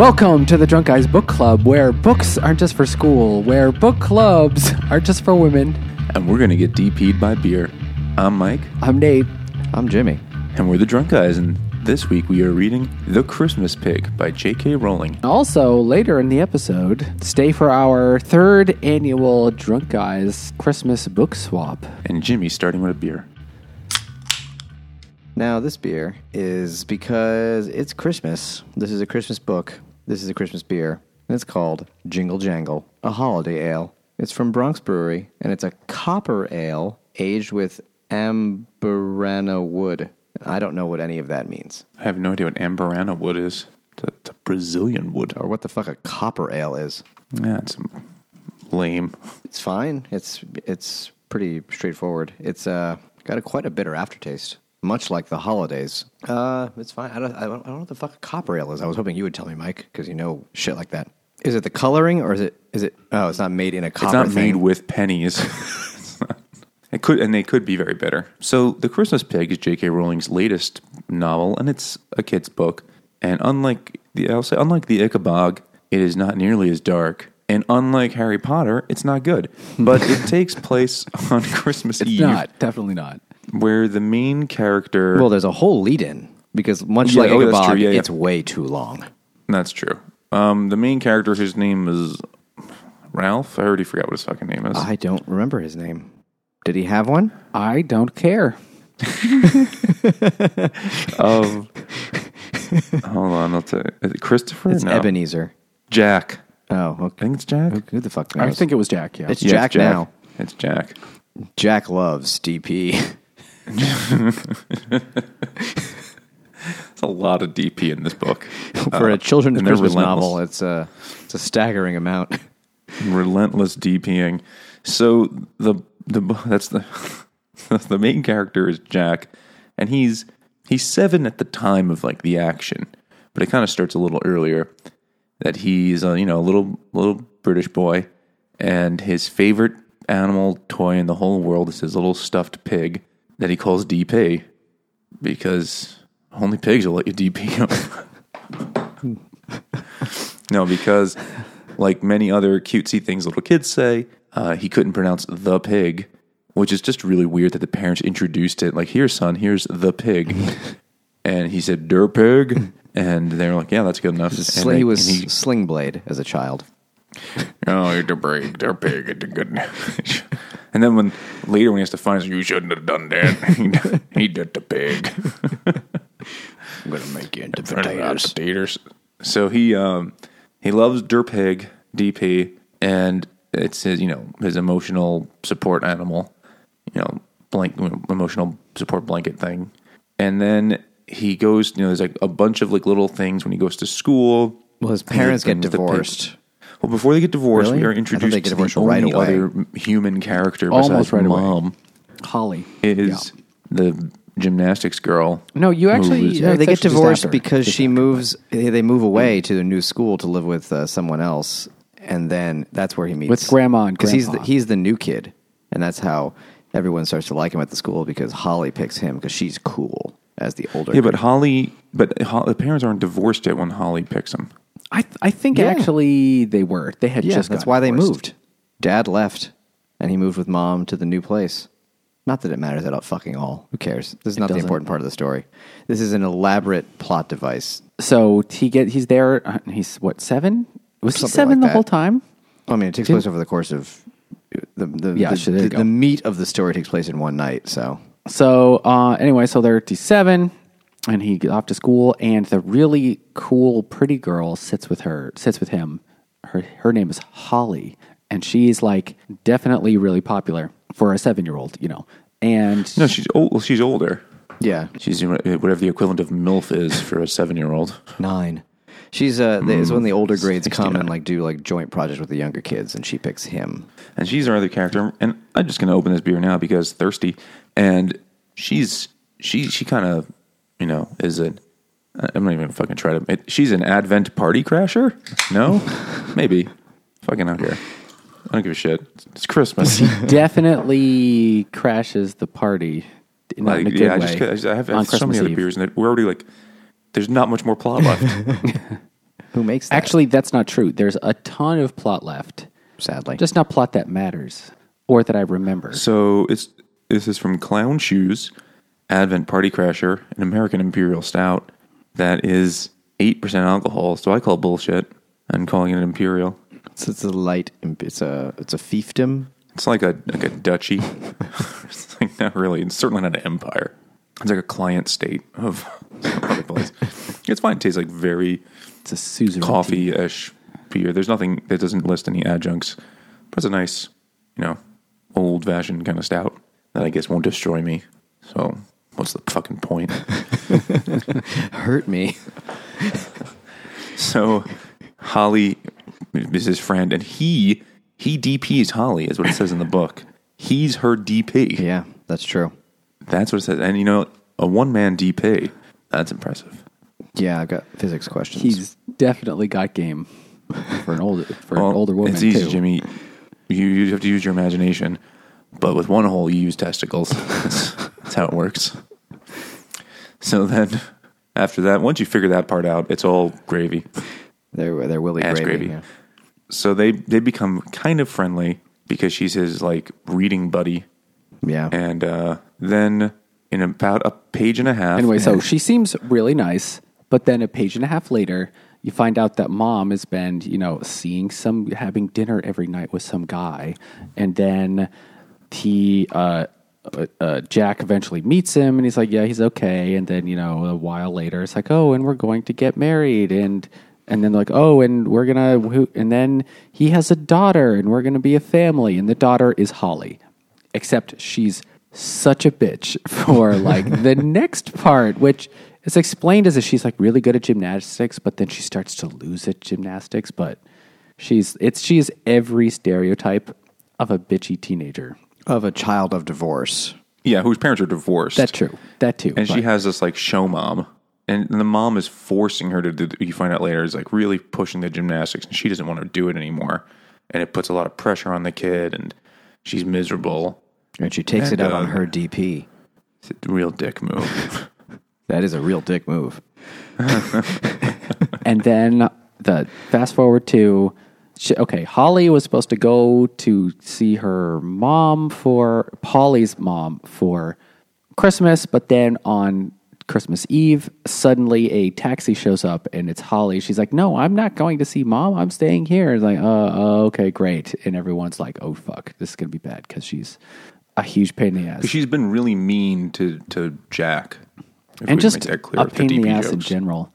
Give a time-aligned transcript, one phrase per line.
[0.00, 4.00] Welcome to the Drunk Guys Book Club, where books aren't just for school, where book
[4.00, 5.74] clubs are just for women.
[6.14, 7.70] and we're gonna get DP'd by beer.
[8.16, 9.26] I'm Mike, I'm Nate.
[9.74, 10.18] I'm Jimmy.
[10.56, 11.36] and we're the drunk guys.
[11.36, 14.76] And this week we are reading *The Christmas Pig* by J.K.
[14.76, 15.18] Rowling.
[15.22, 21.84] Also, later in the episode, stay for our third annual Drunk Guys Christmas book swap.
[22.06, 23.26] And Jimmy starting with a beer.
[25.36, 28.62] Now, this beer is because it's Christmas.
[28.78, 29.78] This is a Christmas book.
[30.10, 31.00] This is a Christmas beer.
[31.28, 33.94] And it's called Jingle Jangle, a holiday ale.
[34.18, 40.10] It's from Bronx Brewery, and it's a copper ale aged with Amburana wood.
[40.44, 43.36] I don't know what any of that means, I have no idea what Amburana wood
[43.36, 43.66] is.
[43.92, 45.32] It's a, it's a Brazilian wood.
[45.36, 47.04] or what the fuck a copper ale is.
[47.40, 47.76] Yeah, it's
[48.72, 49.14] lame.
[49.44, 50.08] It's fine.
[50.10, 52.32] It's it's pretty straightforward.
[52.40, 56.04] It's uh got a quite a bitter aftertaste, much like the holidays.
[56.26, 57.10] Uh, it's fine.
[57.10, 58.80] I don't I don't, I don't know what the fuck a copper ale is.
[58.80, 61.08] I was hoping you would tell me, Mike, because you know shit like that.
[61.44, 62.96] Is it the coloring or is it is it?
[63.12, 64.06] Oh, it's not made in a copper.
[64.06, 64.34] It's not thing.
[64.34, 65.38] made with pennies.
[65.38, 66.38] It's not-
[66.92, 68.26] it could, and they could be very bitter.
[68.40, 69.88] So, *The Christmas Pig* is J.K.
[69.90, 72.82] Rowling's latest novel, and it's a kid's book.
[73.22, 75.62] And unlike the, I'll say, unlike the Ichabod,
[75.92, 77.32] it is not nearly as dark.
[77.48, 79.50] And unlike Harry Potter, it's not good.
[79.78, 83.20] But it takes place on Christmas It's Eve, not, definitely not.
[83.52, 85.18] Where the main character.
[85.18, 87.80] Well, there's a whole lead in because much Yeah, like oh, that's Ichabod, true.
[87.80, 87.98] Yeah, yeah.
[87.98, 89.04] it's way too long.
[89.48, 89.98] that's true.
[90.32, 92.16] Um, the main character, whose name is
[93.12, 93.58] Ralph.
[93.58, 94.76] I already forgot what his fucking name is.
[94.76, 96.10] I don't remember his name.
[96.64, 97.32] Did he have one?
[97.52, 98.56] I don't care.
[101.18, 101.68] of
[103.04, 103.90] hold on, I'll tell you.
[104.02, 104.70] Is it Christopher?
[104.70, 104.92] It's no.
[104.92, 105.54] Ebenezer.
[105.90, 106.40] Jack.
[106.70, 107.90] Oh, I think it's Jack.
[107.90, 108.48] Who the fuck knows?
[108.48, 109.30] I think it was Jack, yeah.
[109.30, 110.08] it's Yeah, Jack, now.
[110.38, 110.96] It's Jack.
[111.56, 113.16] Jack loves DP.
[116.92, 118.44] It's a lot of DP in this book.
[118.90, 120.88] For Uh, a children's Christmas novel, it's a
[121.24, 122.38] it's a staggering amount.
[123.04, 124.40] relentless DPing.
[124.82, 125.26] So
[125.58, 126.84] the the that's the
[127.88, 129.28] the main character is Jack,
[129.78, 130.26] and he's
[130.68, 132.86] he's seven at the time of like the action,
[133.32, 134.68] but it kind of starts a little earlier.
[135.38, 138.06] That he's a, you know a little little British boy,
[138.58, 139.72] and his favorite
[140.10, 143.00] animal toy in the whole world is his little stuffed pig
[143.40, 144.44] that he calls DP
[145.20, 145.98] because
[146.32, 149.16] only pigs will let you DP him.
[150.50, 151.16] No, because
[151.78, 156.08] like many other cutesy things little kids say, uh, he couldn't pronounce the pig,
[156.54, 158.74] which is just really weird that the parents introduced it.
[158.74, 160.36] Like, here, son, here's the pig.
[161.24, 162.72] and he said, der pig.
[162.94, 164.32] And they were like, yeah, that's good enough.
[164.36, 166.64] And they- he was he- Sling Blade as a child.
[167.66, 169.56] oh, you're the pig, der pig, it's a good.
[170.72, 171.12] And then when
[171.46, 174.00] later when he has to find, you shouldn't have done that.
[174.14, 175.10] he did the pig.
[176.84, 178.26] I'm gonna make you into potatoes.
[178.26, 178.78] potatoes.
[179.22, 180.12] So he um
[180.60, 181.66] he loves Derpig
[181.96, 186.32] DP, and it's his you know his emotional support animal,
[186.94, 187.20] you know
[187.50, 187.74] blank
[188.08, 189.70] emotional support blanket thing,
[190.18, 193.52] and then he goes you know there's like a bunch of like little things when
[193.52, 194.56] he goes to school.
[194.80, 196.36] Well, his parents get Things that pig- divorced.
[196.82, 197.82] Well, before they get divorced, Really?
[197.82, 199.24] we are introduced they get to divorced the right only away.
[199.26, 201.40] other human character Almost besides right away.
[201.40, 201.72] mom
[202.22, 202.64] Holly.
[202.82, 203.32] is
[203.70, 205.42] the gymnastics girl.
[205.54, 206.20] No, you actually.
[206.22, 207.28] Who is- yeah, No, they it's get actually just divorced after.
[207.32, 207.90] because Just she after.
[207.92, 208.36] moves.
[208.50, 211.68] They move away to a new school to live with uh, someone else,
[211.98, 214.46] and then that's where he meets With Grandma and because he's the, Grandpa.
[214.46, 215.32] he's the new kid,
[215.72, 216.32] and that's how
[216.72, 220.14] everyone starts to like him at the school because Holly picks him because she's cool
[220.38, 220.94] as the older.
[220.94, 224.48] Yeah, but Holly, but Ho- the parents aren't divorced yet when Holly picks him.
[224.92, 225.66] I, th- I think Yeah.
[225.66, 226.92] actually they were.
[227.00, 228.10] They had yeah, just that's gotten why they divorced.
[228.10, 228.32] moved.
[228.80, 229.52] Dad left,
[230.00, 231.68] and he moved with mom to the new place.
[232.26, 233.68] Not that it matters at all fucking all.
[233.70, 234.16] Who cares?
[234.24, 234.64] This is not the doesn't.
[234.66, 235.44] important part of the story.
[235.86, 237.82] This is an elaborate plot device.
[237.98, 239.46] So he get he's there.
[239.46, 240.66] uh, He's what seven?
[241.02, 241.72] Was he Something seven like the that.
[241.72, 242.22] whole time?
[242.68, 244.02] I mean, it takes place over the course of
[244.76, 245.78] the the Yeah, the, sure, there you the, go.
[245.78, 247.68] the meat of the story takes place in one night.
[247.68, 250.50] So So uh, anyway, so they're at seven,
[251.08, 255.32] and he gets off to school, and the really cool, pretty girl sits with her,
[255.36, 256.00] sits with him.
[256.44, 257.96] Her her name is Holly,
[258.30, 262.06] and she's like definitely really popular for a seven year old, you know.
[262.42, 263.52] And No, she's old.
[263.52, 264.22] Well, she's older.
[264.60, 268.00] yeah, She's whatever the equivalent of MILF is for a seven-year-old.
[268.18, 268.62] nine.
[269.12, 271.00] She's uh, the, it's when the older grades come 69.
[271.00, 273.86] and like do like joint projects with the younger kids, and she picks him.
[274.16, 275.12] And she's our other character.
[275.20, 277.34] And I'm just going to open this beer now because thirsty.
[277.76, 278.18] And
[278.54, 279.08] she's
[279.40, 280.30] she she kind of
[280.80, 281.60] you know is it?
[282.34, 283.24] I'm not even gonna fucking try to.
[283.32, 285.14] It, she's an Advent party crasher.
[285.52, 285.80] No,
[286.36, 286.68] maybe.
[287.22, 287.76] Fucking out here.
[288.48, 289.00] I don't give a shit.
[289.32, 289.98] It's Christmas.
[289.98, 293.04] She definitely crashes the party.
[293.56, 294.26] Not like, in a good yeah, I way.
[294.26, 295.56] just I, just- I have, I have so Christmas many other Eve.
[295.56, 296.44] beers, and we're already like,
[297.12, 298.22] there's not much more plot left.
[299.52, 299.96] Who makes that?
[299.96, 300.92] Actually, that's not true.
[300.92, 302.68] There's a ton of plot left.
[302.98, 303.36] sadly.
[303.36, 304.70] Just not plot that matters
[305.08, 305.92] or that I remember.
[305.92, 306.68] So it's
[307.08, 308.52] this is from Clown Shoes,
[309.10, 311.70] Advent Party Crasher, an American Imperial Stout
[312.14, 314.16] that is eight percent alcohol.
[314.16, 315.10] So I call bullshit
[315.48, 316.58] and calling it an Imperial.
[316.86, 317.70] it's, it's a light.
[317.82, 319.46] It's a it's a fiefdom.
[319.74, 321.00] It's like a like a duchy.
[321.84, 322.82] it's like not really.
[322.82, 323.94] It's certainly not an empire.
[324.40, 325.86] It's like a client state of
[326.22, 326.92] some other place.
[327.46, 327.76] It's fine.
[327.76, 328.62] It tastes like very
[329.02, 329.62] It's a suzerain.
[329.62, 330.52] coffee ish
[330.88, 331.12] beer.
[331.12, 332.96] There's nothing that doesn't list any adjuncts,
[333.50, 334.08] but it's a nice,
[334.56, 334.78] you know,
[335.36, 336.56] old fashioned kind of stout
[336.94, 338.02] that I guess won't destroy me.
[338.42, 338.78] So
[339.20, 340.10] what's the fucking point?
[341.72, 342.38] Hurt me.
[344.16, 344.64] so
[345.18, 345.76] Holly
[346.32, 347.82] is his friend, and he
[348.16, 350.24] he DPs Holly, is what it says in the book.
[350.56, 351.78] He's her DP.
[351.78, 352.72] Yeah, that's true.
[353.26, 353.78] That's what it says.
[353.78, 354.26] And you know,
[354.58, 355.70] a one man DP,
[356.08, 356.82] that's impressive.
[357.34, 358.62] Yeah, I've got physics questions.
[358.62, 360.24] He's definitely got game
[361.04, 362.70] for an older for Well, an older woman It's easy, too.
[362.70, 363.02] Jimmy.
[363.68, 365.18] You, you have to use your imagination,
[365.78, 367.28] but with one hole, you use testicles.
[367.28, 367.92] that's,
[368.22, 368.96] that's how it works.
[370.40, 371.00] So then,
[371.56, 374.04] after that, once you figure that part out, it's all gravy.
[374.72, 375.86] they're they're Willy Ass gravy.
[375.86, 375.86] gravy.
[375.92, 376.00] yeah.
[376.70, 381.04] So they they become kind of friendly because she's his like reading buddy,
[381.66, 381.88] Yeah.
[381.92, 383.32] and uh, then
[383.72, 385.18] in about a page and a half.
[385.18, 388.70] Anyway, so she seems really nice, but then a page and a half later,
[389.02, 393.12] you find out that mom has been, you know, seeing some, having dinner every night
[393.12, 393.94] with some guy,
[394.36, 395.08] and then
[395.70, 396.66] he, uh,
[397.04, 400.56] uh, uh, Jack eventually meets him, and he's like, "Yeah, he's okay." And then, you
[400.56, 403.88] know, a while later, it's like, "Oh, and we're going to get married," and
[404.28, 408.10] and then like, "Oh, and we're gonna," who- and then he has a daughter, and
[408.10, 410.38] we're gonna be a family, and the daughter is Holly
[410.92, 411.82] except she's
[412.12, 415.70] such a bitch for like the next part, which
[416.04, 419.26] is explained as if she's like really good at gymnastics, but then she starts to
[419.26, 420.50] lose at gymnastics.
[420.50, 420.78] But
[421.38, 423.74] she's it's she's every stereotype
[424.18, 425.36] of a bitchy teenager.
[425.70, 427.14] Of a child of divorce.
[427.44, 428.56] yeah, whose parents are divorced.
[428.56, 428.96] That's true.
[429.20, 429.54] That too.
[429.56, 431.06] and she but- has this like show mom
[431.48, 434.58] and the mom is forcing her to do you find out later is like really
[434.58, 437.04] pushing the gymnastics and she doesn't want to do it anymore
[437.50, 439.34] and it puts a lot of pressure on the kid and
[439.84, 440.82] she's miserable
[441.18, 442.86] And she takes it And, out on uh, her DP.
[443.42, 444.88] it's a real dick move
[445.48, 446.62] That is a real dick move.
[448.64, 449.28] and then
[449.58, 451.12] the fast forward to
[451.60, 457.76] she, okay, Holly was supposed to go to see her mom for Polly's mom for
[458.38, 459.92] Christmas, but then on
[460.26, 463.78] Christmas Eve, suddenly a taxi shows up and it's Holly.
[463.78, 465.52] She's like, "No, I'm not going to see mom.
[465.52, 469.50] I'm staying here." It's like, "Uh, uh, okay, great." And everyone's like, "Oh fuck, this
[469.50, 470.58] is gonna be bad because she's
[471.18, 474.56] a huge pain in the ass." she's been really mean to to jack
[475.28, 477.34] and just make that clear a pain in the DP ass in general.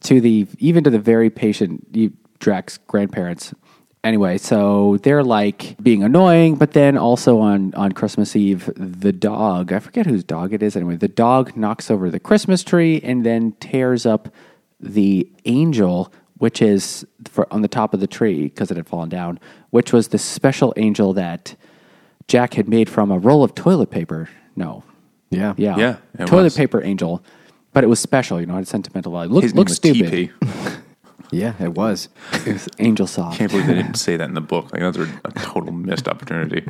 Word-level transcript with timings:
To 0.00 0.20
the 0.20 0.48
even 0.58 0.82
to 0.82 0.90
the 0.90 0.98
very 0.98 1.30
patient 1.30 1.86
you- 1.92 2.14
Drax 2.42 2.76
grandparents. 2.88 3.54
Anyway, 4.02 4.36
so 4.36 4.98
they're 5.04 5.22
like 5.22 5.76
being 5.80 6.02
annoying, 6.02 6.56
but 6.56 6.72
then 6.72 6.98
also 6.98 7.38
on 7.38 7.72
on 7.74 7.92
Christmas 7.92 8.34
Eve, 8.34 8.68
the 8.76 9.12
dog 9.12 9.72
I 9.72 9.78
forget 9.78 10.06
whose 10.06 10.24
dog 10.24 10.52
it 10.52 10.60
is. 10.60 10.74
Anyway, 10.74 10.96
the 10.96 11.06
dog 11.06 11.56
knocks 11.56 11.88
over 11.88 12.10
the 12.10 12.18
Christmas 12.18 12.64
tree 12.64 13.00
and 13.04 13.24
then 13.24 13.52
tears 13.60 14.04
up 14.04 14.28
the 14.80 15.30
angel, 15.44 16.12
which 16.38 16.60
is 16.60 17.06
for 17.28 17.46
on 17.52 17.62
the 17.62 17.68
top 17.68 17.94
of 17.94 18.00
the 18.00 18.08
tree 18.08 18.42
because 18.48 18.72
it 18.72 18.76
had 18.76 18.88
fallen 18.88 19.08
down, 19.08 19.38
which 19.70 19.92
was 19.92 20.08
the 20.08 20.18
special 20.18 20.74
angel 20.76 21.12
that 21.12 21.54
Jack 22.26 22.54
had 22.54 22.68
made 22.68 22.88
from 22.90 23.12
a 23.12 23.18
roll 23.20 23.44
of 23.44 23.54
toilet 23.54 23.90
paper. 23.92 24.28
No, 24.56 24.82
Yeah. 25.30 25.54
yeah. 25.56 25.76
Yeah, 26.18 26.26
Toilet 26.26 26.42
was. 26.44 26.56
paper 26.56 26.82
angel. 26.82 27.22
But 27.72 27.84
it 27.84 27.86
was 27.86 28.00
special, 28.00 28.40
you 28.40 28.46
know, 28.46 28.54
it 28.54 28.56
had 28.58 28.68
sentimental 28.68 29.12
value. 29.12 29.30
Look, 29.32 29.44
his 29.44 29.54
look 29.54 29.68
name 29.68 29.70
was 29.70 29.76
stupid. 29.76 30.30
Yeah, 31.30 31.54
it 31.60 31.74
was. 31.74 32.08
It 32.46 32.54
was 32.54 32.68
angel 32.78 33.06
soft. 33.06 33.38
Can't 33.38 33.50
believe 33.50 33.66
they 33.66 33.74
didn't 33.74 33.94
say 33.94 34.16
that 34.16 34.28
in 34.28 34.34
the 34.34 34.40
book. 34.40 34.72
Like 34.72 34.80
that's 34.80 34.98
a, 34.98 35.20
a 35.24 35.32
total 35.32 35.72
missed 35.72 36.08
opportunity. 36.08 36.64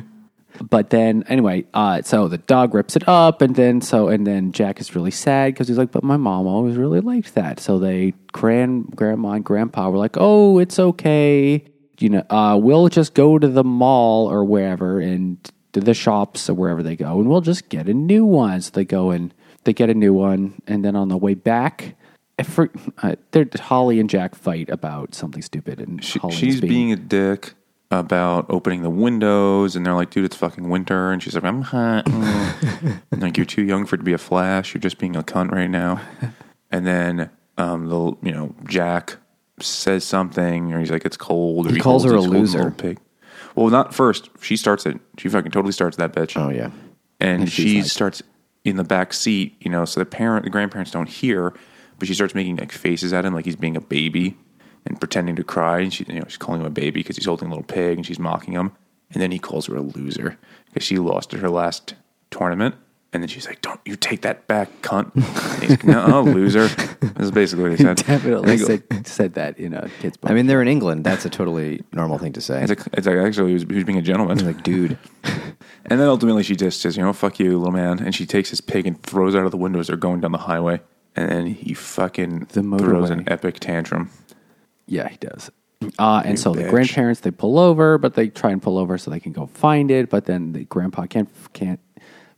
But 0.61 0.91
then, 0.91 1.23
anyway, 1.27 1.65
uh, 1.73 2.03
so 2.03 2.27
the 2.27 2.37
dog 2.37 2.75
rips 2.75 2.95
it 2.95 3.07
up, 3.07 3.41
and 3.41 3.55
then 3.55 3.81
so 3.81 4.07
and 4.07 4.25
then 4.25 4.51
Jack 4.51 4.79
is 4.79 4.95
really 4.95 5.11
sad 5.11 5.53
because 5.53 5.67
he's 5.67 5.77
like, 5.77 5.91
"But 5.91 6.03
my 6.03 6.17
mom 6.17 6.45
always 6.45 6.77
really 6.77 7.01
liked 7.01 7.33
that." 7.35 7.59
So 7.59 7.79
they 7.79 8.13
grand 8.31 8.95
grandma 8.95 9.31
and 9.31 9.43
grandpa 9.43 9.89
were 9.89 9.97
like, 9.97 10.15
"Oh, 10.17 10.59
it's 10.59 10.77
okay, 10.77 11.63
you 11.99 12.09
know, 12.09 12.23
uh, 12.29 12.57
we'll 12.61 12.87
just 12.89 13.13
go 13.15 13.39
to 13.39 13.47
the 13.47 13.63
mall 13.63 14.27
or 14.27 14.43
wherever 14.45 14.99
and 14.99 15.37
to 15.73 15.79
the 15.79 15.95
shops 15.95 16.49
or 16.49 16.53
wherever 16.53 16.83
they 16.83 16.95
go, 16.95 17.19
and 17.19 17.29
we'll 17.29 17.41
just 17.41 17.69
get 17.69 17.89
a 17.89 17.93
new 17.93 18.25
one." 18.25 18.61
So 18.61 18.71
they 18.71 18.85
go 18.85 19.09
and 19.09 19.33
they 19.63 19.73
get 19.73 19.89
a 19.89 19.95
new 19.95 20.13
one, 20.13 20.61
and 20.67 20.85
then 20.85 20.95
on 20.95 21.07
the 21.09 21.17
way 21.17 21.33
back. 21.33 21.95
For, 22.43 22.69
uh, 23.03 23.15
they're- 23.31 23.47
Holly 23.59 23.99
and 23.99 24.09
Jack 24.09 24.33
fight 24.35 24.69
about 24.69 25.13
something 25.13 25.41
stupid, 25.41 25.79
and 25.79 26.03
She, 26.03 26.19
she's 26.31 26.59
being 26.61 26.91
a 26.91 26.95
dick 26.95 27.53
about 27.91 28.47
opening 28.49 28.81
the 28.81 28.89
windows, 28.89 29.75
and 29.75 29.85
they're 29.85 29.93
like, 29.93 30.09
"Dude, 30.09 30.25
it's 30.25 30.35
fucking 30.35 30.67
winter," 30.67 31.11
and 31.11 31.21
she's 31.21 31.35
like, 31.35 31.43
"I'm 31.43 31.61
hot." 31.61 32.07
And, 32.07 33.01
like 33.21 33.37
you're 33.37 33.45
too 33.45 33.61
young 33.63 33.85
for 33.85 33.95
it 33.95 33.99
to 33.99 34.03
be 34.03 34.13
a 34.13 34.17
flash. 34.17 34.73
You're 34.73 34.81
just 34.81 34.97
being 34.97 35.15
a 35.15 35.21
cunt 35.23 35.51
right 35.51 35.69
now. 35.69 36.01
And 36.71 36.87
then 36.87 37.29
um, 37.59 37.85
the 37.87 38.17
you 38.27 38.31
know 38.31 38.55
Jack 38.67 39.17
says 39.59 40.03
something, 40.03 40.73
or 40.73 40.79
he's 40.79 40.89
like, 40.89 41.05
"It's 41.05 41.17
cold." 41.17 41.67
Or 41.67 41.71
He 41.71 41.79
calls 41.79 42.03
her 42.03 42.15
a 42.15 42.19
loser. 42.21 42.71
Pig. 42.71 42.97
Well, 43.53 43.69
not 43.69 43.93
first. 43.93 44.31
She 44.41 44.57
starts 44.57 44.87
it. 44.87 44.99
She 45.19 45.29
fucking 45.29 45.51
totally 45.51 45.71
starts 45.71 45.97
that 45.97 46.13
bitch. 46.13 46.35
Oh 46.35 46.49
yeah. 46.49 46.71
and, 47.19 47.41
And 47.43 47.51
she 47.51 47.81
like- 47.81 47.91
starts 47.91 48.23
in 48.63 48.77
the 48.77 48.83
back 48.83 49.13
seat, 49.13 49.55
you 49.59 49.69
know, 49.69 49.85
so 49.85 49.99
the 49.99 50.05
parent, 50.07 50.45
the 50.45 50.49
grandparents 50.49 50.89
don't 50.89 51.09
hear, 51.09 51.53
but 51.99 52.07
she 52.07 52.13
starts 52.13 52.35
making 52.35 52.57
like 52.57 52.71
faces 52.71 53.13
at 53.13 53.25
him, 53.25 53.33
like 53.33 53.45
he's 53.45 53.55
being 53.55 53.75
a 53.77 53.81
baby 53.81 54.37
and 54.85 54.99
pretending 54.99 55.35
to 55.35 55.43
cry. 55.43 55.79
And 55.79 55.93
she, 55.93 56.05
you 56.07 56.15
know, 56.19 56.25
she's 56.27 56.37
calling 56.37 56.61
him 56.61 56.67
a 56.67 56.71
baby 56.71 56.99
because 57.01 57.15
he's 57.15 57.25
holding 57.25 57.47
a 57.47 57.51
little 57.51 57.63
pig, 57.63 57.97
and 57.97 58.05
she's 58.05 58.19
mocking 58.19 58.53
him. 58.53 58.71
And 59.11 59.21
then 59.21 59.31
he 59.31 59.39
calls 59.39 59.67
her 59.67 59.75
a 59.75 59.81
loser 59.81 60.37
because 60.67 60.83
she 60.83 60.97
lost 60.97 61.33
at 61.33 61.39
her 61.39 61.49
last 61.49 61.95
tournament. 62.31 62.75
And 63.13 63.21
then 63.21 63.27
she's 63.27 63.45
like, 63.45 63.61
"Don't 63.61 63.79
you 63.85 63.95
take 63.95 64.23
that 64.23 64.47
back, 64.47 64.69
cunt!" 64.81 65.11
And 65.53 65.61
he's 65.61 65.69
like, 65.69 65.83
no, 65.83 66.23
loser. 66.23 66.67
This 66.67 67.25
is 67.25 67.31
basically 67.31 67.69
what 67.69 67.77
he 67.77 67.77
said. 67.83 67.97
definitely 67.97 68.53
he 68.53 68.57
go- 68.57 68.65
said, 68.65 69.07
said 69.07 69.33
that 69.35 69.59
in 69.59 69.75
a 69.75 69.87
kid's 70.01 70.17
book. 70.17 70.31
I 70.31 70.33
mean, 70.33 70.47
they're 70.47 70.63
in 70.63 70.67
England. 70.67 71.03
That's 71.03 71.23
a 71.23 71.29
totally 71.29 71.83
normal 71.91 72.17
thing 72.17 72.33
to 72.33 72.41
say. 72.41 72.63
It's 72.63 72.69
like, 72.69 72.81
it's 72.93 73.05
like 73.05 73.17
actually 73.17 73.49
he 73.49 73.53
was, 73.53 73.63
he 73.63 73.75
was 73.75 73.83
being 73.83 73.99
a 73.99 74.01
gentleman. 74.01 74.39
He's 74.39 74.47
like, 74.47 74.63
dude, 74.63 74.97
And 75.85 75.99
then 75.99 76.07
ultimately 76.07 76.43
she 76.43 76.55
just 76.55 76.81
says, 76.81 76.97
you 76.97 77.03
know, 77.03 77.13
fuck 77.13 77.39
you, 77.39 77.57
little 77.57 77.73
man. 77.73 77.99
And 77.99 78.15
she 78.15 78.25
takes 78.25 78.49
his 78.49 78.61
pig 78.61 78.87
and 78.87 79.01
throws 79.03 79.35
it 79.35 79.39
out 79.39 79.45
of 79.45 79.51
the 79.51 79.57
window 79.57 79.79
as 79.79 79.87
they're 79.87 79.97
going 79.97 80.21
down 80.21 80.31
the 80.31 80.37
highway. 80.37 80.81
And 81.15 81.29
then 81.29 81.47
he 81.47 81.73
fucking 81.73 82.47
The 82.51 82.63
throws 82.63 83.09
an 83.09 83.23
epic 83.27 83.59
tantrum. 83.59 84.09
Yeah, 84.87 85.07
he 85.09 85.17
does. 85.17 85.51
Uh, 85.99 86.21
and 86.25 86.39
so 86.39 86.53
the 86.53 86.63
grandparents 86.69 87.21
they 87.21 87.31
pull 87.31 87.59
over, 87.59 87.97
but 87.97 88.13
they 88.13 88.29
try 88.29 88.51
and 88.51 88.61
pull 88.61 88.77
over 88.77 88.97
so 88.97 89.11
they 89.11 89.19
can 89.19 89.33
go 89.33 89.47
find 89.47 89.91
it. 89.91 90.09
But 90.09 90.25
then 90.25 90.53
the 90.53 90.63
grandpa 90.65 91.05
can't 91.05 91.29
can't 91.53 91.79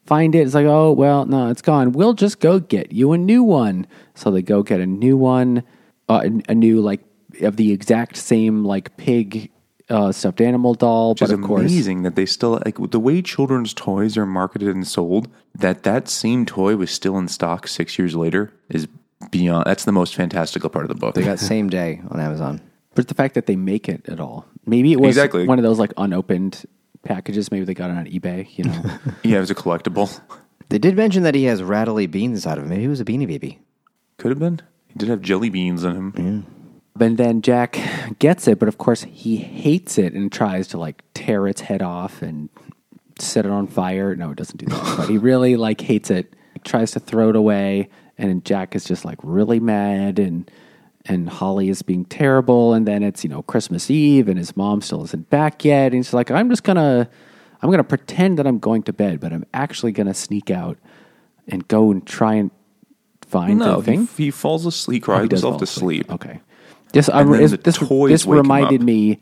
find 0.05 0.33
it. 0.35 0.39
It's 0.39 0.55
like, 0.55 0.65
oh 0.65 0.91
well, 0.91 1.25
no, 1.25 1.49
it's 1.49 1.61
gone. 1.61 1.91
We'll 1.91 2.13
just 2.13 2.39
go 2.39 2.59
get 2.59 2.91
you 2.91 3.13
a 3.13 3.17
new 3.17 3.43
one. 3.43 3.87
So 4.15 4.31
they 4.31 4.41
go 4.41 4.63
get 4.63 4.79
a 4.79 4.85
new 4.85 5.15
one, 5.15 5.63
uh, 6.09 6.27
a 6.49 6.55
new 6.55 6.81
like 6.81 7.01
of 7.41 7.57
the 7.57 7.71
exact 7.71 8.17
same 8.17 8.65
like 8.65 8.97
pig 8.97 9.51
uh, 9.89 10.11
stuffed 10.11 10.41
animal 10.41 10.73
doll. 10.73 11.11
Which 11.11 11.19
but 11.19 11.29
is 11.29 11.33
of 11.33 11.41
course, 11.41 11.61
amazing 11.61 12.03
that 12.03 12.15
they 12.15 12.25
still 12.25 12.61
like 12.65 12.77
the 12.91 12.99
way 12.99 13.21
children's 13.21 13.73
toys 13.73 14.17
are 14.17 14.25
marketed 14.25 14.69
and 14.69 14.87
sold. 14.87 15.27
That 15.53 15.83
that 15.83 16.07
same 16.09 16.45
toy 16.45 16.75
was 16.75 16.91
still 16.91 17.17
in 17.17 17.27
stock 17.27 17.67
six 17.67 17.97
years 17.99 18.15
later 18.15 18.51
is 18.69 18.87
beyond. 19.31 19.65
That's 19.65 19.85
the 19.85 19.91
most 19.91 20.15
fantastical 20.15 20.69
part 20.69 20.85
of 20.85 20.89
the 20.89 20.95
book. 20.95 21.15
They 21.15 21.23
got 21.23 21.39
same 21.39 21.69
day 21.69 22.01
on 22.09 22.19
Amazon. 22.19 22.61
but 22.95 23.07
the 23.07 23.13
fact 23.13 23.35
that 23.35 23.45
they 23.45 23.55
make 23.55 23.87
it 23.89 24.07
at 24.09 24.19
all, 24.19 24.45
maybe 24.65 24.91
it 24.91 24.99
was 24.99 25.09
Exactly. 25.09 25.45
one 25.47 25.59
of 25.59 25.63
those 25.63 25.79
like 25.79 25.93
unopened 25.97 26.65
packages. 27.03 27.51
Maybe 27.51 27.65
they 27.65 27.73
got 27.73 27.89
it 27.91 27.97
on 27.97 28.05
eBay. 28.05 28.47
You 28.57 28.65
know. 28.65 28.81
yeah, 29.23 29.37
it 29.37 29.39
was 29.41 29.51
a 29.51 29.55
collectible. 29.55 30.19
They 30.69 30.79
did 30.79 30.95
mention 30.95 31.23
that 31.23 31.35
he 31.35 31.43
has 31.45 31.61
rattly 31.61 32.07
beans 32.07 32.47
out 32.47 32.57
of 32.57 32.63
him. 32.63 32.69
Maybe 32.71 32.81
he 32.81 32.87
was 32.87 32.99
a 32.99 33.05
beanie 33.05 33.27
baby. 33.27 33.59
Could 34.17 34.31
have 34.31 34.39
been. 34.39 34.61
He 34.87 34.95
did 34.97 35.09
have 35.09 35.21
jelly 35.21 35.49
beans 35.49 35.83
in 35.83 35.93
him. 35.95 36.45
But 36.97 37.17
then 37.17 37.41
Jack 37.41 37.77
gets 38.19 38.47
it, 38.47 38.57
but 38.59 38.67
of 38.69 38.77
course 38.77 39.03
he 39.03 39.37
hates 39.37 39.97
it 39.97 40.13
and 40.13 40.31
tries 40.31 40.67
to 40.69 40.77
like 40.77 41.03
tear 41.13 41.47
its 41.47 41.61
head 41.61 41.81
off 41.81 42.21
and 42.21 42.49
set 43.19 43.45
it 43.45 43.51
on 43.51 43.67
fire. 43.67 44.15
No, 44.15 44.31
it 44.31 44.37
doesn't 44.37 44.57
do 44.57 44.65
that. 44.67 44.95
but 44.97 45.09
he 45.09 45.17
really 45.17 45.55
like 45.57 45.81
hates 45.81 46.09
it, 46.09 46.33
tries 46.63 46.91
to 46.91 46.99
throw 47.01 47.29
it 47.29 47.35
away, 47.35 47.89
and 48.17 48.45
Jack 48.45 48.75
is 48.75 48.85
just 48.85 49.03
like 49.03 49.17
really 49.23 49.59
mad 49.59 50.19
and 50.19 50.49
and 51.07 51.29
Holly 51.29 51.69
is 51.69 51.81
being 51.83 52.03
terrible 52.05 52.73
and 52.73 52.87
then 52.87 53.03
it's, 53.03 53.23
you 53.23 53.29
know, 53.29 53.43
Christmas 53.43 53.91
Eve 53.91 54.27
and 54.27 54.39
his 54.39 54.57
mom 54.57 54.81
still 54.81 55.03
isn't 55.03 55.29
back 55.29 55.63
yet. 55.63 55.87
And 55.87 55.95
he's 55.95 56.13
like, 56.13 56.31
I'm 56.31 56.49
just 56.49 56.63
gonna 56.63 57.09
I'm 57.61 57.69
gonna 57.69 57.83
pretend 57.83 58.39
that 58.39 58.47
I'm 58.47 58.57
going 58.57 58.83
to 58.83 58.93
bed, 58.93 59.19
but 59.19 59.33
I'm 59.33 59.45
actually 59.53 59.91
gonna 59.91 60.13
sneak 60.15 60.49
out 60.49 60.77
and 61.47 61.67
go 61.67 61.91
and 61.91 62.07
try 62.07 62.35
and 62.35 62.49
find 63.27 63.59
No, 63.59 63.77
the 63.77 63.83
thing. 63.83 64.07
he, 64.15 64.25
he 64.25 64.31
falls 64.31 64.65
asleep. 64.65 65.05
He 65.05 65.11
Oh, 65.11 65.21
he 65.21 65.27
does 65.27 65.41
himself 65.41 65.57
to 65.59 65.63
asleep. 65.65 66.07
sleep. 66.07 66.13
Okay. 66.13 66.39
This 66.91 67.09
I, 67.09 67.23
is- 67.23 67.51
this 67.57 67.77
this 67.79 68.25
reminded 68.25 68.81
me. 68.81 69.19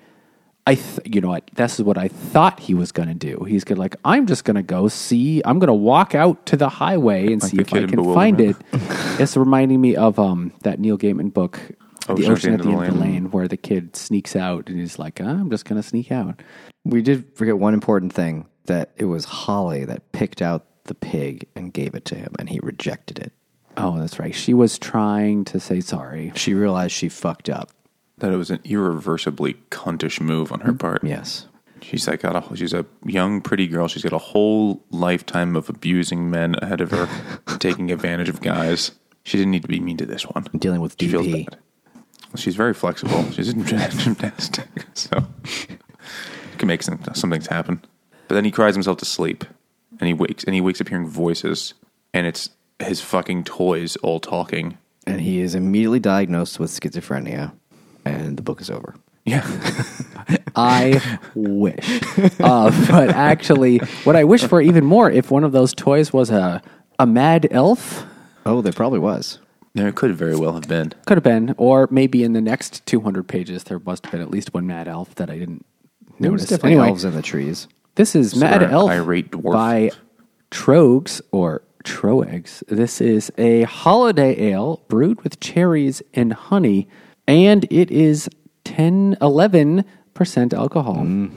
I 0.65 0.75
th- 0.75 0.99
you 1.03 1.19
know 1.19 1.27
what 1.29 1.49
this 1.55 1.77
is 1.77 1.83
what 1.83 1.97
I 1.97 2.07
thought 2.07 2.57
he 2.57 2.73
was 2.73 2.93
going 2.93 3.09
to 3.09 3.13
do. 3.13 3.43
He's 3.43 3.65
gonna 3.65 3.81
like 3.81 3.97
I'm 4.05 4.25
just 4.27 4.45
going 4.45 4.55
to 4.55 4.63
go 4.63 4.87
see. 4.87 5.41
I'm 5.43 5.59
going 5.59 5.67
to 5.67 5.73
walk 5.73 6.15
out 6.15 6.45
to 6.45 6.55
the 6.55 6.69
highway 6.69 7.33
and 7.33 7.41
Like 7.41 7.51
see 7.51 7.57
if 7.59 7.73
I 7.73 7.85
can 7.85 8.01
find 8.13 8.39
it. 8.39 8.55
It's 9.19 9.35
reminding 9.35 9.81
me 9.81 9.97
of 9.97 10.17
um 10.19 10.53
that 10.61 10.79
Neil 10.79 10.97
Gaiman 10.97 11.33
book, 11.33 11.59
Oh, 12.07 12.15
The 12.15 12.23
Ocean 12.23 12.31
Ocean 12.31 12.53
at 12.53 12.61
the 12.61 12.69
End 12.69 12.79
of 12.79 12.93
the 12.93 12.99
Lane, 12.99 13.13
Lane. 13.13 13.31
where 13.31 13.47
the 13.49 13.57
kid 13.57 13.95
sneaks 13.97 14.35
out 14.37 14.69
and 14.69 14.79
he's 14.79 14.97
like, 14.97 15.19
I'm 15.19 15.49
just 15.49 15.65
going 15.65 15.81
to 15.81 15.87
sneak 15.87 16.11
out. 16.11 16.41
We 16.85 17.01
did 17.01 17.35
forget 17.35 17.57
one 17.57 17.73
important 17.73 18.13
thing 18.13 18.45
that 18.65 18.91
it 18.97 19.05
was 19.05 19.25
Holly 19.25 19.83
that 19.85 20.11
picked 20.13 20.41
out 20.41 20.65
the 20.85 20.95
pig 20.95 21.47
and 21.55 21.71
gave 21.73 21.93
it 21.95 22.03
to 22.05 22.15
him, 22.15 22.33
and 22.39 22.49
he 22.49 22.59
rejected 22.61 23.19
it. 23.19 23.31
Oh, 23.77 23.99
that's 23.99 24.19
right. 24.19 24.35
She 24.35 24.53
was 24.53 24.77
trying 24.77 25.45
to 25.45 25.59
say 25.59 25.79
sorry. 25.79 26.31
She 26.35 26.53
realized 26.53 26.93
she 26.93 27.09
fucked 27.09 27.49
up. 27.49 27.71
That 28.19 28.31
it 28.31 28.37
was 28.37 28.51
an 28.51 28.59
irreversibly 28.63 29.55
cuntish 29.71 30.21
move 30.21 30.51
on 30.51 30.61
her 30.61 30.69
mm-hmm. 30.69 30.77
part. 30.77 31.03
Yes. 31.03 31.47
She's 31.81 32.07
like 32.07 32.21
got 32.21 32.51
a, 32.51 32.55
she's 32.55 32.73
a 32.73 32.85
young, 33.05 33.41
pretty 33.41 33.67
girl. 33.67 33.87
She's 33.87 34.03
got 34.03 34.13
a 34.13 34.17
whole 34.17 34.81
lifetime 34.91 35.55
of 35.55 35.69
abusing 35.69 36.29
men 36.29 36.55
ahead 36.61 36.79
of 36.79 36.91
her, 36.91 37.09
taking 37.59 37.91
advantage 37.91 38.29
of 38.29 38.41
guys. 38.41 38.91
She 39.23 39.37
didn't 39.37 39.51
need 39.51 39.63
to 39.63 39.67
be 39.67 39.79
mean 39.79 39.97
to 39.97 40.05
this 40.05 40.25
one. 40.25 40.43
Dealing 40.57 40.81
with 40.81 40.95
She 40.99 41.09
feels 41.09 41.27
DP. 41.27 41.45
bad. 41.49 41.59
Well, 42.29 42.37
she's 42.37 42.55
very 42.55 42.73
flexible. 42.73 43.29
She's 43.31 43.49
in 43.49 43.65
gymnastics, 43.65 44.85
so 44.93 45.25
she 45.43 45.67
can 46.57 46.67
make 46.67 46.83
some, 46.83 46.99
some 47.13 47.29
things 47.29 47.47
happen. 47.47 47.81
But 48.27 48.35
then 48.35 48.45
he 48.45 48.51
cries 48.51 48.75
himself 48.75 48.97
to 48.99 49.05
sleep, 49.05 49.43
and 49.99 50.07
he 50.07 50.13
wakes 50.13 50.43
and 50.43 50.55
he 50.55 50.61
wakes 50.61 50.81
up 50.81 50.87
hearing 50.87 51.07
voices, 51.07 51.73
and 52.13 52.25
it's 52.25 52.49
his 52.79 53.01
fucking 53.01 53.43
toys 53.45 53.95
all 53.97 54.19
talking. 54.19 54.77
And 55.05 55.19
he 55.21 55.39
is 55.41 55.53
immediately 55.55 55.99
diagnosed 55.99 56.59
with 56.59 56.71
schizophrenia, 56.71 57.51
and 58.05 58.37
the 58.37 58.41
book 58.43 58.61
is 58.61 58.69
over. 58.69 58.95
Yeah, 59.25 59.43
I 60.55 61.19
wish. 61.35 62.01
Uh, 62.39 62.71
but 62.89 63.09
actually, 63.09 63.77
what 64.03 64.15
I 64.15 64.23
wish 64.23 64.43
for 64.45 64.61
even 64.61 64.85
more, 64.85 65.09
if 65.09 65.31
one 65.31 65.43
of 65.43 65.51
those 65.51 65.73
toys 65.73 66.11
was 66.11 66.29
a, 66.29 66.61
a 66.99 67.05
mad 67.05 67.47
elf, 67.51 68.05
Oh, 68.45 68.61
there 68.61 68.73
probably 68.73 68.99
was. 68.99 69.39
there 69.73 69.91
could 69.93 70.13
very 70.15 70.35
well 70.35 70.53
have 70.53 70.67
been. 70.67 70.91
could 71.05 71.15
have 71.17 71.23
been, 71.23 71.55
or 71.57 71.87
maybe 71.91 72.23
in 72.23 72.33
the 72.33 72.41
next 72.41 72.85
200 72.85 73.25
pages, 73.27 73.63
there 73.65 73.79
must 73.79 74.05
have 74.05 74.11
been 74.11 74.21
at 74.21 74.29
least 74.31 74.53
one 74.53 74.67
mad 74.67 74.87
elf 74.89 75.15
that 75.15 75.29
I 75.29 75.37
didn't 75.37 75.65
There 76.19 76.31
was 76.31 76.41
notice. 76.41 76.49
definitely 76.49 76.71
Anyway, 76.73 76.87
elves 76.89 77.05
in 77.05 77.13
the 77.15 77.21
trees. 77.21 77.67
this 77.95 78.15
is 78.15 78.35
Mad 78.35 78.61
Elf 78.63 78.89
irate 78.89 79.31
dwarf. 79.31 79.53
by 79.53 79.91
Troegs 80.51 81.21
or 81.31 81.61
Troegs. 81.83 82.63
This 82.67 82.99
is 83.01 83.31
a 83.37 83.63
holiday 83.63 84.51
ale 84.51 84.81
brewed 84.87 85.21
with 85.23 85.39
cherries 85.39 86.01
and 86.13 86.33
honey, 86.33 86.87
and 87.27 87.65
it 87.69 87.91
is 87.91 88.29
10, 88.65 89.17
11% 89.21 90.53
alcohol. 90.53 90.95
Mm. 90.97 91.31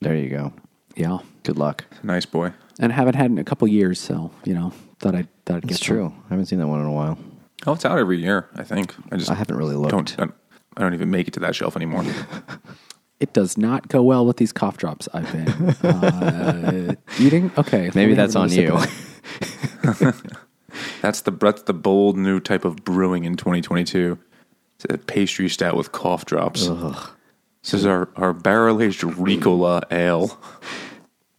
There 0.00 0.16
you 0.16 0.28
go. 0.28 0.52
Yeah. 0.96 1.18
Good 1.44 1.58
luck. 1.58 1.84
Nice 2.02 2.26
boy. 2.26 2.52
and 2.78 2.92
haven't 2.92 3.14
had 3.14 3.26
it 3.26 3.32
in 3.32 3.38
a 3.38 3.44
couple 3.44 3.66
years, 3.68 3.98
so 4.00 4.30
you 4.44 4.54
know 4.54 4.72
thought 5.00 5.14
I'd 5.14 5.28
thought 5.44 5.56
I'd 5.58 5.62
get 5.62 5.72
It's 5.72 5.86
some. 5.86 5.96
true. 5.96 6.14
I 6.26 6.28
haven't 6.30 6.46
seen 6.46 6.58
that 6.60 6.66
one 6.68 6.80
in 6.80 6.86
a 6.86 6.92
while. 6.92 7.18
Oh, 7.66 7.72
it's 7.74 7.84
out 7.84 7.98
every 7.98 8.18
year. 8.20 8.48
I 8.54 8.62
think. 8.64 8.94
I 9.12 9.16
just 9.16 9.30
I 9.30 9.34
haven't 9.34 9.56
really 9.56 9.74
looked. 9.76 9.90
Don't, 9.90 10.12
I 10.14 10.16
don't- 10.24 10.34
I 10.76 10.80
don't 10.80 10.94
even 10.94 11.10
make 11.10 11.28
it 11.28 11.34
to 11.34 11.40
that 11.40 11.54
shelf 11.54 11.76
anymore. 11.76 12.02
It 13.22 13.32
does 13.32 13.56
not 13.56 13.86
go 13.88 14.02
well 14.02 14.26
with 14.26 14.36
these 14.36 14.52
cough 14.52 14.76
drops 14.76 15.08
I've 15.14 15.32
been 15.32 15.48
uh, 15.88 16.94
eating. 17.20 17.52
Okay, 17.56 17.90
Maybe 17.94 18.14
that's 18.14 18.34
on 18.36 18.50
you. 18.50 18.74
of. 18.74 18.88
That's 21.02 21.20
the 21.22 21.30
that's 21.32 21.62
the 21.62 21.74
bold 21.74 22.16
new 22.16 22.40
type 22.40 22.64
of 22.64 22.76
brewing 22.84 23.24
in 23.24 23.36
2022. 23.36 24.18
It's 24.76 24.86
a 24.88 24.96
pastry 24.98 25.48
stout 25.48 25.76
with 25.76 25.92
cough 25.92 26.24
drops. 26.24 26.66
This 27.62 27.74
is 27.74 27.84
our, 27.86 28.08
our 28.16 28.32
barrel 28.32 28.80
aged 28.82 29.02
Ricola 29.02 29.82
ale. 29.92 30.38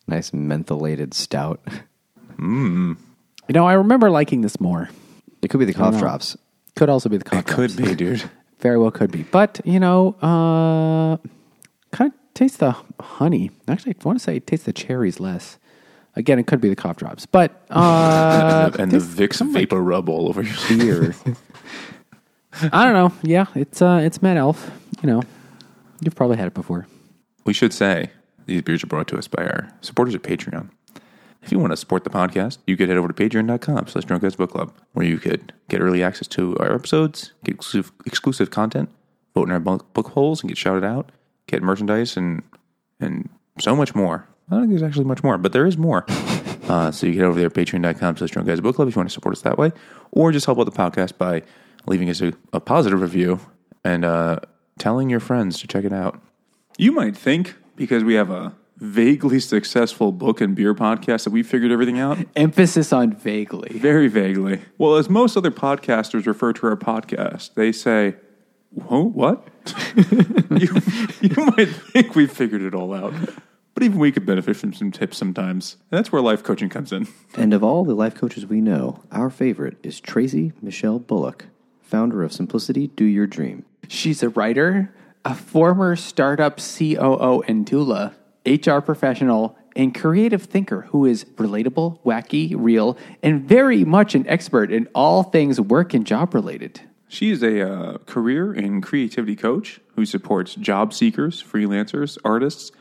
nice 0.07 0.31
mentholated 0.31 1.13
stout. 1.13 1.61
You 2.39 2.95
know, 3.49 3.65
I 3.67 3.73
remember 3.73 4.09
liking 4.09 4.41
this 4.41 4.59
more. 4.59 4.89
It 5.41 5.49
could 5.49 5.59
be 5.59 5.65
the 5.65 5.73
cough 5.73 5.97
drops. 5.97 6.37
Could 6.75 6.89
also 6.89 7.09
be 7.09 7.17
the 7.17 7.23
cough 7.25 7.39
It 7.39 7.45
drops. 7.47 7.75
could 7.75 7.85
be, 7.85 7.95
dude. 7.95 8.23
Very 8.59 8.77
well 8.77 8.91
could 8.91 9.11
be. 9.11 9.23
But, 9.23 9.59
you 9.65 9.79
know, 9.79 10.13
uh, 10.21 11.17
kind 11.93 12.11
of 12.11 12.19
taste 12.33 12.59
the 12.59 12.75
honey. 12.99 13.51
Actually, 13.67 13.95
I 13.99 14.03
want 14.03 14.19
to 14.19 14.23
say 14.23 14.35
it 14.35 14.47
tastes 14.47 14.65
the 14.65 14.73
cherries 14.73 15.19
less. 15.19 15.57
Again, 16.15 16.37
it 16.37 16.45
could 16.45 16.61
be 16.61 16.69
the 16.69 16.75
cough 16.75 16.97
drops. 16.97 17.25
But 17.25 17.65
uh, 17.69 18.71
and 18.79 18.91
the 18.91 18.97
Vicks 18.97 19.39
of 19.39 19.47
like 19.47 19.53
vapor 19.61 19.81
rub 19.81 20.09
all 20.09 20.27
over 20.27 20.41
your 20.41 20.55
beer. 20.67 21.15
I 22.71 22.83
don't 22.83 22.93
know. 22.93 23.11
Yeah, 23.23 23.45
it's 23.55 23.81
uh, 23.81 24.01
it's 24.03 24.21
Mad 24.21 24.37
Elf. 24.37 24.69
You 25.01 25.07
know, 25.07 25.23
you've 26.01 26.15
probably 26.15 26.37
had 26.37 26.47
it 26.47 26.53
before. 26.53 26.87
We 27.45 27.53
should 27.53 27.73
say 27.73 28.11
these 28.45 28.61
beers 28.61 28.83
are 28.83 28.87
brought 28.87 29.07
to 29.09 29.17
us 29.17 29.27
by 29.27 29.43
our 29.43 29.69
supporters 29.81 30.13
at 30.15 30.21
Patreon. 30.21 30.69
If 31.41 31.51
you 31.51 31.59
want 31.59 31.71
to 31.71 31.77
support 31.77 32.05
the 32.05 32.09
podcast, 32.09 32.59
you 32.67 32.77
could 32.77 32.87
head 32.87 32.97
over 32.97 33.09
to 33.09 33.13
patreon.com 33.13 33.87
slash 33.87 34.05
drunk 34.05 34.23
guys 34.23 34.35
book 34.35 34.51
club, 34.51 34.73
where 34.93 35.05
you 35.05 35.17
could 35.17 35.51
get 35.67 35.81
early 35.81 36.01
access 36.01 36.27
to 36.29 36.55
our 36.59 36.73
episodes, 36.73 37.33
get 37.43 37.55
exclusive, 37.55 37.91
exclusive 38.05 38.49
content, 38.49 38.89
vote 39.33 39.49
in 39.49 39.51
our 39.51 39.59
book, 39.59 39.93
book 39.93 40.11
polls 40.11 40.41
and 40.41 40.49
get 40.49 40.57
shouted 40.57 40.85
out, 40.85 41.11
get 41.47 41.61
merchandise 41.61 42.17
and 42.17 42.43
and 42.99 43.29
so 43.59 43.75
much 43.75 43.95
more. 43.95 44.27
I 44.49 44.55
don't 44.55 44.61
think 44.63 44.71
there's 44.71 44.83
actually 44.83 45.05
much 45.05 45.23
more, 45.23 45.37
but 45.37 45.53
there 45.53 45.65
is 45.65 45.77
more. 45.77 46.05
uh, 46.67 46.91
so 46.91 47.07
you 47.07 47.13
get 47.13 47.23
over 47.23 47.37
there 47.37 47.47
at 47.47 47.53
patreon.com 47.53 48.17
slash 48.17 48.31
drunk 48.31 48.47
guys 48.47 48.61
book 48.61 48.75
club 48.75 48.87
if 48.87 48.95
you 48.95 48.99
want 48.99 49.09
to 49.09 49.13
support 49.13 49.35
us 49.35 49.41
that 49.41 49.57
way, 49.57 49.71
or 50.11 50.31
just 50.31 50.45
help 50.45 50.59
out 50.59 50.65
the 50.65 50.71
podcast 50.71 51.17
by 51.17 51.41
leaving 51.85 52.09
us 52.09 52.21
a, 52.21 52.33
a 52.51 52.59
positive 52.59 53.01
review 53.01 53.39
and 53.83 54.05
uh, 54.05 54.39
telling 54.79 55.09
your 55.09 55.19
friends 55.19 55.59
to 55.59 55.67
check 55.67 55.83
it 55.85 55.93
out. 55.93 56.21
You 56.77 56.91
might 56.91 57.15
think 57.15 57.55
because 57.75 58.03
we 58.03 58.15
have 58.15 58.29
a 58.31 58.55
vaguely 58.77 59.39
successful 59.39 60.11
book 60.11 60.41
and 60.41 60.55
beer 60.55 60.73
podcast 60.73 61.23
that 61.23 61.29
we 61.29 61.43
figured 61.43 61.71
everything 61.71 61.99
out. 61.99 62.17
Emphasis 62.35 62.91
on 62.91 63.13
vaguely. 63.13 63.77
Very 63.77 64.07
vaguely. 64.07 64.61
Well, 64.77 64.95
as 64.95 65.09
most 65.09 65.37
other 65.37 65.51
podcasters 65.51 66.25
refer 66.25 66.53
to 66.53 66.67
our 66.67 66.75
podcast, 66.75 67.53
they 67.53 67.71
say, 67.71 68.15
Whoa, 68.75 69.03
what? 69.03 69.47
you, 69.95 70.81
you 71.21 71.45
might 71.45 71.69
think 71.69 72.15
we 72.15 72.25
figured 72.27 72.61
it 72.61 72.73
all 72.73 72.93
out. 72.93 73.13
But 73.73 73.83
even 73.83 73.99
we 73.99 74.11
could 74.11 74.25
benefit 74.25 74.55
from 74.55 74.73
some 74.73 74.91
tips 74.91 75.17
sometimes. 75.17 75.77
And 75.91 75.97
that's 75.97 76.11
where 76.11 76.21
life 76.21 76.43
coaching 76.43 76.69
comes 76.69 76.91
in. 76.91 77.07
And 77.35 77.53
of 77.53 77.63
all 77.63 77.83
the 77.83 77.95
life 77.95 78.15
coaches 78.15 78.45
we 78.45 78.61
know, 78.61 79.03
our 79.11 79.29
favorite 79.29 79.77
is 79.83 79.99
Tracy 79.99 80.53
Michelle 80.61 80.99
Bullock, 80.99 81.45
founder 81.81 82.23
of 82.23 82.33
Simplicity 82.33 82.87
Do 82.87 83.05
Your 83.05 83.27
Dream. 83.27 83.65
She's 83.87 84.21
a 84.23 84.29
writer, 84.29 84.93
a 85.25 85.35
former 85.35 85.95
startup 85.95 86.57
COO 86.57 87.43
and 87.47 87.65
doula, 87.65 88.13
HR 88.45 88.79
professional, 88.79 89.57
and 89.75 89.95
creative 89.95 90.43
thinker 90.43 90.81
who 90.89 91.05
is 91.05 91.25
relatable, 91.35 91.99
wacky, 92.03 92.53
real, 92.55 92.97
and 93.23 93.47
very 93.47 93.83
much 93.83 94.13
an 94.13 94.27
expert 94.27 94.71
in 94.71 94.87
all 94.93 95.23
things 95.23 95.59
work 95.59 95.93
and 95.93 96.05
job 96.05 96.33
related. 96.35 96.81
She 97.13 97.29
is 97.29 97.43
a 97.43 97.61
uh, 97.61 97.99
career 98.07 98.51
and 98.51 98.81
creativity 98.81 99.35
coach 99.35 99.79
who 99.95 100.03
supports 100.03 100.55
job 100.55 100.95
seekers, 100.95 101.43
freelancers, 101.43 102.17
artists, 102.25 102.71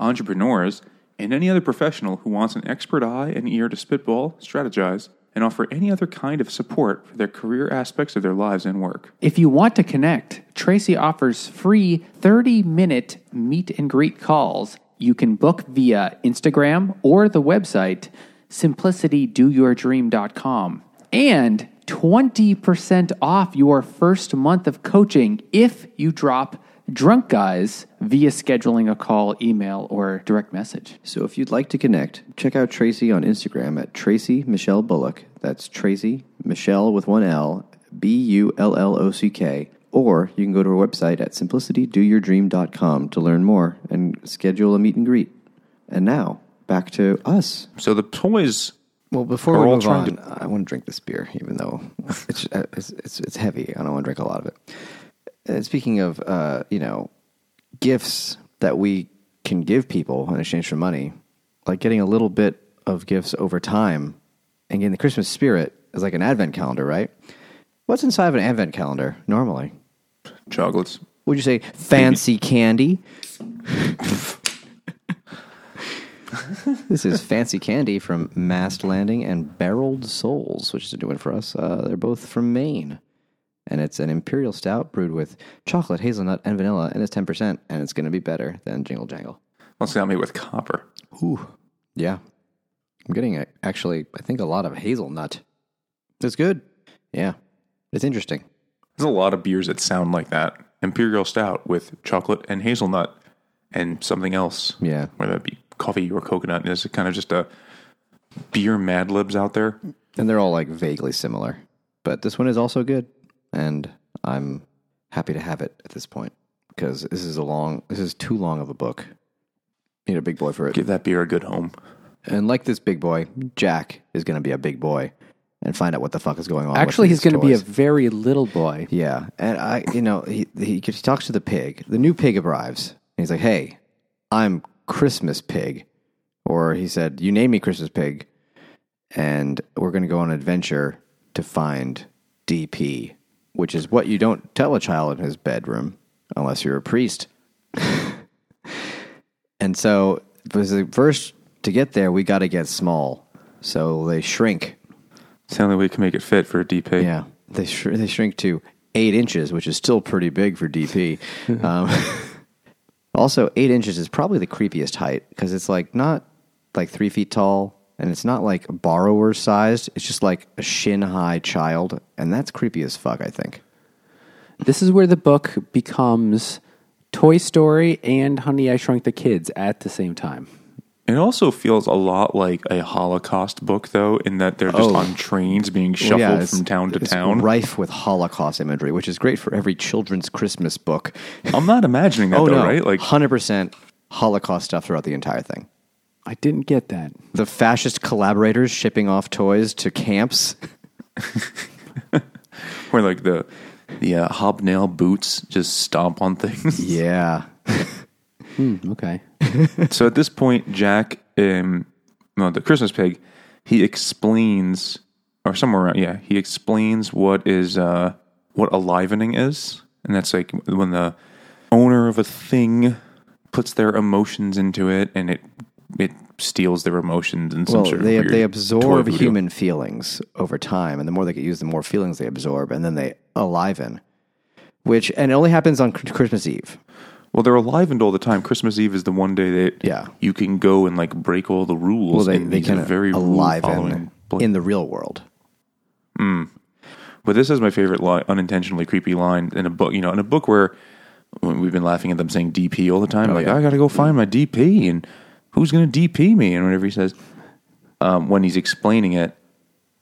entrepreneurs, 0.00 0.80
and 1.18 1.34
any 1.34 1.50
other 1.50 1.60
professional 1.60 2.16
who 2.16 2.30
wants 2.30 2.56
an 2.56 2.66
expert 2.66 3.02
eye 3.02 3.28
and 3.28 3.46
ear 3.46 3.68
to 3.68 3.76
spitball, 3.76 4.38
strategize, 4.40 5.10
and 5.34 5.44
offer 5.44 5.68
any 5.70 5.90
other 5.90 6.06
kind 6.06 6.40
of 6.40 6.50
support 6.50 7.06
for 7.06 7.18
their 7.18 7.28
career 7.28 7.68
aspects 7.68 8.16
of 8.16 8.22
their 8.22 8.32
lives 8.32 8.64
and 8.64 8.80
work. 8.80 9.12
If 9.20 9.38
you 9.38 9.50
want 9.50 9.76
to 9.76 9.82
connect, 9.82 10.40
Tracy 10.54 10.96
offers 10.96 11.46
free 11.46 11.98
30 11.98 12.62
minute 12.62 13.18
meet 13.34 13.78
and 13.78 13.90
greet 13.90 14.18
calls. 14.18 14.78
You 14.96 15.14
can 15.14 15.36
book 15.36 15.66
via 15.66 16.16
Instagram 16.24 16.96
or 17.02 17.28
the 17.28 17.42
website 17.42 18.08
simplicitydoyourdream.com 18.48 20.82
and 21.12 21.68
20% 21.86 23.12
off 23.20 23.54
your 23.56 23.82
first 23.82 24.34
month 24.34 24.66
of 24.66 24.82
coaching 24.82 25.40
if 25.52 25.86
you 25.96 26.12
drop 26.12 26.62
drunk 26.92 27.28
guys 27.28 27.86
via 28.00 28.30
scheduling 28.30 28.90
a 28.90 28.94
call, 28.94 29.34
email, 29.40 29.86
or 29.90 30.22
direct 30.24 30.52
message. 30.52 30.98
So 31.02 31.24
if 31.24 31.38
you'd 31.38 31.50
like 31.50 31.68
to 31.70 31.78
connect, 31.78 32.22
check 32.36 32.54
out 32.54 32.70
Tracy 32.70 33.10
on 33.10 33.22
Instagram 33.22 33.80
at 33.80 33.94
Tracy 33.94 34.44
Michelle 34.46 34.82
Bullock. 34.82 35.24
That's 35.40 35.68
Tracy 35.68 36.24
Michelle 36.42 36.92
with 36.92 37.06
one 37.06 37.22
L, 37.22 37.68
B 37.98 38.16
U 38.16 38.52
L 38.58 38.76
L 38.76 38.98
O 38.98 39.10
C 39.10 39.30
K. 39.30 39.70
Or 39.92 40.30
you 40.36 40.44
can 40.44 40.52
go 40.52 40.62
to 40.62 40.70
her 40.70 40.86
website 40.86 41.20
at 41.20 41.32
simplicitydoyourdream.com 41.32 43.08
to 43.10 43.20
learn 43.20 43.44
more 43.44 43.76
and 43.88 44.18
schedule 44.24 44.74
a 44.74 44.78
meet 44.78 44.96
and 44.96 45.06
greet. 45.06 45.30
And 45.88 46.04
now, 46.04 46.40
back 46.66 46.90
to 46.92 47.20
us. 47.24 47.68
So 47.76 47.94
the 47.94 48.02
toys 48.02 48.72
Well, 49.14 49.24
before 49.24 49.58
We're 49.58 49.66
we 49.66 49.72
move 49.74 49.84
trying 49.84 50.18
on, 50.18 50.38
I 50.40 50.46
want 50.46 50.66
to 50.66 50.68
drink 50.68 50.86
this 50.86 50.98
beer, 50.98 51.28
even 51.34 51.56
though 51.56 51.80
it's 52.28 52.46
uh, 52.50 52.66
it's, 52.72 52.90
it's 52.90 53.20
it's 53.20 53.36
heavy. 53.36 53.72
I 53.76 53.82
don't 53.82 53.92
want 53.92 54.04
to 54.04 54.12
drink 54.12 54.18
a 54.18 54.26
lot 54.26 54.40
of 54.40 54.46
it. 54.46 54.56
And 55.46 55.64
speaking 55.64 56.00
of, 56.00 56.20
uh, 56.20 56.64
you 56.68 56.80
know, 56.80 57.10
gifts 57.80 58.36
that 58.58 58.76
we 58.76 59.08
can 59.44 59.60
give 59.62 59.88
people 59.88 60.32
in 60.34 60.40
exchange 60.40 60.66
for 60.66 60.76
money, 60.76 61.12
like 61.66 61.78
getting 61.78 62.00
a 62.00 62.06
little 62.06 62.28
bit 62.28 62.60
of 62.86 63.06
gifts 63.06 63.34
over 63.38 63.60
time 63.60 64.16
and 64.68 64.80
getting 64.80 64.90
the 64.90 64.98
Christmas 64.98 65.28
spirit 65.28 65.72
is 65.92 66.02
like 66.02 66.14
an 66.14 66.22
advent 66.22 66.54
calendar, 66.54 66.84
right? 66.84 67.10
What's 67.86 68.02
inside 68.02 68.28
of 68.28 68.34
an 68.34 68.40
advent 68.40 68.72
calendar 68.72 69.16
normally? 69.26 69.72
chocolates. 70.50 70.98
Would 71.26 71.36
you 71.36 71.42
say 71.42 71.60
fancy 71.74 72.38
candy? 72.38 73.00
this 76.88 77.04
is 77.04 77.20
Fancy 77.22 77.58
Candy 77.58 77.98
from 77.98 78.30
Mast 78.34 78.84
Landing 78.84 79.24
and 79.24 79.56
Barreled 79.58 80.04
Souls, 80.04 80.72
which 80.72 80.84
is 80.84 80.92
a 80.92 80.96
new 80.96 81.08
one 81.08 81.18
for 81.18 81.32
us. 81.32 81.54
Uh, 81.54 81.82
they're 81.86 81.96
both 81.96 82.26
from 82.26 82.52
Maine. 82.52 82.98
And 83.66 83.80
it's 83.80 83.98
an 83.98 84.10
imperial 84.10 84.52
stout 84.52 84.92
brewed 84.92 85.12
with 85.12 85.36
chocolate, 85.64 86.00
hazelnut, 86.00 86.40
and 86.44 86.58
vanilla, 86.58 86.90
and 86.92 87.02
it's 87.02 87.14
10%, 87.14 87.58
and 87.68 87.82
it's 87.82 87.94
going 87.94 88.04
to 88.04 88.10
be 88.10 88.18
better 88.18 88.60
than 88.64 88.84
Jingle 88.84 89.06
Jangle. 89.06 89.40
Let's 89.80 89.94
got 89.94 90.06
me 90.06 90.16
with 90.16 90.34
copper. 90.34 90.84
Ooh. 91.22 91.48
Yeah. 91.94 92.18
I'm 93.08 93.14
getting, 93.14 93.38
a, 93.38 93.46
actually, 93.62 94.06
I 94.18 94.22
think 94.22 94.40
a 94.40 94.44
lot 94.44 94.66
of 94.66 94.76
hazelnut. 94.76 95.40
It's 96.22 96.36
good. 96.36 96.60
Yeah. 97.12 97.34
It's 97.92 98.04
interesting. 98.04 98.44
There's 98.96 99.08
a 99.08 99.12
lot 99.12 99.34
of 99.34 99.42
beers 99.42 99.66
that 99.68 99.80
sound 99.80 100.12
like 100.12 100.30
that. 100.30 100.58
Imperial 100.82 101.24
stout 101.24 101.66
with 101.66 102.02
chocolate 102.02 102.44
and 102.48 102.62
hazelnut 102.62 103.16
and 103.72 104.02
something 104.04 104.34
else. 104.34 104.74
Yeah. 104.80 105.06
Whether 105.16 105.34
that 105.34 105.42
be 105.42 105.58
coffee 105.78 106.10
or 106.10 106.20
coconut. 106.20 106.62
And 106.62 106.70
it's 106.70 106.86
kind 106.86 107.08
of 107.08 107.14
just 107.14 107.32
a 107.32 107.46
beer 108.52 108.78
mad 108.78 109.10
libs 109.10 109.36
out 109.36 109.54
there. 109.54 109.80
And 110.16 110.28
they're 110.28 110.38
all 110.38 110.52
like 110.52 110.68
vaguely 110.68 111.12
similar. 111.12 111.58
But 112.02 112.22
this 112.22 112.38
one 112.38 112.48
is 112.48 112.56
also 112.56 112.82
good. 112.82 113.06
And 113.52 113.90
I'm 114.22 114.62
happy 115.10 115.32
to 115.32 115.40
have 115.40 115.60
it 115.60 115.80
at 115.84 115.92
this 115.92 116.06
point 116.06 116.32
because 116.68 117.02
this 117.02 117.24
is 117.24 117.36
a 117.36 117.42
long, 117.42 117.82
this 117.88 117.98
is 117.98 118.14
too 118.14 118.36
long 118.36 118.60
of 118.60 118.68
a 118.68 118.74
book. 118.74 119.06
Need 120.06 120.16
a 120.16 120.22
big 120.22 120.38
boy 120.38 120.52
for 120.52 120.68
it. 120.68 120.74
Give 120.74 120.86
that 120.88 121.04
beer 121.04 121.22
a 121.22 121.26
good 121.26 121.44
home. 121.44 121.72
And 122.26 122.48
like 122.48 122.64
this 122.64 122.78
big 122.78 123.00
boy, 123.00 123.26
Jack 123.56 124.02
is 124.12 124.24
going 124.24 124.36
to 124.36 124.40
be 124.40 124.50
a 124.50 124.58
big 124.58 124.80
boy 124.80 125.12
and 125.64 125.76
find 125.76 125.94
out 125.94 126.00
what 126.00 126.12
the 126.12 126.20
fuck 126.20 126.38
is 126.38 126.46
going 126.46 126.66
on. 126.66 126.72
with 126.72 126.80
Actually, 126.80 127.08
he's 127.08 127.20
going 127.20 127.34
to 127.34 127.40
be 127.40 127.52
a 127.52 127.58
very 127.58 128.10
little 128.10 128.46
boy. 128.46 128.86
Yeah, 128.90 129.28
and 129.38 129.58
I, 129.58 129.84
you 129.92 130.02
know, 130.02 130.22
he, 130.22 130.46
he 130.58 130.74
he 130.74 130.80
talks 130.80 131.26
to 131.26 131.32
the 131.32 131.40
pig. 131.40 131.84
The 131.88 131.98
new 131.98 132.14
pig 132.14 132.36
arrives. 132.36 132.90
And 133.16 133.22
he's 133.22 133.30
like, 133.30 133.40
"Hey, 133.40 133.78
I'm 134.30 134.62
Christmas 134.86 135.40
pig," 135.40 135.86
or 136.44 136.74
he 136.74 136.88
said, 136.88 137.20
"You 137.20 137.32
name 137.32 137.50
me 137.52 137.60
Christmas 137.60 137.88
pig," 137.88 138.26
and 139.14 139.60
we're 139.76 139.90
going 139.90 140.02
to 140.02 140.08
go 140.08 140.18
on 140.20 140.30
an 140.30 140.34
adventure 140.38 140.98
to 141.34 141.42
find 141.42 142.06
DP, 142.46 143.14
which 143.54 143.74
is 143.74 143.90
what 143.90 144.06
you 144.06 144.18
don't 144.18 144.54
tell 144.54 144.74
a 144.74 144.80
child 144.80 145.18
in 145.18 145.24
his 145.24 145.36
bedroom 145.36 145.96
unless 146.36 146.64
you're 146.64 146.76
a 146.76 146.82
priest. 146.82 147.26
and 149.60 149.76
so, 149.76 150.22
first 150.92 151.34
to 151.62 151.72
get 151.72 151.92
there, 151.92 152.12
we 152.12 152.22
got 152.22 152.40
to 152.40 152.48
get 152.48 152.66
small. 152.68 153.26
So 153.60 154.06
they 154.06 154.20
shrink 154.20 154.76
It's 155.46 155.56
the 155.56 155.62
only 155.64 155.76
way 155.76 155.84
we 155.86 155.88
can 155.88 156.02
make 156.02 156.14
it 156.14 156.22
fit 156.22 156.46
for 156.46 156.60
a 156.60 156.64
DP. 156.64 157.02
yeah, 157.02 157.24
they 157.48 157.64
sh- 157.64 157.86
they 157.90 158.06
shrink 158.06 158.36
to 158.38 158.60
eight 158.94 159.14
inches, 159.14 159.52
which 159.52 159.66
is 159.66 159.76
still 159.76 160.00
pretty 160.02 160.28
big 160.28 160.58
for 160.58 160.68
DP. 160.68 161.18
um, 161.64 161.88
also, 163.14 163.50
eight 163.56 163.70
inches 163.70 163.98
is 163.98 164.08
probably 164.08 164.38
the 164.38 164.46
creepiest 164.46 164.96
height 164.96 165.28
because 165.28 165.52
it's 165.52 165.68
like 165.68 165.94
not 165.94 166.24
like 166.74 166.88
three 166.90 167.08
feet 167.08 167.30
tall, 167.30 167.80
and 167.98 168.10
it's 168.10 168.24
not 168.24 168.42
like 168.42 168.66
borrower 168.68 169.32
sized. 169.32 169.90
It's 169.94 170.06
just 170.06 170.22
like 170.22 170.48
a 170.58 170.62
shin 170.62 171.02
high 171.02 171.38
child, 171.38 172.00
and 172.18 172.32
that's 172.32 172.50
creepy 172.50 172.82
as 172.82 172.96
fuck. 172.96 173.20
I 173.20 173.28
think. 173.28 173.62
This 174.58 174.82
is 174.82 174.90
where 174.92 175.06
the 175.06 175.16
book 175.16 175.54
becomes 175.72 176.60
Toy 177.12 177.38
Story 177.38 178.00
and 178.02 178.40
Honey, 178.40 178.70
I 178.70 178.76
Shrunk 178.76 179.04
the 179.04 179.12
Kids 179.12 179.50
at 179.54 179.80
the 179.80 179.88
same 179.88 180.14
time. 180.14 180.48
It 181.06 181.16
also 181.16 181.50
feels 181.50 181.86
a 181.86 181.92
lot 181.92 182.34
like 182.34 182.62
a 182.70 182.82
Holocaust 182.82 183.64
book, 183.66 183.90
though, 183.90 184.16
in 184.24 184.38
that 184.38 184.56
they're 184.56 184.72
just 184.72 184.88
Oh. 184.90 184.96
on 184.96 185.14
trains 185.14 185.68
being 185.68 185.92
shuffled 185.92 186.20
Well, 186.20 186.38
yeah, 186.40 186.46
from 186.46 186.64
town 186.64 186.92
to 186.92 186.98
it's 186.98 187.10
town. 187.10 187.40
rife 187.42 187.76
with 187.76 187.90
Holocaust 187.90 188.58
imagery, 188.58 188.90
which 188.90 189.06
is 189.06 189.18
great 189.18 189.38
for 189.38 189.54
every 189.54 189.74
children's 189.74 190.30
Christmas 190.30 190.78
book. 190.78 191.12
I'm 191.52 191.66
not 191.66 191.84
imagining 191.84 192.30
that, 192.30 192.38
oh 192.40 192.46
though, 192.46 192.52
no, 192.62 192.64
right? 192.64 192.82
Like, 192.84 193.00
hundred 193.00 193.28
percent 193.28 193.76
Holocaust 194.12 194.64
stuff 194.64 194.86
throughout 194.86 195.04
the 195.04 195.12
entire 195.12 195.42
thing. 195.42 195.66
I 196.26 196.34
didn't 196.34 196.62
get 196.62 196.88
that. 196.88 197.12
the 197.34 197.44
fascist 197.44 198.00
collaborators 198.00 198.70
shipping 198.70 199.06
off 199.06 199.28
toys 199.28 199.74
to 199.74 199.90
camps. 199.90 200.56
where 202.90 203.02
like 203.02 203.22
the 203.24 203.44
the 204.00 204.14
uh, 204.16 204.28
hobnail 204.32 204.86
boots 204.88 205.42
just 205.42 205.76
stomp 205.80 206.22
on 206.22 206.36
things. 206.36 206.80
Yeah. 206.82 207.42
Hmm, 208.56 208.76
okay. 208.92 209.20
so 209.90 210.06
at 210.06 210.14
this 210.14 210.28
point, 210.28 210.70
Jack, 210.72 211.20
um, 211.38 211.86
no, 212.36 212.50
the 212.50 212.60
Christmas 212.60 212.92
pig, 212.92 213.20
he 213.64 213.82
explains, 213.82 214.98
or 215.44 215.54
somewhere 215.54 215.82
around, 215.82 215.96
yeah, 215.96 216.18
he 216.18 216.36
explains 216.36 217.12
what 217.12 217.46
is 217.46 217.78
uh, 217.78 218.14
what 218.52 218.70
alivening 218.70 219.36
is, 219.36 219.82
and 220.04 220.14
that's 220.14 220.34
like 220.34 220.50
when 220.66 220.90
the 220.90 221.14
owner 221.72 222.08
of 222.08 222.18
a 222.18 222.24
thing 222.24 222.96
puts 223.52 223.74
their 223.74 223.90
emotions 223.90 224.58
into 224.58 224.88
it, 224.88 225.10
and 225.14 225.30
it 225.30 225.40
it 225.98 226.12
steals 226.38 226.82
their 226.82 226.96
emotions 226.96 227.54
and 227.54 227.68
some 227.68 227.82
Well, 227.82 227.90
sort 227.90 228.00
of 228.00 228.06
they 228.06 228.20
they 228.20 228.42
absorb 228.42 229.08
human 229.08 229.48
feelings 229.48 230.20
over 230.36 230.58
time, 230.58 230.98
and 230.98 231.08
the 231.08 231.12
more 231.12 231.24
they 231.24 231.32
get 231.32 231.44
used, 231.44 231.60
the 231.60 231.66
more 231.66 231.82
feelings 231.82 232.18
they 232.18 232.26
absorb, 232.26 232.70
and 232.70 232.84
then 232.84 232.94
they 232.94 233.14
aliven. 233.36 234.00
Which 234.82 235.10
and 235.16 235.32
it 235.32 235.34
only 235.34 235.50
happens 235.50 235.80
on 235.80 235.92
Christmas 235.92 236.46
Eve. 236.46 236.78
Well, 237.34 237.42
they're 237.42 237.54
alivened 237.56 238.00
all 238.00 238.12
the 238.12 238.18
time. 238.20 238.40
Christmas 238.42 238.78
Eve 238.78 238.94
is 238.94 239.02
the 239.04 239.10
one 239.12 239.34
day 239.34 239.50
that 239.64 239.82
Yeah. 239.84 240.06
you 240.20 240.32
can 240.32 240.58
go 240.58 240.86
and 240.86 240.96
like 240.96 241.14
break 241.14 241.50
all 241.50 241.66
the 241.66 241.76
rules. 241.76 242.14
Well, 242.14 242.24
they 242.26 242.36
and 242.36 242.50
they 242.52 242.60
these 242.60 242.70
are 242.70 242.76
can 242.76 242.84
very 242.84 243.12
rule-following 243.12 244.10
in 244.40 244.52
the 244.52 244.60
real 244.60 244.86
world. 244.86 245.22
But 247.26 247.34
this 247.34 247.48
is 247.50 247.60
my 247.60 247.70
favorite 247.70 248.00
line, 248.00 248.22
unintentionally 248.28 248.84
creepy 248.84 249.14
line 249.14 249.50
in 249.56 249.64
a 249.66 249.70
book. 249.70 249.94
You 249.94 250.00
know, 250.02 250.12
in 250.12 250.18
a 250.18 250.22
book 250.24 250.46
where 250.46 250.76
when 251.40 251.60
we've 251.60 251.72
been 251.72 251.82
laughing 251.82 252.10
at 252.10 252.18
them 252.18 252.28
saying 252.28 252.52
DP 252.52 252.92
all 252.92 253.00
the 253.00 253.06
time. 253.06 253.32
like, 253.34 253.46
Oh, 253.46 253.50
yeah. 253.50 253.56
I 253.56 253.62
got 253.62 253.70
to 253.70 253.78
go 253.78 253.88
find 253.88 254.16
my 254.16 254.26
DP, 254.26 254.88
and 254.88 255.06
who's 255.52 255.72
going 255.72 255.90
to 255.90 256.00
DP 256.08 256.36
me? 256.36 256.54
And 256.54 256.64
whatever 256.66 256.84
he 256.84 256.90
says, 256.92 257.14
um, 258.00 258.28
when 258.28 258.42
he's 258.44 258.56
explaining 258.56 259.14
it, 259.14 259.34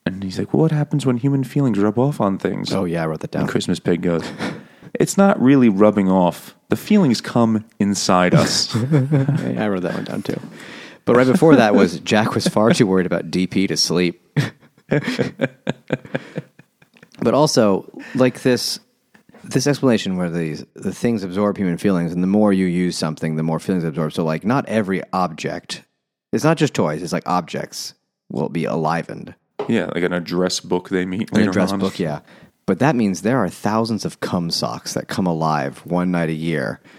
and 0.05 0.23
he's 0.25 0.37
like, 0.39 0.53
well, 0.53 0.63
"What 0.63 0.73
happens 0.73 1.07
when 1.07 1.17
human 1.17 1.45
feelings 1.45 1.79
rub 1.79 1.97
off 1.97 2.21
on 2.21 2.37
things?" 2.39 2.73
Oh 2.75 2.85
yeah, 2.85 3.05
I 3.05 3.07
wrote 3.07 3.21
that 3.21 3.31
down. 3.31 3.43
And 3.43 3.49
Christmas 3.51 3.79
Pig 3.79 4.03
goes, 4.03 4.25
"It's 4.95 5.17
not 5.17 5.41
really 5.41 5.69
rubbing 5.69 6.09
off. 6.11 6.55
The 6.69 6.77
feelings 6.77 7.21
come 7.21 7.65
inside 7.79 8.35
us." 8.35 8.75
I 8.77 9.69
wrote 9.69 9.83
that 9.83 9.95
one 9.95 10.05
down 10.05 10.23
too. 10.23 10.41
But 11.05 11.17
right 11.17 11.27
before 11.27 11.57
that 11.57 11.75
was 11.75 11.99
Jack 12.01 12.35
was 12.35 12.47
far 12.47 12.71
too 12.73 12.87
worried 12.87 13.07
about 13.07 13.31
DP 13.31 13.69
to 13.69 13.77
sleep. 13.77 14.21
but 17.21 17.35
also 17.35 17.91
like 18.15 18.43
this 18.43 18.79
this 19.45 19.67
explanation 19.67 20.17
where 20.17 20.31
these 20.31 20.65
the 20.75 20.93
things 20.93 21.25
absorb 21.25 21.57
human 21.57 21.77
feelings 21.77 22.13
and 22.13 22.23
the 22.23 22.29
more 22.29 22.53
you 22.53 22.67
use 22.67 22.97
something 22.97 23.37
the 23.37 23.43
more 23.43 23.59
feelings 23.59 23.85
absorb. 23.85 24.13
So 24.13 24.25
like 24.25 24.45
not 24.45 24.69
every 24.69 25.03
object 25.13 25.83
it's 26.33 26.45
not 26.45 26.57
just 26.57 26.73
toys, 26.75 27.03
it's 27.03 27.13
like 27.13 27.29
objects 27.29 27.95
will 28.31 28.49
be 28.49 28.65
alivened. 28.65 29.35
yeah, 29.69 29.87
like 29.95 30.03
an 30.03 30.13
address 30.15 30.61
book 30.61 30.89
they 30.89 31.05
meet 31.05 31.31
An 31.31 31.37
later 31.39 31.51
address 31.51 31.73
on. 31.73 31.79
book, 31.81 31.99
yeah. 31.99 32.21
But 32.67 32.79
that 32.79 32.95
means 32.97 33.23
there 33.23 33.39
are 33.39 33.49
thousands 33.49 34.05
of 34.05 34.21
cum 34.21 34.51
socks 34.51 34.95
that 34.95 35.09
come 35.09 35.27
alive 35.27 35.79
one 35.85 36.11
night 36.11 36.29
a 36.31 36.35
year. 36.35 36.81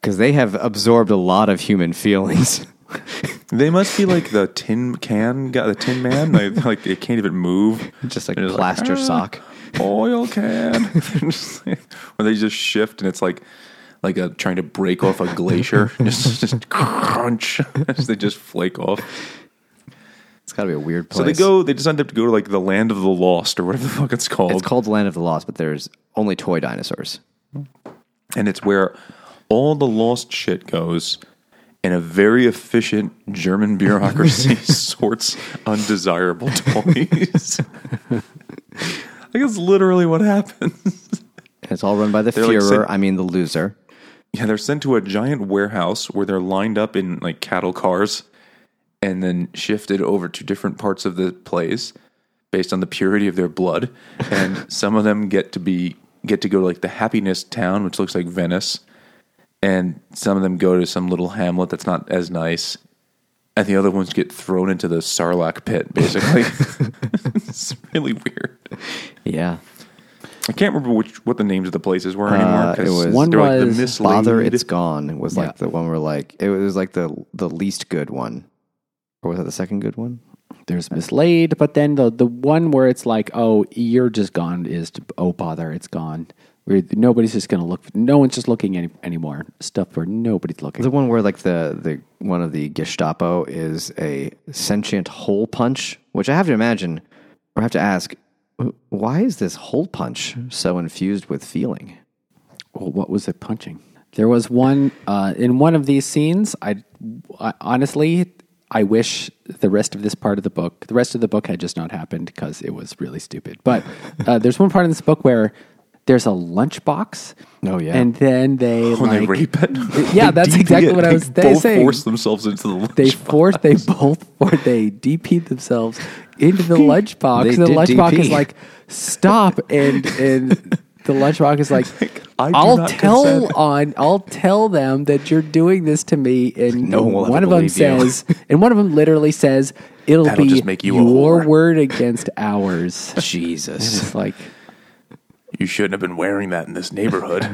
Because 0.00 0.18
they 0.18 0.32
have 0.32 0.54
absorbed 0.56 1.10
a 1.10 1.16
lot 1.16 1.48
of 1.48 1.60
human 1.60 1.92
feelings. 1.94 2.66
They 3.48 3.70
must 3.70 3.96
be 3.96 4.04
like 4.04 4.30
the 4.30 4.48
tin 4.48 4.96
can 4.96 5.50
guy, 5.52 5.66
the 5.66 5.74
tin 5.74 6.02
man. 6.02 6.32
Like, 6.32 6.64
like 6.64 6.82
they 6.82 6.96
can't 6.96 7.18
even 7.18 7.34
move. 7.34 7.90
Just 8.08 8.26
like 8.28 8.36
a 8.36 8.40
just 8.42 8.56
plaster 8.56 8.94
"Ah, 8.94 8.96
sock. 8.96 9.40
oil 9.80 10.26
can. 10.26 10.72
Like- 11.66 11.78
Where 12.16 12.24
they 12.24 12.34
just 12.34 12.56
shift 12.56 13.00
and 13.00 13.08
it's 13.08 13.22
like 13.22 13.42
like 14.02 14.16
a 14.18 14.30
trying 14.30 14.56
to 14.56 14.62
break 14.62 15.04
off 15.04 15.20
a 15.20 15.32
glacier. 15.34 15.92
just, 16.02 16.40
just 16.40 16.68
crunch. 16.68 17.60
As 17.88 18.06
they 18.08 18.16
just 18.16 18.36
flake 18.38 18.78
off. 18.78 19.00
It's 20.44 20.52
got 20.52 20.62
to 20.64 20.68
be 20.68 20.74
a 20.74 20.78
weird 20.78 21.08
place. 21.10 21.18
So 21.18 21.24
they 21.24 21.32
go. 21.32 21.62
They 21.62 21.74
just 21.74 21.86
end 21.86 22.00
up 22.00 22.08
to 22.08 22.14
go 22.14 22.26
to 22.26 22.30
like 22.30 22.48
the 22.48 22.60
land 22.60 22.90
of 22.90 23.00
the 23.00 23.08
lost 23.08 23.58
or 23.58 23.64
whatever 23.64 23.84
the 23.84 23.90
fuck 23.90 24.12
it's 24.12 24.28
called. 24.28 24.52
It's 24.52 24.62
called 24.62 24.84
the 24.84 24.90
Land 24.90 25.08
of 25.08 25.14
the 25.14 25.20
Lost, 25.22 25.46
but 25.46 25.54
there's 25.56 25.88
only 26.16 26.36
toy 26.36 26.60
dinosaurs. 26.60 27.20
and 28.36 28.46
it's 28.48 28.62
where 28.62 28.94
all 29.48 29.74
the 29.74 29.86
lost 29.86 30.32
shit 30.32 30.66
goes. 30.66 31.18
And 31.82 31.92
a 31.92 32.00
very 32.00 32.46
efficient 32.46 33.12
German 33.32 33.76
bureaucracy 33.76 34.54
sorts 34.72 35.36
undesirable 35.66 36.48
toys. 36.48 37.60
I 38.10 39.38
guess 39.38 39.56
literally 39.58 40.06
what 40.06 40.20
happens. 40.22 41.22
It's 41.64 41.84
all 41.84 41.96
run 41.96 42.12
by 42.12 42.22
the 42.22 42.30
They're 42.30 42.46
like 42.46 42.56
Führer, 42.58 42.68
sent- 42.68 42.90
I 42.90 42.96
mean 42.96 43.16
the 43.16 43.22
loser. 43.22 43.76
Yeah, 44.32 44.46
they're 44.46 44.56
sent 44.58 44.82
to 44.82 44.96
a 44.96 45.00
giant 45.00 45.42
warehouse 45.42 46.10
where 46.10 46.24
they're 46.26 46.40
lined 46.40 46.78
up 46.78 46.96
in 46.96 47.18
like 47.20 47.40
cattle 47.40 47.72
cars 47.72 48.22
and 49.04 49.22
then 49.22 49.48
shifted 49.52 50.00
over 50.00 50.30
to 50.30 50.42
different 50.42 50.78
parts 50.78 51.04
of 51.04 51.16
the 51.16 51.30
place 51.30 51.92
based 52.50 52.72
on 52.72 52.80
the 52.80 52.86
purity 52.86 53.28
of 53.28 53.36
their 53.36 53.50
blood. 53.50 53.90
And 54.30 54.70
some 54.72 54.96
of 54.96 55.04
them 55.04 55.28
get 55.28 55.52
to 55.52 55.60
be 55.60 55.96
get 56.24 56.40
to 56.40 56.48
go 56.48 56.60
to 56.60 56.64
like 56.64 56.80
the 56.80 56.88
happiness 56.88 57.44
town, 57.44 57.84
which 57.84 57.98
looks 57.98 58.14
like 58.14 58.26
Venice. 58.26 58.80
And 59.62 60.00
some 60.14 60.38
of 60.38 60.42
them 60.42 60.56
go 60.56 60.80
to 60.80 60.86
some 60.86 61.08
little 61.08 61.30
hamlet 61.30 61.68
that's 61.68 61.86
not 61.86 62.10
as 62.10 62.30
nice. 62.30 62.78
And 63.56 63.66
the 63.66 63.76
other 63.76 63.90
ones 63.90 64.12
get 64.12 64.32
thrown 64.32 64.68
into 64.70 64.88
the 64.88 64.96
Sarlacc 64.96 65.64
pit, 65.64 65.92
basically. 65.94 66.42
it's 67.36 67.76
really 67.92 68.14
weird. 68.14 68.58
Yeah. 69.24 69.58
I 70.48 70.52
can't 70.52 70.74
remember 70.74 70.94
which 70.94 71.24
what 71.26 71.36
the 71.36 71.44
names 71.44 71.68
of 71.68 71.72
the 71.72 71.80
places 71.80 72.16
were 72.16 72.28
anymore. 72.28 72.50
Uh, 72.50 72.74
it 72.78 72.88
was- 72.88 73.14
One 73.14 73.30
they're 73.30 73.40
like 73.40 73.60
the 73.60 73.66
was 73.66 73.78
mislaid. 73.78 74.12
Bother, 74.12 74.40
It's 74.42 74.62
Gone 74.64 75.18
was 75.18 75.36
like 75.36 75.56
the 75.56 75.68
one 75.68 75.88
where 75.88 75.98
like, 75.98 76.36
it 76.40 76.48
was 76.48 76.74
like 76.74 76.92
the, 76.92 77.14
the 77.34 77.48
least 77.50 77.88
good 77.90 78.08
one. 78.10 78.44
Or 79.24 79.30
was 79.30 79.38
that 79.38 79.44
the 79.44 79.52
second 79.52 79.80
good 79.80 79.96
one? 79.96 80.20
There's 80.66 80.90
mislaid, 80.90 81.58
but 81.58 81.74
then 81.74 81.96
the 81.96 82.10
the 82.10 82.26
one 82.26 82.70
where 82.70 82.88
it's 82.88 83.04
like, 83.04 83.30
oh, 83.34 83.64
you're 83.72 84.08
just 84.08 84.32
gone 84.32 84.66
is 84.66 84.90
to, 84.92 85.02
oh 85.18 85.32
bother, 85.32 85.72
it's 85.72 85.88
gone. 85.88 86.28
Where 86.64 86.82
nobody's 86.92 87.32
just 87.32 87.48
gonna 87.48 87.66
look. 87.66 87.94
No 87.94 88.16
one's 88.18 88.34
just 88.34 88.48
looking 88.48 88.76
any, 88.76 88.88
anymore. 89.02 89.44
Stuff 89.60 89.96
where 89.96 90.06
nobody's 90.06 90.62
looking. 90.62 90.82
The 90.82 90.90
one 90.90 91.08
where 91.08 91.20
like 91.20 91.38
the, 91.38 91.78
the 91.78 92.00
one 92.24 92.40
of 92.40 92.52
the 92.52 92.68
Gestapo 92.70 93.44
is 93.44 93.92
a 93.98 94.30
sentient 94.52 95.08
hole 95.08 95.46
punch, 95.46 95.98
which 96.12 96.28
I 96.28 96.34
have 96.34 96.46
to 96.46 96.52
imagine 96.52 97.02
or 97.56 97.62
have 97.62 97.72
to 97.72 97.80
ask, 97.80 98.14
why 98.88 99.20
is 99.20 99.38
this 99.38 99.56
hole 99.56 99.86
punch 99.86 100.36
so 100.48 100.78
infused 100.78 101.26
with 101.26 101.44
feeling? 101.44 101.98
well, 102.74 102.90
what 102.90 103.10
was 103.10 103.28
it 103.28 103.40
punching? 103.40 103.80
There 104.12 104.28
was 104.28 104.50
one 104.50 104.92
uh, 105.06 105.34
in 105.36 105.58
one 105.58 105.74
of 105.74 105.86
these 105.86 106.04
scenes. 106.04 106.54
I, 106.62 106.84
I 107.40 107.52
honestly, 107.60 108.32
I 108.74 108.82
wish 108.82 109.30
the 109.46 109.70
rest 109.70 109.94
of 109.94 110.02
this 110.02 110.14
part 110.14 110.36
of 110.38 110.44
the 110.44 110.50
book, 110.50 110.86
the 110.88 110.94
rest 110.94 111.14
of 111.14 111.20
the 111.20 111.28
book, 111.28 111.46
had 111.46 111.60
just 111.60 111.76
not 111.76 111.90
happened 111.92 112.26
because 112.26 112.60
it 112.60 112.70
was 112.74 112.94
really 112.98 113.20
stupid. 113.20 113.58
But 113.64 113.84
uh, 114.26 114.38
there's 114.38 114.58
one 114.58 114.68
part 114.68 114.84
in 114.84 114.90
this 114.90 115.00
book 115.00 115.24
where 115.24 115.52
there's 116.06 116.26
a 116.26 116.30
lunchbox. 116.30 117.34
Oh, 117.66 117.80
yeah. 117.80 117.96
and 117.96 118.14
then 118.16 118.58
they 118.58 118.90
when 118.94 119.08
like 119.10 119.20
they 119.20 119.26
rape 119.26 119.56
it. 119.62 119.70
Yeah, 120.14 120.30
They 120.30 120.42
that's 120.42 120.54
DP 120.56 120.60
exactly 120.60 120.88
it. 120.90 120.96
what 120.96 121.04
I 121.04 121.08
They 121.08 121.14
was 121.14 121.30
both 121.30 121.62
saying. 121.62 121.80
force 121.82 122.02
themselves 122.04 122.46
into 122.46 122.62
the 122.68 122.74
lunchbox. 122.74 122.94
they 122.96 123.10
force 123.10 123.56
they 123.62 123.74
both 123.76 124.30
or 124.40 124.50
they 124.50 124.90
DP 124.90 125.46
themselves 125.46 125.98
into 126.38 126.62
the 126.64 126.76
lunchbox. 126.76 127.44
They 127.44 127.54
the 127.56 127.66
lunchbox 127.66 128.10
DP. 128.10 128.18
is 128.18 128.28
like, 128.30 128.54
stop, 128.88 129.60
and 129.70 130.04
and 130.18 130.78
the 131.04 131.12
lunchbox 131.12 131.60
is 131.60 131.70
like, 131.70 131.86
I 132.38 132.50
I'll 132.54 132.86
tell 132.88 133.22
consent." 133.24 133.52
on, 133.54 133.94
I'll 133.96 134.18
tell 134.20 134.68
them 134.68 135.04
that 135.04 135.30
you're 135.30 135.42
doing 135.42 135.84
this 135.84 136.02
to 136.04 136.16
me, 136.16 136.52
and 136.56 136.88
No 136.88 137.02
one 137.02 137.30
one 137.30 137.44
of 137.44 137.50
them 137.50 137.64
you. 137.64 137.68
says, 137.68 138.24
and 138.48 138.60
one 138.60 138.72
of 138.72 138.78
them 138.78 138.94
literally 138.94 139.30
says, 139.32 139.72
it'll 140.06 140.24
That'll 140.24 140.44
be 140.46 140.62
make 140.62 140.82
you 140.82 140.94
your 140.96 141.46
word 141.46 141.78
against 141.78 142.28
ours. 142.36 143.14
Jesus. 143.18 144.02
it's 144.02 144.14
like, 144.14 144.34
You 145.58 145.66
shouldn't 145.66 145.92
have 145.92 146.00
been 146.00 146.16
wearing 146.16 146.50
that 146.50 146.66
in 146.66 146.74
this 146.74 146.92
neighborhood. 146.92 147.44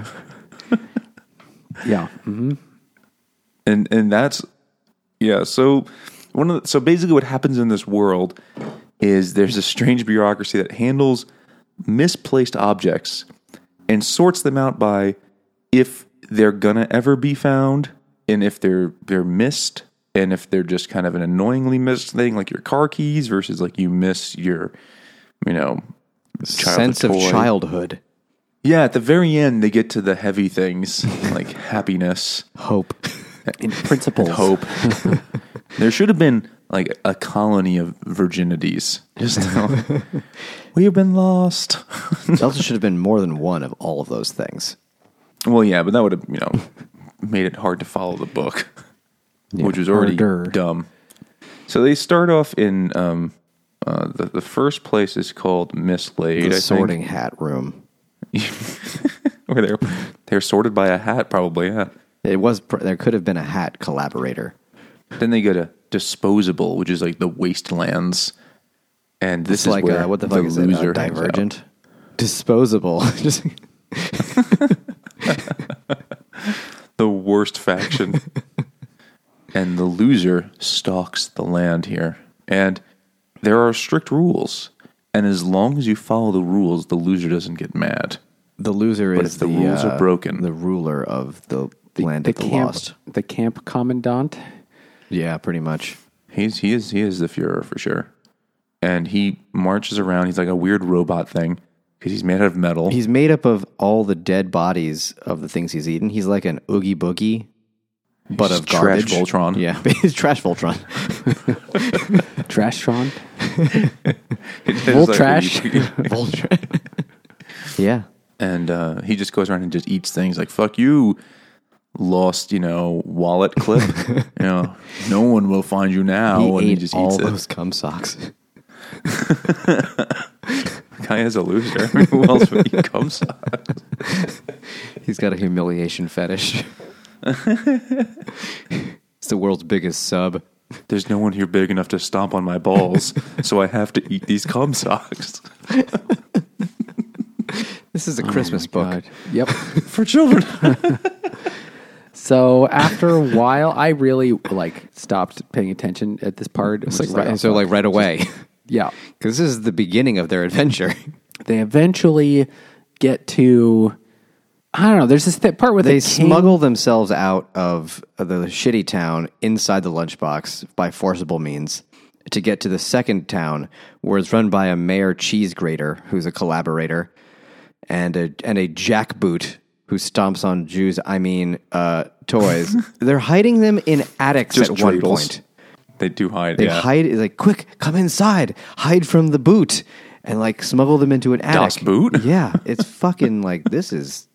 yeah, 1.87 2.09
mhm. 2.27 2.57
and 3.67 3.89
and 3.91 4.13
that's 4.13 4.45
yeah. 5.19 5.45
So 5.45 5.87
one 6.33 6.51
of 6.51 6.63
the, 6.63 6.69
so 6.69 6.81
basically 6.81 7.15
what 7.15 7.25
happens 7.25 7.59
in 7.59 7.69
this 7.69 7.87
world 7.87 8.39
is 9.01 9.35
there's 9.35 9.57
a 9.57 9.63
strange 9.63 10.07
bureaucracy 10.07 10.59
that 10.59 10.73
handles 10.73 11.27
misplaced 11.87 12.55
objects 12.57 13.25
and 13.91 14.05
sorts 14.05 14.41
them 14.43 14.57
out 14.57 14.79
by 14.79 15.17
if 15.73 16.07
they're 16.31 16.53
gonna 16.53 16.87
ever 16.91 17.17
be 17.17 17.35
found 17.35 17.91
and 18.29 18.43
if 18.45 18.61
they're 18.61 18.93
they're 19.05 19.25
missed 19.25 19.83
and 20.15 20.33
if 20.33 20.49
they're 20.49 20.63
just 20.63 20.89
kind 20.89 21.07
of 21.07 21.15
an 21.17 21.23
annoyingly 21.23 21.79
missed 21.79 22.13
thing 22.13 22.37
like 22.37 22.51
your 22.51 22.61
car 22.61 22.89
keys 22.89 23.27
versus 23.27 23.61
like 23.61 23.79
you 23.79 23.91
miss 23.91 24.37
your 24.37 24.73
you 25.47 25.53
know 25.53 25.81
childhood 26.47 26.77
Sense 26.77 27.05
of 27.05 27.11
toy. 27.11 27.31
childhood, 27.31 28.01
yeah 28.63 28.85
at 28.85 28.93
the 28.93 29.01
very 29.01 29.37
end 29.37 29.63
they 29.63 29.71
get 29.71 29.91
to 29.91 30.01
the 30.01 30.15
heavy 30.15 30.49
things 30.49 31.05
like 31.33 31.49
happiness 31.53 32.45
hope. 32.57 32.95
in 33.59 33.73
principles, 33.73 34.29
hope. 34.31 34.61
there 35.79 35.91
should 35.91 36.09
have 36.09 36.19
been 36.19 36.49
like 36.71 36.97
a 37.05 37.15
colony 37.15 37.77
of 37.79 37.99
virginities. 38.01 39.01
Just 39.19 39.39
we've 40.75 40.93
been 40.93 41.15
lost. 41.15 41.79
Also 42.43 42.61
should 42.63 42.75
have 42.75 42.81
been 42.81 42.99
more 42.99 43.21
than 43.21 43.39
one 43.39 43.63
of 43.63 43.73
all 43.79 44.01
of 44.01 44.09
those 44.09 44.31
things. 44.33 44.77
well, 45.47 45.65
yeah, 45.65 45.83
but 45.83 45.93
that 45.93 46.03
would 46.03 46.13
have 46.13 46.25
you 46.29 46.39
know 46.39 46.53
made 47.21 47.45
it 47.47 47.57
hard 47.57 47.79
to 47.81 47.85
follow 47.85 48.17
the 48.17 48.27
book, 48.27 48.69
which 49.53 49.77
was 49.79 49.89
already 49.89 50.17
harder. 50.17 50.45
dumb. 50.51 50.87
So 51.67 51.83
they 51.83 51.95
start 51.95 52.31
off 52.31 52.55
in 52.55 52.97
um, 52.97 53.33
uh, 53.87 54.09
the 54.15 54.27
the 54.27 54.41
first 54.41 54.85
place 54.85 55.17
is 55.17 55.33
called 55.33 55.73
Mislaid. 55.75 56.39
I 56.41 56.45
The 56.45 56.51
think, 56.51 56.63
sorting 56.63 57.03
hat 57.03 57.35
room. 57.41 57.83
where 59.47 59.67
they're 59.67 59.79
they're 60.27 60.41
sorted 60.41 60.75
by 60.75 60.89
a 60.89 60.99
hat, 60.99 61.31
probably. 61.31 61.69
Yeah. 61.69 61.89
It 62.23 62.37
was. 62.37 62.61
There 62.61 62.97
could 62.97 63.15
have 63.15 63.25
been 63.25 63.37
a 63.39 63.43
hat 63.43 63.79
collaborator. 63.81 64.55
Then 65.19 65.31
they 65.31 65.43
go 65.43 65.53
to 65.53 65.71
disposable, 65.91 66.77
which 66.77 66.91
is 66.91 67.03
like 67.03 67.19
the 67.19 67.29
wastelands. 67.29 68.33
And 69.21 69.45
this 69.47 69.61
It's 69.61 69.67
is 69.67 69.73
like 69.73 69.85
where 69.85 70.05
uh, 70.05 70.09
what 70.09 70.21
the 70.21 70.29
fuck 70.29 70.45
is 70.45 70.57
it? 70.57 70.67
loser 70.67 70.91
Uh, 70.91 70.95
divergent, 70.95 71.63
disposable. 72.17 73.01
Just 73.17 73.45
the 76.97 77.09
worst 77.09 77.59
faction. 77.59 78.21
and 79.55 79.79
the 79.79 79.85
loser 79.85 80.51
stalks 80.59 81.27
the 81.29 81.43
land 81.43 81.87
here. 81.87 82.19
And 82.49 82.81
there 83.43 83.59
are 83.61 83.73
strict 83.73 84.11
rules. 84.11 84.71
And 85.13 85.27
as 85.27 85.43
long 85.43 85.77
as 85.77 85.87
you 85.87 85.97
follow 85.97 86.31
the 86.33 86.43
rules, 86.43 86.87
the 86.87 86.95
loser 86.95 87.29
doesn't 87.29 87.55
get 87.59 87.75
mad. 87.75 88.19
the 88.59 88.73
loser 88.73 89.15
But 89.17 89.25
is 89.25 89.35
if 89.35 89.41
the 89.41 89.47
rules 89.49 89.85
are 89.85 89.93
uh, 89.93 89.99
broken- 89.99 90.41
The 90.43 90.53
ruler 90.53 91.03
of 91.03 91.47
the, 91.49 91.69
the, 91.95 92.05
land 92.05 92.25
the 92.27 92.31
of 92.31 92.37
the 92.37 92.43
camp, 92.49 92.67
lost. 92.67 92.95
the 93.07 93.23
camp 93.23 93.65
commandant. 93.65 94.39
Yeah, 95.11 95.37
pretty 95.39 95.61
much. 95.61 95.97
He's 96.31 96.59
he 96.59 96.73
is 96.73 96.91
he 96.93 97.01
is 97.01 97.19
the 97.19 97.27
Fuhrer 97.27 97.65
for 97.65 97.79
sure. 97.79 98.07
And 98.81 99.09
he 99.09 99.41
marches 99.53 99.99
around. 99.99 100.27
He's 100.27 100.39
like 100.39 100.49
a 100.49 100.57
weird 100.57 100.85
robot 100.85 101.29
thing 101.29 101.59
because 101.99 102.13
he's 102.13 102.25
made 102.25 102.37
out 102.41 102.47
of 102.47 102.57
metal. 102.57 102.89
He's 102.91 103.09
made 103.09 103.31
up 103.31 103.45
of 103.45 103.67
all 103.79 104.05
the 104.05 104.15
dead 104.15 104.51
bodies 104.51 105.13
of 105.23 105.41
the 105.43 105.49
things 105.49 105.73
he's 105.73 105.89
eaten. 105.89 106.09
He's 106.09 106.27
like 106.27 106.45
an 106.47 106.61
oogie 106.71 106.95
boogie, 106.95 107.47
but 108.31 108.51
He's 108.51 108.61
of 108.61 108.67
trash 108.67 108.81
garbage. 108.83 109.13
Voltron. 109.13 109.57
Yeah, 109.57 109.83
he's 110.01 110.15
trash 110.15 110.41
Voltron. 110.43 110.77
Trashtron. 112.49 113.11
It's 114.65 114.81
Volt 114.83 115.13
trash. 115.15 115.63
when 115.63 115.73
you- 115.75 115.81
Voltron. 115.81 116.81
yeah, 117.79 118.03
and 118.39 118.71
uh, 118.71 119.03
he 119.03 119.17
just 119.17 119.33
goes 119.33 119.51
around 119.51 119.63
and 119.63 119.73
just 119.73 119.89
eats 119.89 120.11
things 120.11 120.39
like 120.39 120.49
"fuck 120.51 120.79
you." 120.79 121.19
Lost, 121.99 122.53
you 122.53 122.61
know, 122.61 123.03
wallet 123.05 123.55
clip. 123.57 123.83
you 124.09 124.25
know, 124.39 124.75
no 125.09 125.21
one 125.21 125.49
will 125.49 125.63
find 125.63 125.93
you 125.93 126.05
now. 126.05 126.41
he 126.41 126.59
and 126.59 126.61
he 126.61 126.77
just 126.77 126.95
all 126.95 127.09
eats 127.09 127.19
it. 127.19 127.25
those 127.25 127.47
cum 127.47 127.73
socks. 127.73 128.17
guy 131.03 131.21
is 131.21 131.37
a 131.37 131.43
loser. 131.43 131.87
Who 132.07 132.25
else 132.25 132.51
would 132.51 132.69
he 132.69 132.83
come 132.83 133.11
He's 135.03 135.19
got 135.19 135.33
a 135.33 135.37
humiliation 135.37 136.09
fetish. 136.09 136.65
it's 137.23 137.37
the 139.29 139.37
world's 139.37 139.65
biggest 139.65 140.05
sub. 140.05 140.43
There's 140.89 141.11
no 141.11 141.19
one 141.19 141.33
here 141.33 141.47
big 141.47 141.71
enough 141.71 141.89
to 141.89 141.99
stomp 141.99 142.33
on 142.33 142.45
my 142.45 142.59
balls, 142.59 143.13
so 143.43 143.61
I 143.61 143.67
have 143.67 143.93
to 143.95 144.13
eat 144.13 144.27
these 144.27 144.47
cum 144.47 144.73
socks. 144.73 145.41
This 147.93 148.07
is 148.07 148.21
a 148.21 148.23
Christmas 148.23 148.67
oh 148.67 148.73
book. 148.73 148.91
God. 148.91 149.05
Yep. 149.33 149.49
For 149.49 150.05
children. 150.05 150.43
So 152.21 152.69
after 152.69 153.09
a 153.09 153.21
while, 153.21 153.73
I 153.73 153.89
really 153.89 154.33
like 154.51 154.89
stopped 154.93 155.51
paying 155.53 155.71
attention 155.71 156.19
at 156.21 156.37
this 156.37 156.49
part. 156.49 156.85
It 156.85 156.99
like, 157.01 157.09
right, 157.17 157.29
oh, 157.29 157.37
so 157.37 157.49
fuck. 157.49 157.57
like 157.57 157.71
right 157.71 157.85
away, 157.85 158.25
yeah. 158.67 158.91
because 159.19 159.39
this 159.39 159.49
is 159.49 159.63
the 159.63 159.73
beginning 159.73 160.19
of 160.19 160.29
their 160.29 160.45
adventure. 160.45 160.95
They 161.47 161.61
eventually 161.61 162.49
get 162.99 163.27
to. 163.29 163.97
I 164.75 164.91
don't 164.91 164.99
know. 164.99 165.07
There's 165.07 165.25
this 165.25 165.39
th- 165.39 165.57
part 165.57 165.73
where 165.73 165.83
They 165.83 165.99
smuggle 165.99 166.59
themselves 166.59 167.11
out 167.11 167.49
of 167.55 168.05
the 168.19 168.45
shitty 168.45 168.87
town 168.87 169.31
inside 169.41 169.83
the 169.83 169.91
lunchbox 169.91 170.67
by 170.77 170.91
forcible 170.91 171.39
means 171.39 171.83
to 172.33 172.43
get 172.43 172.61
to 172.61 172.69
the 172.69 172.79
second 172.79 173.27
town, 173.27 173.71
where 174.03 174.19
it's 174.19 174.35
run 174.35 174.51
by 174.51 174.67
a 174.67 174.77
mayor 174.77 175.15
cheese 175.15 175.55
grater 175.55 175.95
who's 176.09 176.27
a 176.27 176.31
collaborator, 176.31 177.11
and 177.89 178.15
a 178.19 178.35
and 178.45 178.59
a 178.59 178.69
jackboot 178.69 179.57
who 179.91 179.97
stomps 179.97 180.45
on 180.45 180.69
Jews. 180.69 181.01
I 181.05 181.19
mean, 181.19 181.59
uh, 181.73 182.05
toys. 182.29 182.77
They're 183.01 183.19
hiding 183.19 183.61
them 183.61 183.81
in 183.87 184.05
attics 184.21 184.55
Just 184.55 184.71
at 184.71 184.81
one 184.81 185.01
dreidels. 185.01 185.03
point. 185.03 185.43
They 185.99 186.09
do 186.09 186.29
hide. 186.29 186.59
They 186.59 186.67
yeah. 186.67 186.81
hide 186.81 187.07
like 187.07 187.37
quick, 187.37 187.67
come 187.79 187.97
inside, 187.97 188.55
hide 188.79 189.05
from 189.05 189.29
the 189.29 189.41
boot, 189.41 189.83
and 190.23 190.39
like 190.39 190.63
smuggle 190.63 190.97
them 190.97 191.11
into 191.11 191.35
an 191.35 191.41
attic. 191.41 191.61
Das 191.61 191.79
Boot? 191.79 192.21
Yeah, 192.25 192.53
it's 192.65 192.85
fucking 192.85 193.43
like 193.43 193.65
this 193.65 193.93
is. 193.93 194.29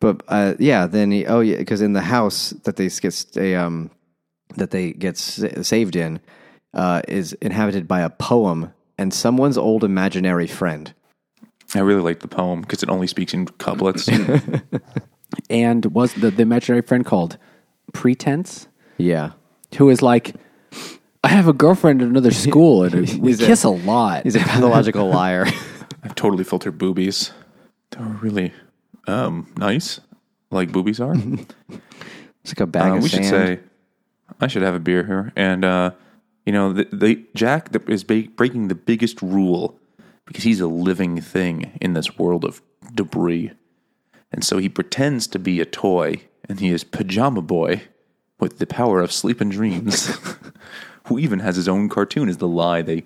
But 0.00 0.22
uh, 0.28 0.54
yeah, 0.60 0.86
then 0.86 1.10
he, 1.10 1.26
oh 1.26 1.40
yeah, 1.40 1.56
because 1.56 1.80
in 1.80 1.92
the 1.92 2.00
house 2.00 2.50
that 2.62 2.76
they 2.76 2.88
get 2.88 3.36
um 3.56 3.90
that 4.54 4.70
they 4.70 4.92
get 4.92 5.18
sa- 5.18 5.62
saved 5.62 5.96
in 5.96 6.20
uh, 6.72 7.02
is 7.08 7.32
inhabited 7.42 7.88
by 7.88 8.00
a 8.00 8.10
poem 8.10 8.72
and 8.96 9.12
someone's 9.12 9.58
old 9.58 9.82
imaginary 9.82 10.46
friend. 10.46 10.94
I 11.74 11.80
really 11.80 12.00
like 12.02 12.20
the 12.20 12.28
poem 12.28 12.62
because 12.62 12.82
it 12.82 12.88
only 12.88 13.06
speaks 13.06 13.34
in 13.34 13.46
couplets. 13.46 14.08
and 15.50 15.84
was 15.86 16.14
the, 16.14 16.30
the 16.30 16.42
imaginary 16.42 16.82
friend 16.82 17.04
called 17.04 17.36
Pretense, 17.92 18.68
Yeah, 18.96 19.32
who 19.76 19.90
is 19.90 20.00
like, 20.02 20.34
I 21.24 21.28
have 21.28 21.48
a 21.48 21.52
girlfriend 21.52 22.00
at 22.02 22.08
another 22.08 22.30
school 22.30 22.84
and 22.84 22.94
we 23.20 23.30
He's 23.30 23.42
a- 23.42 23.46
kiss 23.46 23.64
a, 23.64 23.70
lot. 23.70 24.22
he's 24.24 24.36
a 24.36 24.40
pathological 24.40 25.08
liar. 25.08 25.46
I've 26.02 26.14
totally 26.14 26.44
filtered 26.44 26.78
boobies. 26.78 27.32
They're 27.90 28.02
really 28.06 28.52
um, 29.06 29.52
nice, 29.56 30.00
like 30.50 30.70
boobies 30.72 31.00
are. 31.00 31.14
It's 31.14 32.52
like 32.52 32.60
a 32.60 32.66
bag 32.66 32.92
Uh, 32.92 32.96
of 32.96 33.02
we 33.02 33.08
sand. 33.08 33.24
should 33.24 33.30
say 33.30 33.60
I 34.40 34.46
should 34.46 34.62
have 34.62 34.74
a 34.74 34.78
beer 34.78 35.04
here, 35.04 35.32
and 35.36 35.64
uh, 35.64 35.90
you 36.46 36.52
know, 36.52 36.72
the, 36.72 36.86
the 36.92 37.24
Jack 37.34 37.70
is 37.88 38.04
ba- 38.04 38.28
breaking 38.36 38.68
the 38.68 38.74
biggest 38.74 39.20
rule 39.22 39.78
because 40.28 40.44
he's 40.44 40.60
a 40.60 40.68
living 40.68 41.20
thing 41.20 41.72
in 41.80 41.94
this 41.94 42.18
world 42.18 42.44
of 42.44 42.62
debris, 42.94 43.50
and 44.30 44.44
so 44.44 44.58
he 44.58 44.68
pretends 44.68 45.26
to 45.26 45.38
be 45.38 45.58
a 45.58 45.64
toy, 45.64 46.20
and 46.48 46.60
he 46.60 46.70
is 46.70 46.84
Pajama 46.84 47.42
Boy 47.42 47.82
with 48.38 48.58
the 48.58 48.66
power 48.66 49.00
of 49.00 49.10
sleep 49.10 49.40
and 49.40 49.50
dreams, 49.50 50.16
who 51.06 51.18
even 51.18 51.40
has 51.40 51.56
his 51.56 51.66
own 51.66 51.88
cartoon. 51.88 52.28
Is 52.28 52.36
the 52.36 52.46
lie 52.46 52.82
they 52.82 53.04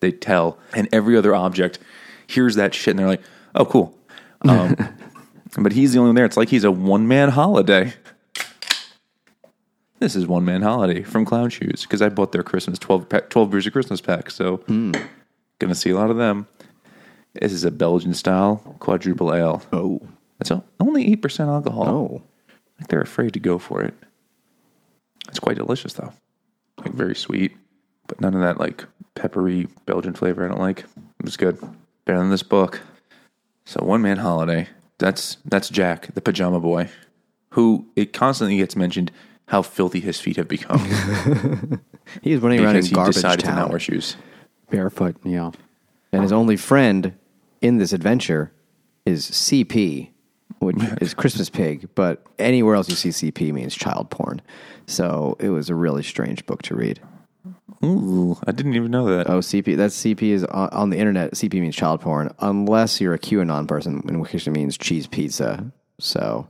they 0.00 0.10
tell, 0.10 0.58
and 0.74 0.88
every 0.92 1.16
other 1.16 1.34
object 1.34 1.78
hears 2.26 2.54
that 2.56 2.74
shit, 2.74 2.92
and 2.92 2.98
they're 2.98 3.06
like, 3.06 3.22
"Oh, 3.54 3.66
cool." 3.66 3.96
Um, 4.40 4.76
but 5.58 5.72
he's 5.72 5.92
the 5.92 5.98
only 5.98 6.08
one 6.08 6.14
there. 6.16 6.24
It's 6.24 6.38
like 6.38 6.48
he's 6.48 6.64
a 6.64 6.72
one 6.72 7.06
man 7.06 7.28
holiday. 7.28 7.92
This 9.98 10.16
is 10.16 10.26
one 10.26 10.44
man 10.44 10.62
holiday 10.62 11.02
from 11.02 11.26
Clown 11.26 11.50
Shoes 11.50 11.82
because 11.82 12.00
I 12.02 12.08
bought 12.08 12.32
their 12.32 12.42
Christmas 12.42 12.76
12, 12.80 13.08
pack, 13.08 13.30
12 13.30 13.50
beers 13.50 13.66
of 13.68 13.72
Christmas 13.72 14.00
pack. 14.00 14.30
So, 14.32 14.56
gonna 15.60 15.76
see 15.76 15.90
a 15.90 15.96
lot 15.96 16.10
of 16.10 16.16
them. 16.16 16.48
This 17.34 17.52
is 17.52 17.64
a 17.64 17.70
Belgian 17.70 18.14
style 18.14 18.56
quadruple 18.78 19.34
ale. 19.34 19.62
oh, 19.72 20.00
That's 20.38 20.50
only 20.80 21.16
8% 21.16 21.46
alcohol. 21.48 21.88
oh, 21.88 22.22
Like 22.78 22.88
they're 22.88 23.00
afraid 23.00 23.32
to 23.34 23.40
go 23.40 23.58
for 23.58 23.82
it. 23.82 23.94
It's 25.28 25.38
quite 25.38 25.56
delicious 25.56 25.92
though. 25.94 26.12
Like 26.78 26.92
very 26.92 27.14
sweet, 27.14 27.56
but 28.06 28.20
none 28.20 28.34
of 28.34 28.40
that 28.40 28.58
like 28.58 28.84
peppery 29.14 29.68
Belgian 29.86 30.14
flavor 30.14 30.44
I 30.44 30.48
don't 30.48 30.60
like. 30.60 30.80
It 30.80 31.24
was 31.24 31.36
good. 31.36 31.58
Better 32.04 32.18
than 32.18 32.30
this 32.30 32.42
book. 32.42 32.80
So 33.64 33.84
one 33.84 34.02
man 34.02 34.18
holiday. 34.18 34.68
That's 34.98 35.36
that's 35.44 35.68
Jack, 35.68 36.12
the 36.14 36.20
pajama 36.20 36.60
boy, 36.60 36.88
who 37.50 37.86
it 37.96 38.12
constantly 38.12 38.56
gets 38.56 38.76
mentioned 38.76 39.10
how 39.46 39.62
filthy 39.62 40.00
his 40.00 40.20
feet 40.20 40.36
have 40.36 40.48
become 40.48 40.78
he 42.22 42.30
he's 42.30 42.40
running 42.40 42.60
around 42.60 42.76
in 42.76 42.82
because 42.82 42.88
he 42.88 42.94
garbage 42.94 43.14
decided 43.14 43.40
to 43.40 43.46
town. 43.46 43.56
not 43.56 43.70
wear 43.70 43.78
shoes. 43.78 44.16
Barefoot, 44.70 45.16
yeah. 45.24 45.50
And 46.12 46.22
his 46.22 46.32
only 46.32 46.56
friend 46.56 47.14
in 47.62 47.78
this 47.78 47.92
adventure 47.92 48.52
is 49.06 49.30
CP, 49.30 50.10
which 50.58 50.76
is 51.00 51.14
Christmas 51.14 51.48
pig, 51.48 51.88
but 51.94 52.24
anywhere 52.38 52.74
else 52.74 52.88
you 52.88 52.96
see 52.96 53.08
CP 53.08 53.52
means 53.52 53.74
child 53.74 54.10
porn. 54.10 54.42
So 54.86 55.36
it 55.40 55.48
was 55.48 55.70
a 55.70 55.74
really 55.74 56.02
strange 56.02 56.44
book 56.46 56.62
to 56.62 56.74
read. 56.74 57.00
Ooh, 57.84 58.38
I 58.46 58.52
didn't 58.52 58.74
even 58.74 58.90
know 58.90 59.06
that. 59.06 59.28
Oh, 59.28 59.38
CP, 59.38 59.76
that's 59.76 59.96
CP 59.96 60.22
is 60.22 60.44
on, 60.44 60.68
on 60.68 60.90
the 60.90 60.98
internet. 60.98 61.32
CP 61.32 61.60
means 61.60 61.74
child 61.74 62.00
porn, 62.00 62.32
unless 62.38 63.00
you're 63.00 63.14
a 63.14 63.18
QAnon 63.18 63.66
person, 63.66 64.02
in 64.08 64.20
which 64.20 64.30
case 64.30 64.46
it 64.46 64.50
means 64.50 64.78
cheese 64.78 65.06
pizza. 65.08 65.72
So, 65.98 66.48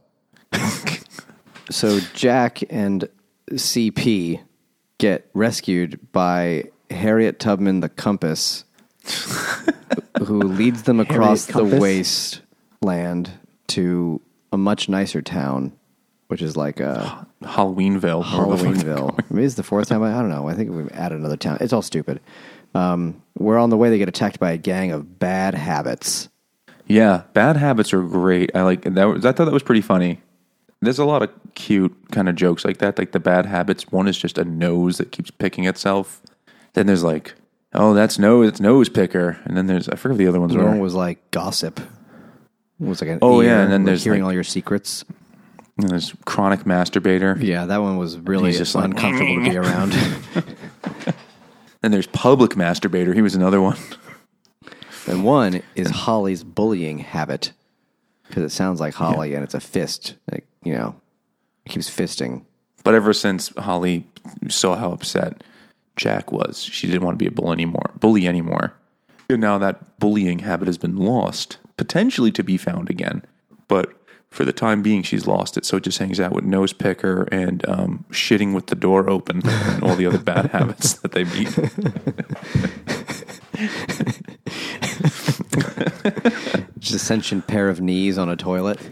so 1.71 2.01
Jack 2.15 2.63
and 2.69 3.09
CP 3.51 4.43
get 4.99 5.31
rescued 5.33 6.13
by 6.13 6.65
Harriet 6.91 7.41
Tubman 7.41 7.81
the 7.81 7.89
Compass, 7.89 8.65
who 10.25 10.39
leads 10.43 10.83
them 10.85 11.01
across 11.01 11.47
the 11.47 11.53
Compass? 11.55 11.81
wasteland 11.81 13.31
to 13.69 14.21
a 14.53 14.59
much 14.59 14.89
nicer 14.89 15.23
town, 15.23 15.73
which 16.29 16.43
is 16.43 16.57
like 16.57 16.81
a 16.81 17.27
Halloweenville. 17.43 18.19
or 18.39 18.57
the 18.57 18.65
fuck- 18.65 18.75
Halloweenville. 18.77 19.31
Maybe 19.31 19.45
it's 19.45 19.55
the 19.55 19.63
fourth 19.63 19.89
time. 19.89 20.03
I, 20.03 20.17
I 20.17 20.21
don't 20.21 20.31
know. 20.31 20.49
I 20.49 20.55
think 20.55 20.71
we've 20.71 20.91
added 20.93 21.19
another 21.19 21.37
town. 21.37 21.59
It's 21.61 21.73
all 21.73 21.83
stupid. 21.83 22.21
Um, 22.75 23.23
we're 23.39 23.59
on 23.59 23.71
the 23.71 23.77
way. 23.77 23.91
They 23.91 23.99
get 23.99 24.09
attacked 24.09 24.39
by 24.41 24.53
a 24.53 24.57
gang 24.57 24.93
of 24.93 25.19
bad 25.19 25.55
habits. 25.55 26.29
Yeah, 26.87 27.23
bad 27.33 27.57
habits 27.57 27.93
are 27.93 28.03
great. 28.03 28.51
I 28.55 28.63
like 28.63 28.83
that. 28.83 29.05
Was, 29.05 29.25
I 29.27 29.33
thought 29.33 29.45
that 29.47 29.53
was 29.55 29.63
pretty 29.63 29.81
funny. 29.83 30.21
There's 30.81 30.99
a 30.99 31.05
lot 31.05 31.23
of 31.23 31.31
cute 31.55 31.95
kind 32.11 32.29
of 32.29 32.35
jokes 32.35 32.65
like 32.65 32.79
that, 32.79 32.99
like 32.99 33.13
the 33.13 33.21
bad 33.21 33.47
habits. 33.47 33.93
One 33.93 34.09
is 34.09 34.19
just 34.19 34.37
a 34.37 34.45
nose 34.45 34.99
that 34.99 35.13
keeps 35.13 35.31
picking 35.31 35.65
itself. 35.65 36.21
Then 36.73 36.87
there's 36.87 37.05
like, 37.05 37.35
oh, 37.75 37.95
that's 37.95 38.19
nose, 38.19 38.49
it's 38.49 38.61
nose 38.61 38.89
picker. 38.89 39.39
And 39.45 39.57
then 39.57 39.67
there's 39.67 39.89
I 39.89 39.97
forget 39.97 40.13
what 40.15 40.19
the 40.19 40.27
other 40.29 40.41
ones 40.41 40.57
One 40.57 40.77
were. 40.79 40.83
was 40.83 40.95
like 40.95 41.31
gossip. 41.31 41.81
It 41.81 42.87
was 42.87 43.01
like 43.01 43.11
an 43.11 43.19
Oh, 43.23 43.41
ear, 43.41 43.49
yeah, 43.49 43.61
and 43.63 43.73
then 43.73 43.83
like 43.83 43.87
there's, 43.87 44.05
hearing 44.05 44.23
like- 44.23 44.27
all 44.29 44.33
your 44.33 44.45
secrets. 44.45 45.05
And 45.79 45.89
there's 45.89 46.13
chronic 46.27 46.61
masturbator. 46.65 47.43
Yeah, 47.43 47.65
that 47.67 47.79
one 47.79 47.97
was 47.97 48.19
really 48.19 48.53
just 48.53 48.75
like- 48.75 48.85
uncomfortable 48.85 49.43
to 49.45 49.51
be 49.51 49.57
around. 49.57 49.93
Then 51.81 51.91
there's 51.91 52.07
public 52.09 52.53
masturbator. 52.53 53.15
He 53.15 53.23
was 53.23 53.35
another 53.35 53.61
one. 53.61 53.77
and 55.09 55.25
one 55.25 55.63
is 55.75 55.91
Holly's 55.91 56.45
bullying 56.45 56.99
habit 56.99 57.53
because 58.29 58.45
it 58.45 58.51
sounds 58.55 58.81
like 58.81 58.95
Holly 58.95 59.35
and 59.35 59.43
it's 59.43 59.55
a 59.55 59.61
fist. 59.61 60.15
Like 60.31 60.47
you 60.63 60.75
know, 60.75 60.95
it 61.67 61.71
keeps 61.71 61.91
fisting. 61.91 62.45
But 62.85 62.95
ever 62.95 63.13
since 63.13 63.49
Holly 63.57 64.07
saw 64.49 64.77
how 64.77 64.93
upset 64.93 65.43
Jack 65.97 66.33
was, 66.33 66.63
she 66.63 66.87
didn't 66.87 67.03
want 67.03 67.19
to 67.19 67.23
be 67.23 67.29
a 67.29 67.31
bully 67.31 67.53
anymore. 67.53 67.93
Bully 68.01 68.27
anymore. 68.27 68.73
And 69.29 69.41
now 69.41 69.59
that 69.59 69.99
bullying 69.99 70.41
habit 70.41 70.67
has 70.67 70.79
been 70.79 70.97
lost, 70.97 71.59
potentially 71.77 72.33
to 72.33 72.43
be 72.43 72.57
found 72.57 72.91
again. 72.91 73.23
But 73.69 73.93
for 74.31 74.45
the 74.45 74.53
time 74.53 74.83
being, 74.83 75.03
she's 75.03 75.27
lost 75.27 75.59
it. 75.59 75.65
So 75.65 75.77
it 75.77 75.85
just 75.85 75.99
hangs 75.99 76.19
out 76.19 76.33
with 76.33 76.45
nose 76.45 76.73
picker 76.73 77.29
and 77.31 77.69
um, 77.69 78.05
shitting 78.11 78.55
with 78.55 78.67
the 78.67 78.75
door 78.75 79.09
open 79.09 79.43
and 79.45 79.85
all 79.85 79.95
the 79.95 80.07
other 80.07 80.19
bad 80.19 80.47
habits 80.53 80.95
that 80.95 81.13
they 81.13 81.25
meet. 81.25 81.49
Just 86.79 86.95
a 86.95 86.99
sentient 86.99 87.47
pair 87.47 87.69
of 87.69 87.81
knees 87.81 88.19
on 88.19 88.29
a 88.29 88.37
toilet. 88.37 88.81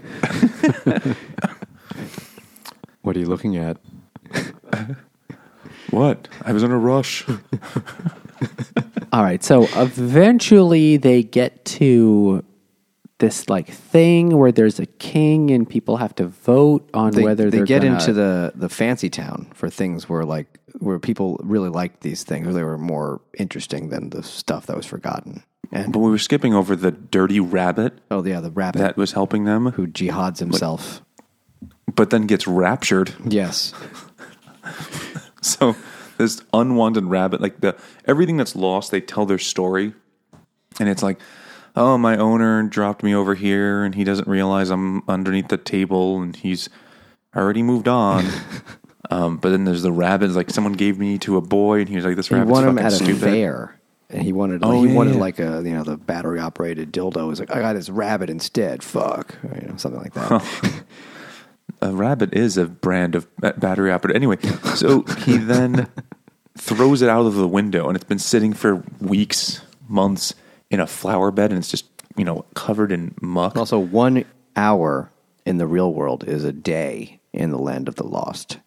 what 3.01 3.15
are 3.15 3.19
you 3.19 3.25
looking 3.25 3.57
at? 3.57 3.77
What? 5.91 6.27
I 6.43 6.51
was 6.53 6.63
in 6.63 6.71
a 6.71 6.77
rush. 6.77 7.25
All 9.13 9.21
right. 9.23 9.43
So 9.43 9.63
eventually 9.75 10.97
they 10.97 11.21
get 11.23 11.63
to 11.65 12.43
this 13.19 13.49
like 13.49 13.67
thing 13.69 14.35
where 14.37 14.51
there's 14.51 14.79
a 14.79 14.85
king 14.87 15.51
and 15.51 15.69
people 15.69 15.97
have 15.97 16.15
to 16.15 16.25
vote 16.27 16.89
on 16.93 17.11
They, 17.11 17.23
whether 17.23 17.51
they 17.51 17.57
they're 17.57 17.65
get 17.65 17.83
gonna- 17.83 17.95
into 17.99 18.13
the, 18.13 18.51
the 18.55 18.69
fancy 18.69 19.09
town 19.09 19.47
for 19.53 19.69
things 19.69 20.09
where 20.09 20.23
like 20.25 20.47
where 20.79 20.97
people 20.97 21.37
really 21.43 21.69
liked 21.69 22.01
these 22.01 22.23
things, 22.23 22.45
where 22.45 22.53
they 22.55 22.63
were 22.63 22.77
more 22.79 23.21
interesting 23.37 23.89
than 23.89 24.09
the 24.09 24.23
stuff 24.23 24.65
that 24.67 24.75
was 24.77 24.85
forgotten. 24.85 25.43
And 25.71 25.93
But 25.93 25.99
we 25.99 26.09
were 26.09 26.17
skipping 26.17 26.53
over 26.55 26.75
the 26.75 26.91
dirty 26.91 27.39
rabbit 27.39 27.99
oh 28.09 28.23
yeah, 28.25 28.39
the 28.39 28.49
rabbit 28.51 28.79
that 28.79 28.97
was 28.97 29.11
helping 29.11 29.43
them, 29.43 29.71
who 29.71 29.85
jihads 29.85 30.39
himself. 30.39 31.01
but 31.93 32.09
then 32.09 32.25
gets 32.25 32.47
raptured. 32.47 33.13
yes, 33.25 33.73
So 35.43 35.75
this 36.17 36.43
unwanted 36.53 37.05
rabbit, 37.05 37.41
like 37.41 37.61
the 37.61 37.75
everything 38.05 38.37
that's 38.37 38.55
lost, 38.55 38.91
they 38.91 39.01
tell 39.01 39.25
their 39.25 39.39
story, 39.39 39.93
and 40.79 40.87
it's 40.87 41.01
like, 41.01 41.19
oh, 41.75 41.97
my 41.97 42.15
owner 42.15 42.61
dropped 42.63 43.01
me 43.01 43.15
over 43.15 43.33
here, 43.33 43.83
and 43.83 43.95
he 43.95 44.03
doesn't 44.03 44.27
realize 44.27 44.69
I'm 44.69 45.01
underneath 45.09 45.47
the 45.47 45.57
table, 45.57 46.21
and 46.21 46.35
he's 46.35 46.69
already 47.35 47.63
moved 47.63 47.87
on. 47.87 48.25
um, 49.09 49.37
but 49.37 49.49
then 49.49 49.65
there's 49.65 49.81
the 49.81 49.91
rabbits, 49.91 50.35
Like 50.35 50.51
someone 50.51 50.73
gave 50.73 50.99
me 50.99 51.17
to 51.19 51.37
a 51.37 51.41
boy, 51.41 51.79
and 51.79 51.89
he 51.89 51.95
was 51.95 52.05
like, 52.05 52.15
"This 52.15 52.29
rabbit's 52.29 52.51
won 52.51 52.67
him 52.67 52.75
fucking 52.75 52.85
at 52.85 52.93
a 52.93 52.95
stupid." 52.97 53.21
fair. 53.21 53.79
And 54.11 54.21
he 54.21 54.33
wanted, 54.33 54.61
Oh, 54.63 54.83
he 54.83 54.89
yeah, 54.89 54.95
wanted 54.95 55.13
yeah. 55.15 55.21
like 55.21 55.39
a, 55.39 55.61
you 55.63 55.71
know, 55.71 55.85
the 55.85 55.95
battery 55.95 56.39
operated 56.39 56.91
dildo. 56.91 57.29
He's 57.29 57.39
like, 57.39 57.49
I 57.49 57.61
got 57.61 57.73
this 57.73 57.89
rabbit 57.89 58.29
instead. 58.29 58.83
Fuck, 58.83 59.37
you 59.41 59.69
know, 59.69 59.77
something 59.77 60.01
like 60.01 60.13
that. 60.15 60.83
a 61.81 61.91
rabbit 61.91 62.33
is 62.33 62.57
a 62.57 62.65
brand 62.65 63.15
of 63.15 63.27
battery 63.37 63.91
operated. 63.91 64.15
Anyway, 64.15 64.37
so 64.75 65.01
he 65.19 65.37
then 65.37 65.87
throws 66.57 67.01
it 67.01 67.09
out 67.09 67.25
of 67.25 67.35
the 67.35 67.47
window, 67.47 67.87
and 67.87 67.95
it's 67.95 68.05
been 68.05 68.19
sitting 68.19 68.53
for 68.53 68.83
weeks, 68.99 69.61
months 69.87 70.35
in 70.69 70.79
a 70.79 70.87
flower 70.87 71.31
bed, 71.31 71.51
and 71.51 71.57
it's 71.57 71.71
just 71.71 71.85
you 72.15 72.25
know 72.25 72.45
covered 72.55 72.91
in 72.91 73.15
muck. 73.21 73.57
also, 73.57 73.79
one 73.79 74.25
hour 74.55 75.11
in 75.45 75.57
the 75.57 75.67
real 75.67 75.93
world 75.93 76.23
is 76.27 76.43
a 76.43 76.51
day 76.51 77.19
in 77.33 77.51
the 77.51 77.59
land 77.59 77.87
of 77.87 77.95
the 77.95 78.05
lost. 78.05 78.59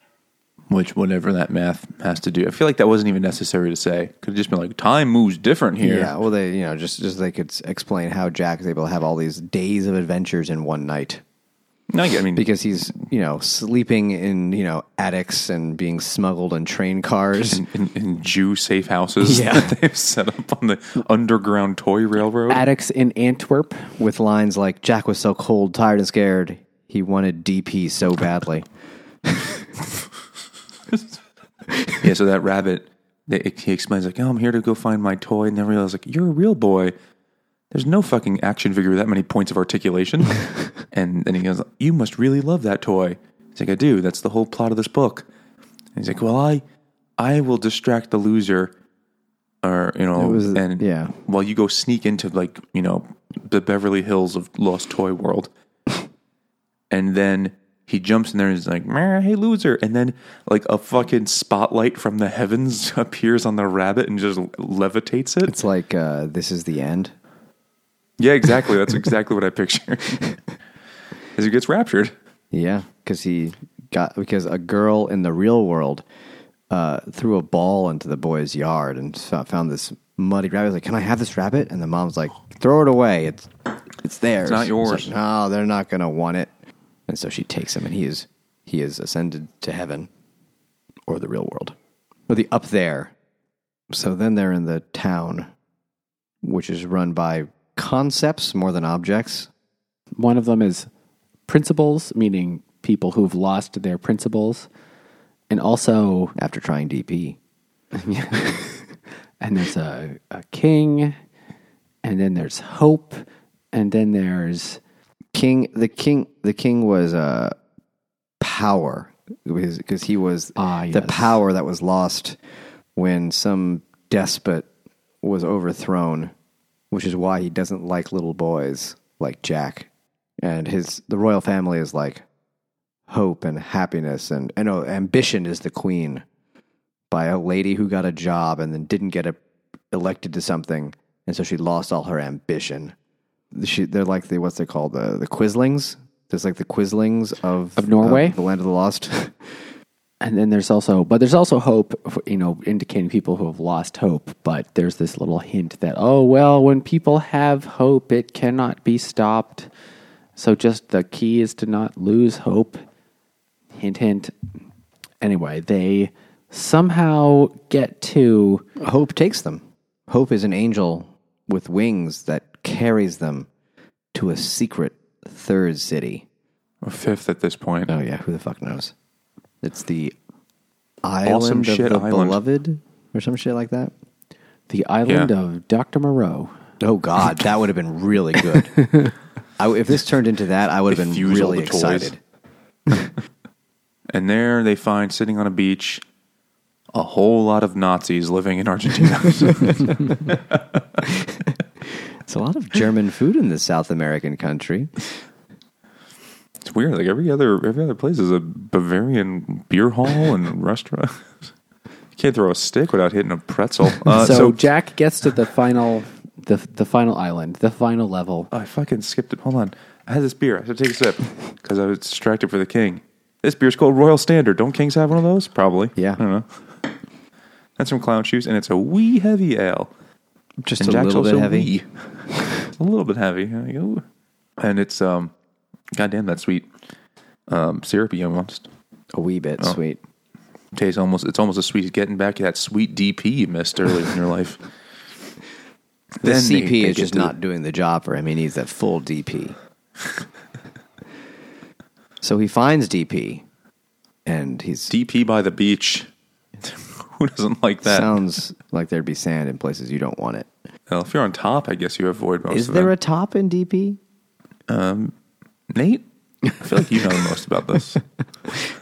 Which 0.69 0.97
whatever 0.97 1.31
that 1.35 1.51
math 1.51 1.87
has 2.01 2.19
to 2.21 2.31
do, 2.31 2.47
I 2.47 2.51
feel 2.51 2.67
like 2.67 2.79
that 2.79 2.89
wasn't 2.89 3.09
even 3.09 3.21
necessary 3.21 3.69
to 3.69 3.77
say. 3.77 4.11
Could 4.23 4.31
have 4.31 4.37
just 4.37 4.49
been 4.49 4.59
like 4.59 4.77
time 4.79 5.11
moves 5.11 5.37
different 5.37 5.77
here. 5.77 5.99
Yeah, 5.99 6.17
well, 6.17 6.31
they, 6.31 6.57
you 6.57 6.63
know, 6.63 6.75
just 6.75 7.01
just 7.01 7.19
they 7.19 7.31
could 7.31 7.55
explain 7.65 8.11
how 8.11 8.31
Jack 8.31 8.61
is 8.61 8.67
able 8.67 8.85
to 8.85 8.91
have 8.91 9.03
all 9.03 9.15
these 9.15 9.41
days 9.41 9.87
of 9.87 9.95
adventures 9.95 10.49
in 10.49 10.65
one 10.65 10.87
night 10.87 11.21
No, 11.93 12.03
I 12.03 12.23
mean, 12.23 12.35
because 12.35 12.61
he's, 12.63 12.91
you 13.11 13.21
know, 13.21 13.39
sleeping 13.39 14.11
in, 14.11 14.53
you 14.53 14.65
know, 14.65 14.85
attics 14.99 15.49
and 15.51 15.77
being 15.77 16.01
smuggled 16.01 16.53
in 16.53 16.65
train 16.65 17.03
cars. 17.03 17.59
in, 17.59 17.69
in, 17.75 17.91
in 17.95 18.23
Jew 18.23 18.57
safe 18.57 18.87
houses 18.89 19.39
Yeah. 19.39 19.61
that 19.61 19.81
they've 19.81 19.97
set 19.97 20.27
up 20.29 20.61
on 20.63 20.69
the 20.69 21.05
underground 21.09 21.79
toy 21.79 22.01
railroad. 22.07 22.51
Attics 22.53 22.91
in 22.91 23.13
Antwerp. 23.13 23.75
with 24.01 24.19
lines 24.19 24.57
like 24.57 24.83
Jack 24.83 25.07
was 25.07 25.19
so 25.19 25.35
cold, 25.35 25.75
tired, 25.75 25.99
and 26.01 26.09
scared, 26.09 26.59
he 26.89 27.03
wanted 27.03 27.45
DP 27.45 27.91
so 27.91 28.15
badly. 28.15 28.65
Yeah, 32.03 32.13
so 32.13 32.27
that 32.27 32.41
rabbit, 32.41 32.89
they, 33.27 33.41
he 33.57 33.73
explains 33.73 34.05
like, 34.05 34.21
"Oh, 34.21 34.29
I'm 34.29 34.37
here 34.37 34.53
to 34.53 34.61
go 34.61 34.75
find 34.75 35.03
my 35.03 35.15
toy," 35.15 35.45
and 35.47 35.57
then 35.57 35.67
realize 35.67 35.95
like, 35.95 36.05
"You're 36.07 36.27
a 36.27 36.31
real 36.31 36.55
boy." 36.55 36.93
There's 37.75 37.87
no 37.87 38.03
fucking 38.03 38.43
action 38.45 38.73
figure 38.73 38.91
with 38.91 39.01
that 39.01 39.09
many 39.09 39.25
points 39.25 39.51
of 39.51 39.57
articulation. 39.57 40.25
and 40.93 41.25
then 41.25 41.35
he 41.35 41.43
goes, 41.43 41.61
"You 41.81 41.93
must 41.93 42.21
really 42.21 42.41
love 42.41 42.63
that 42.63 42.81
toy." 42.81 43.19
He's 43.51 43.59
like, 43.59 43.69
"I 43.69 43.75
do. 43.75 44.01
That's 44.01 44.21
the 44.21 44.29
whole 44.29 44.47
plot 44.47 44.71
of 44.71 44.77
this 44.77 44.87
book." 44.87 45.27
And 45.89 45.97
he's 45.97 46.07
like, 46.07 46.23
"Well, 46.23 46.37
I, 46.37 46.63
I 47.19 47.41
will 47.41 47.57
distract 47.57 48.13
the 48.13 48.17
loser." 48.17 48.77
Or 49.65 49.93
you 49.99 50.07
know, 50.07 50.29
was- 50.29 50.55
and 50.55 50.81
yeah. 50.81 51.09
while 51.27 51.43
you 51.43 51.57
go 51.57 51.67
sneak 51.67 52.07
into 52.07 52.29
like 52.29 52.61
you 52.73 52.81
know 52.81 53.09
the 53.51 53.61
Beverly 53.61 54.03
Hills 54.03 54.37
of 54.37 54.57
Lost 54.57 54.89
Toy 54.89 55.13
World, 55.13 55.49
and 56.93 57.17
then 57.17 57.57
he 57.89 57.99
jumps 57.99 58.31
in 58.31 58.39
there 58.39 58.51
and 58.51 58.57
is 58.57 58.69
like, 58.69 58.87
"Meh, 58.87 59.21
"Hey, 59.21 59.35
loser!" 59.35 59.81
And 59.83 59.97
then 59.97 60.15
like 60.49 60.65
a 60.71 60.79
fucking 60.79 61.27
spotlight 61.27 61.99
from 61.99 62.19
the 62.19 62.29
heavens 62.29 62.93
appears 62.97 63.45
on 63.45 63.57
the 63.57 63.67
rabbit 63.67 64.09
and 64.09 64.17
just 64.17 64.39
levitates 64.39 65.37
it. 65.37 65.49
It's 65.49 65.65
like 65.65 65.93
uh, 65.93 66.27
this 66.27 66.53
is 66.53 66.63
the 66.65 66.81
end. 66.81 67.11
Yeah, 68.19 68.33
exactly. 68.33 68.77
That's 68.77 68.95
exactly 68.95 69.35
what 69.35 69.45
I 69.45 69.51
picture. 69.51 69.99
As 71.37 71.45
he 71.45 71.51
gets 71.51 71.69
raptured. 71.69 72.11
Yeah, 72.51 72.83
because 73.03 73.23
he 73.23 73.53
got 73.91 74.15
because 74.15 74.47
a 74.47 74.59
girl 74.59 75.07
in 75.09 75.23
the 75.23 75.33
real 75.33 75.67
world 75.67 76.05
uh, 76.71 77.01
threw 77.11 77.37
a 77.37 77.43
ball 77.43 77.91
into 77.91 78.07
the 78.09 78.17
boy's 78.17 78.55
yard 78.55 78.97
and 78.97 79.17
fo- 79.19 79.45
found 79.45 79.71
this 79.71 79.93
muddy 80.17 80.49
rabbit. 80.49 80.69
He's 80.69 80.75
like, 80.75 80.83
"Can 80.85 80.95
I 80.95 81.01
have 81.01 81.19
this 81.19 81.37
rabbit?" 81.37 81.71
And 81.73 81.83
the 81.83 81.87
mom's 81.89 82.17
like, 82.17 82.31
"Throw 82.61 82.83
it 82.83 82.89
away. 82.89 83.27
It's 83.27 83.49
it's 84.05 84.19
theirs. 84.19 84.51
not 84.51 84.67
yours. 84.69 85.09
like, 85.09 85.17
no, 85.17 85.49
they're 85.49 85.67
not 85.67 85.89
going 85.89 86.01
to 86.01 86.09
want 86.09 86.37
it. 86.37 86.49
And 87.09 87.19
so 87.19 87.29
she 87.29 87.43
takes 87.43 87.75
him, 87.75 87.85
and 87.85 87.95
he 87.95 88.05
is 88.05 88.29
he 88.65 88.81
is 88.81 88.99
ascended 88.99 89.49
to 89.63 89.73
heaven 89.73 90.09
or 91.07 91.19
the 91.19 91.29
real 91.29 91.49
world 91.51 91.75
or 92.29 92.37
the 92.37 92.49
up 92.53 92.67
there. 92.67 93.13
So 93.93 94.15
then 94.15 94.35
they're 94.35 94.53
in 94.53 94.65
the 94.65 94.81
town, 94.81 95.47
which 96.43 96.71
is 96.71 96.87
run 96.87 97.13
by 97.13 97.47
concepts 97.77 98.55
more 98.55 98.73
than 98.73 98.85
objects. 98.85 99.49
One 100.17 100.39
of 100.39 100.45
them 100.45 100.63
is 100.63 100.87
principles, 101.47 102.15
meaning 102.15 102.63
people 102.83 103.13
who've 103.13 103.35
lost 103.35 103.83
their 103.83 103.99
principles. 103.99 104.69
And 105.51 105.61
also, 105.61 106.33
After 106.41 106.61
trying 106.61 106.89
DP, 106.89 107.37
and 109.41 109.57
there's 109.57 109.77
a, 109.77 110.19
a 110.31 110.43
king, 110.51 111.15
and 112.03 112.19
then 112.19 112.35
there's 112.35 112.61
hope, 112.61 113.15
and 113.73 113.93
then 113.93 114.13
there's 114.13 114.81
King 115.35 115.67
the 115.75 115.89
king 115.89 116.29
the 116.43 116.53
king 116.53 116.87
was 116.87 117.13
uh, 117.13 117.51
power 118.39 119.13
because 119.45 120.05
he 120.05 120.17
was 120.17 120.53
Ah, 120.55 120.87
the 120.89 121.03
power 121.03 121.53
that 121.53 121.65
was 121.65 121.83
lost 121.83 122.37
when 122.95 123.33
some 123.33 123.83
despot 124.11 124.65
was 125.23 125.43
overthrown, 125.43 126.31
which 126.95 127.05
is 127.05 127.17
why 127.17 127.41
he 127.41 127.51
doesn't 127.51 127.85
like 127.85 128.13
little 128.13 128.35
boys 128.35 128.97
like 129.19 129.43
Jack, 129.43 129.91
and 130.43 130.67
his 130.69 131.03
the 131.09 131.19
royal 131.19 131.41
family 131.41 131.79
is 131.79 131.95
like 131.95 132.23
hope 133.09 133.45
and 133.45 133.59
happiness 133.59 134.31
and 134.31 134.53
and 134.57 134.69
oh, 134.69 134.85
ambition 134.85 135.47
is 135.47 135.61
the 135.61 135.71
queen 135.71 136.23
by 137.11 137.27
a 137.27 137.39
lady 137.39 137.75
who 137.75 137.89
got 137.89 138.05
a 138.05 138.13
job 138.13 138.59
and 138.59 138.73
then 138.73 138.87
didn't 138.87 139.11
get 139.11 139.27
a, 139.27 139.37
elected 139.93 140.33
to 140.33 140.41
something, 140.41 140.95
and 141.27 141.37
so 141.37 141.43
she 141.43 141.57
lost 141.57 141.93
all 141.93 142.05
her 142.05 142.21
ambition 142.21 142.95
she, 143.63 143.85
they're 143.85 144.05
like 144.05 144.29
the 144.29 144.39
what's 144.39 144.57
they 144.57 144.67
called 144.67 144.93
the 144.93 145.17
the 145.19 145.27
Quislings. 145.27 145.97
There's 146.29 146.45
like 146.45 146.57
the 146.57 146.65
Quislings 146.65 147.33
of 147.45 147.77
Of 147.79 147.89
Norway? 147.89 148.29
the 148.29 148.41
land 148.41 148.61
of 148.61 148.65
the 148.65 148.73
lost. 148.73 149.11
and 150.21 150.39
then 150.39 150.51
there's 150.51 150.71
also 150.71 151.05
but 151.05 151.19
there's 151.19 151.35
also 151.35 151.59
hope 151.59 151.95
you 152.27 152.37
know 152.37 152.61
indicating 152.67 153.09
people 153.09 153.37
who 153.37 153.47
have 153.47 153.61
lost 153.61 153.97
hope 153.97 154.31
but 154.43 154.75
there's 154.75 154.97
this 154.97 155.19
little 155.19 155.41
hint 155.41 155.79
that 155.81 155.95
oh 155.97 156.23
well 156.23 156.63
when 156.63 156.81
people 156.81 157.19
have 157.19 157.65
hope 157.65 158.13
it 158.13 158.33
cannot 158.33 158.83
be 158.85 158.97
stopped 158.97 159.69
so 160.35 160.55
just 160.55 160.89
the 160.89 161.05
key 161.05 161.41
is 161.41 161.55
to 161.55 161.67
not 161.67 161.97
lose 161.97 162.39
hope 162.39 162.79
hint 163.73 163.99
hint 163.99 164.31
anyway 165.21 165.61
they 165.61 166.11
somehow 166.55 167.49
get 167.69 168.01
to 168.01 168.65
Hope 168.87 169.15
takes 169.15 169.43
them. 169.43 169.63
Hope 170.09 170.33
is 170.33 170.45
an 170.45 170.53
angel 170.53 171.19
with 171.49 171.69
wings 171.69 172.25
that 172.25 172.63
carries 172.63 173.19
them 173.19 173.49
to 174.15 174.31
a 174.31 174.37
secret 174.37 174.95
third 175.27 175.79
city. 175.79 176.29
Or 176.81 176.91
fifth 176.91 177.29
at 177.29 177.41
this 177.41 177.57
point. 177.57 177.91
Oh 177.91 177.99
yeah, 177.99 178.19
who 178.19 178.33
the 178.33 178.39
fuck 178.39 178.63
knows? 178.63 178.95
It's 179.65 179.83
the 179.83 180.13
island 181.03 181.35
Awesome 181.35 181.61
of 181.61 181.67
the 181.67 181.85
island. 181.85 182.11
beloved 182.11 182.81
or 183.15 183.21
some 183.21 183.37
shit 183.37 183.55
like 183.55 183.71
that. 183.71 183.93
the 184.69 184.87
island 184.87 185.31
Yeah. 185.31 185.41
of 185.41 185.69
dr 185.69 185.99
moreau 186.01 186.51
Oh 186.83 186.97
God, 186.97 187.39
that 187.39 187.59
would 187.59 187.69
have 187.69 187.77
been 187.77 188.01
really 188.03 188.33
good. 188.33 189.13
I, 189.61 189.69
if 189.77 189.87
this 189.87 190.05
turned 190.05 190.27
into 190.27 190.47
that, 190.47 190.71
I 190.71 190.81
would 190.81 190.99
have 190.99 191.09
been 191.15 191.31
really 191.33 191.59
the 191.59 191.65
excited. 191.65 192.19
And 194.13 194.29
there 194.29 194.63
they 194.65 194.75
find 194.75 195.13
sitting 195.13 195.39
on 195.39 195.47
a 195.47 195.51
beach 195.51 196.01
a 196.93 197.03
whole 197.03 197.45
lot 197.45 197.63
of 197.65 197.75
Nazis 197.77 198.29
living 198.31 198.59
in 198.59 198.69
Argentina. 198.69 199.19
It's 202.21 202.35
a 202.35 202.39
lot 202.39 202.57
of 202.57 202.71
German 202.71 203.11
food 203.11 203.37
in 203.37 203.51
this 203.51 203.63
South 203.63 203.91
American 203.91 204.37
country. 204.39 204.89
It's 206.65 206.75
weird. 206.75 206.97
Like 206.97 207.07
every 207.07 207.31
other 207.31 207.55
every 207.67 207.85
other 207.85 207.95
place 207.95 208.19
is 208.19 208.31
a 208.31 208.41
Bavarian 208.41 209.67
beer 209.69 209.91
hall 209.91 210.35
and 210.35 210.63
restaurant. 210.65 211.11
you 211.83 212.17
can't 212.17 212.35
throw 212.35 212.51
a 212.51 212.55
stick 212.55 212.91
without 212.91 213.13
hitting 213.13 213.31
a 213.33 213.37
pretzel. 213.37 213.91
Uh, 214.07 214.25
so, 214.25 214.35
so 214.35 214.53
jack 214.53 214.97
gets 214.97 215.21
to 215.21 215.31
the 215.31 215.45
final 215.45 216.03
the, 216.47 216.57
the 216.57 216.85
final 216.85 217.17
island 217.17 217.57
the 217.57 217.71
final 217.71 218.09
level 218.09 218.49
I 218.51 218.65
fucking 218.65 219.03
skipped 219.03 219.35
it. 219.35 219.41
Hold 219.41 219.57
on. 219.57 219.75
I 220.07 220.15
had 220.15 220.23
this 220.23 220.33
beer. 220.33 220.59
I 220.59 220.65
should 220.65 220.79
take 220.79 220.91
a 220.91 220.95
sip 220.95 221.17
because 221.57 221.79
I 221.79 221.85
was 221.85 221.99
distracted 221.99 222.51
for 222.51 222.57
the 222.57 222.67
king. 222.67 223.03
This 223.43 223.55
beer's 223.55 223.77
called 223.77 223.97
Royal 223.97 224.17
Standard. 224.17 224.57
Don't 224.57 224.73
kings 224.73 224.95
have 224.95 225.11
one 225.11 225.19
of 225.19 225.25
those? 225.25 225.49
Probably. 225.49 225.91
Yeah. 225.97 226.13
I 226.13 226.17
don't 226.17 226.31
know. 226.31 226.45
That's 227.77 227.91
from 227.91 228.01
Clown 228.01 228.25
Shoes, 228.25 228.47
and 228.47 228.57
it's 228.57 228.71
a 228.71 228.77
wee 228.77 229.19
heavy 229.19 229.59
ale. 229.59 229.91
Just 230.65 230.83
and 230.83 230.91
a 230.91 230.93
Jack's 230.93 231.07
little 231.07 231.23
bit 231.25 231.39
heavy. 231.39 231.83
a 232.81 232.83
little 232.83 233.05
bit 233.05 233.17
heavy. 233.17 233.45
And 234.59 234.79
it's 234.79 235.03
um, 235.03 235.31
goddamn 235.97 236.27
that 236.27 236.41
sweet, 236.41 236.65
um, 237.49 237.83
syrupy 237.83 238.23
almost. 238.25 238.69
A 239.15 239.21
wee 239.21 239.39
bit 239.39 239.61
Oh. 239.63 239.73
sweet. 239.75 239.99
Tastes 240.77 240.99
almost. 240.99 241.25
It's 241.25 241.39
almost 241.39 241.57
as 241.59 241.67
sweet 241.67 241.85
as 241.85 241.91
getting 241.91 242.17
back 242.17 242.37
that 242.37 242.57
sweet 242.57 242.97
DP 242.97 243.31
you 243.31 243.47
missed 243.47 243.79
earlier 243.81 244.05
in 244.11 244.17
your 244.17 244.27
life. 244.27 244.59
The 246.23 246.31
Then 246.31 246.43
CP 246.43 246.69
they 246.69 246.89
is 246.91 246.97
just 246.97 247.17
not 247.17 247.41
doing 247.41 247.63
the 247.63 247.73
job 247.73 248.05
for 248.05 248.15
him. 248.15 248.27
He 248.27 248.37
needs 248.37 248.55
that 248.55 248.69
full 248.69 249.01
DP. 249.01 249.53
so 252.21 252.39
he 252.39 252.47
finds 252.47 252.89
DP, 252.89 253.43
and 254.25 254.63
he's 254.63 254.89
DP 254.89 255.27
by 255.27 255.43
the 255.43 255.51
beach. 255.51 256.07
Who 257.19 257.27
doesn't 257.27 257.63
like 257.65 257.83
that? 257.83 257.99
sounds 257.99 258.55
like 258.73 258.89
there'd 258.91 259.05
be 259.05 259.15
sand 259.15 259.49
in 259.49 259.59
places 259.59 259.91
you 259.91 259.99
don't 259.99 260.19
want 260.19 260.37
it. 260.37 260.47
Well, 260.91 261.01
if 261.03 261.13
you're 261.15 261.23
on 261.25 261.33
top, 261.33 261.69
I 261.69 261.75
guess 261.75 261.99
you 261.99 262.07
avoid 262.09 262.45
most 262.45 262.57
Is 262.57 262.67
there 262.69 262.85
them. 262.85 262.93
a 262.93 262.97
top 262.97 263.35
in 263.35 263.49
DP? 263.51 263.99
Nate, 265.77 266.05
I 266.43 266.49
feel 266.51 266.79
like 266.79 266.91
you 266.91 267.01
know 267.03 267.09
the 267.11 267.29
most 267.29 267.47
about 267.47 267.67
this. 267.67 267.97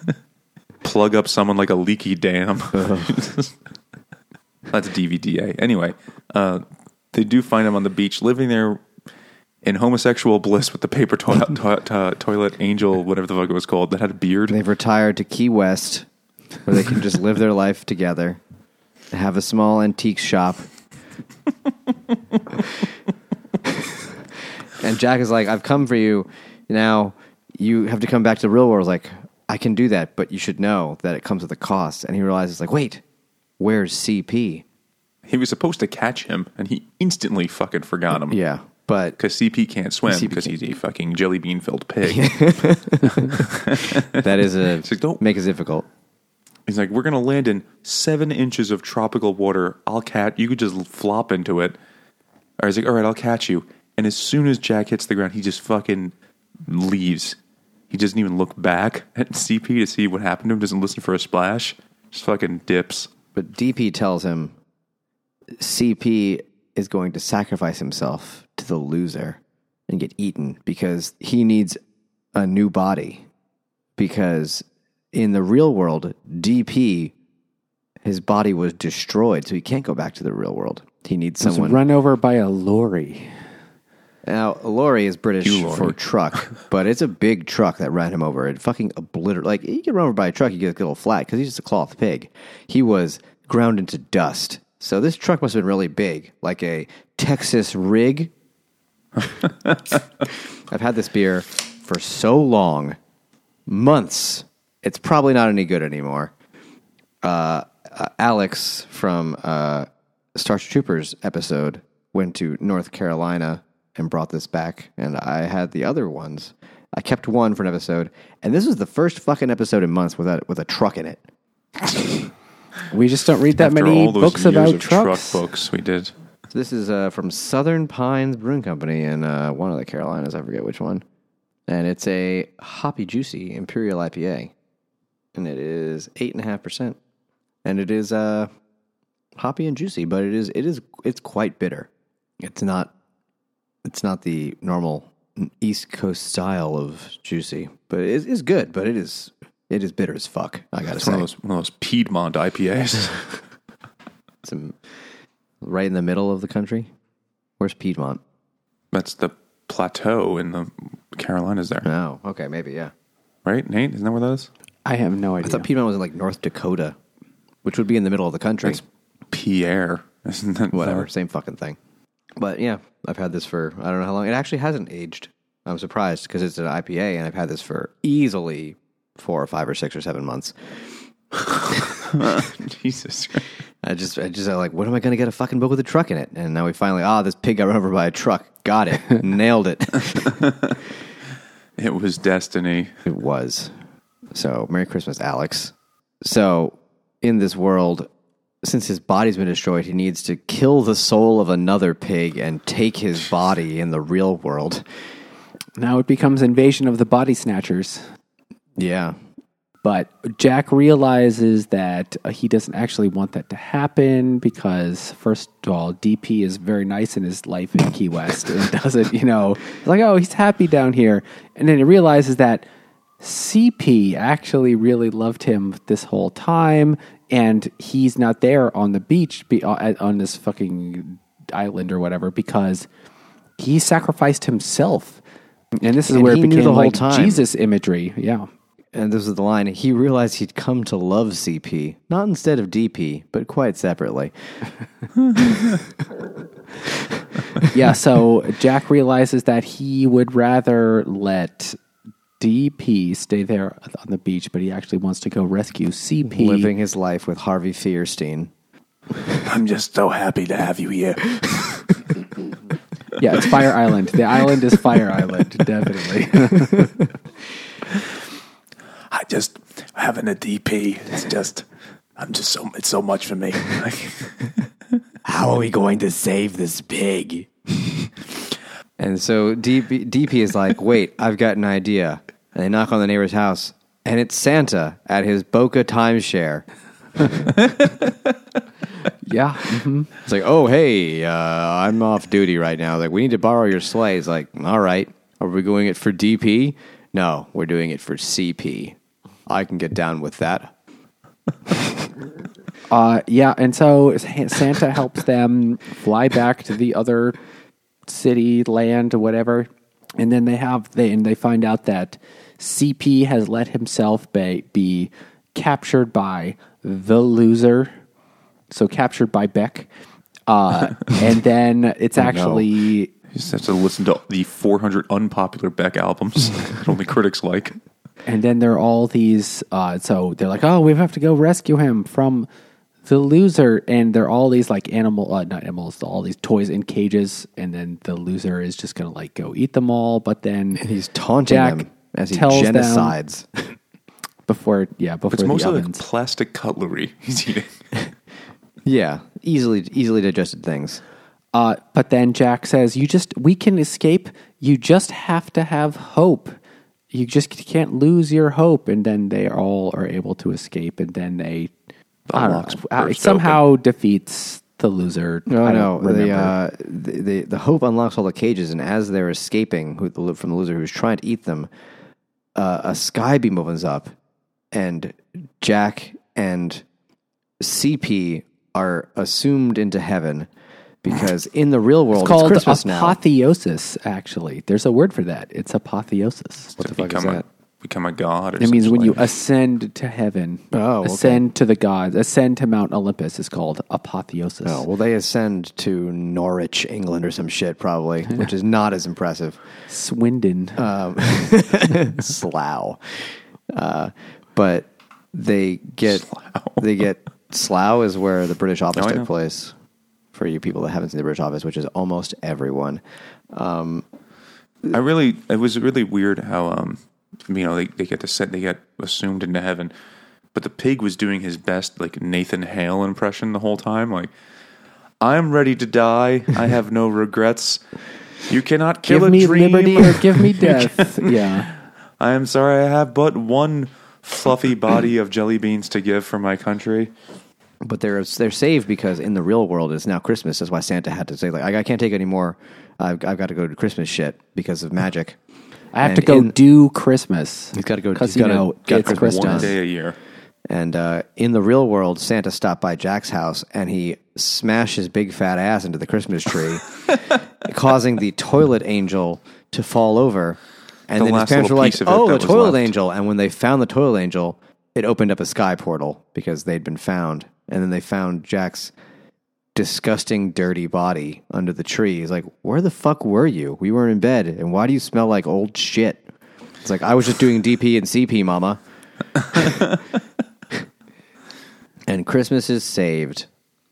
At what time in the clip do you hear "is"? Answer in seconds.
25.20-25.30, 44.41-44.55, 66.75-66.89, 85.07-85.16, 126.72-126.88, 135.59-136.11, 137.90-138.12, 140.34-140.51, 140.66-140.80, 148.26-148.43, 148.97-149.30, 149.83-149.93, 164.33-164.51, 216.45-216.57, 236.11-236.16, 239.26-239.37, 264.64-264.74, 280.34-280.57, 338.61-338.77, 387.12-387.22, 393.39-393.49, 398.53-398.62, 408.05-408.16, 411.76-411.85, 482.70-482.85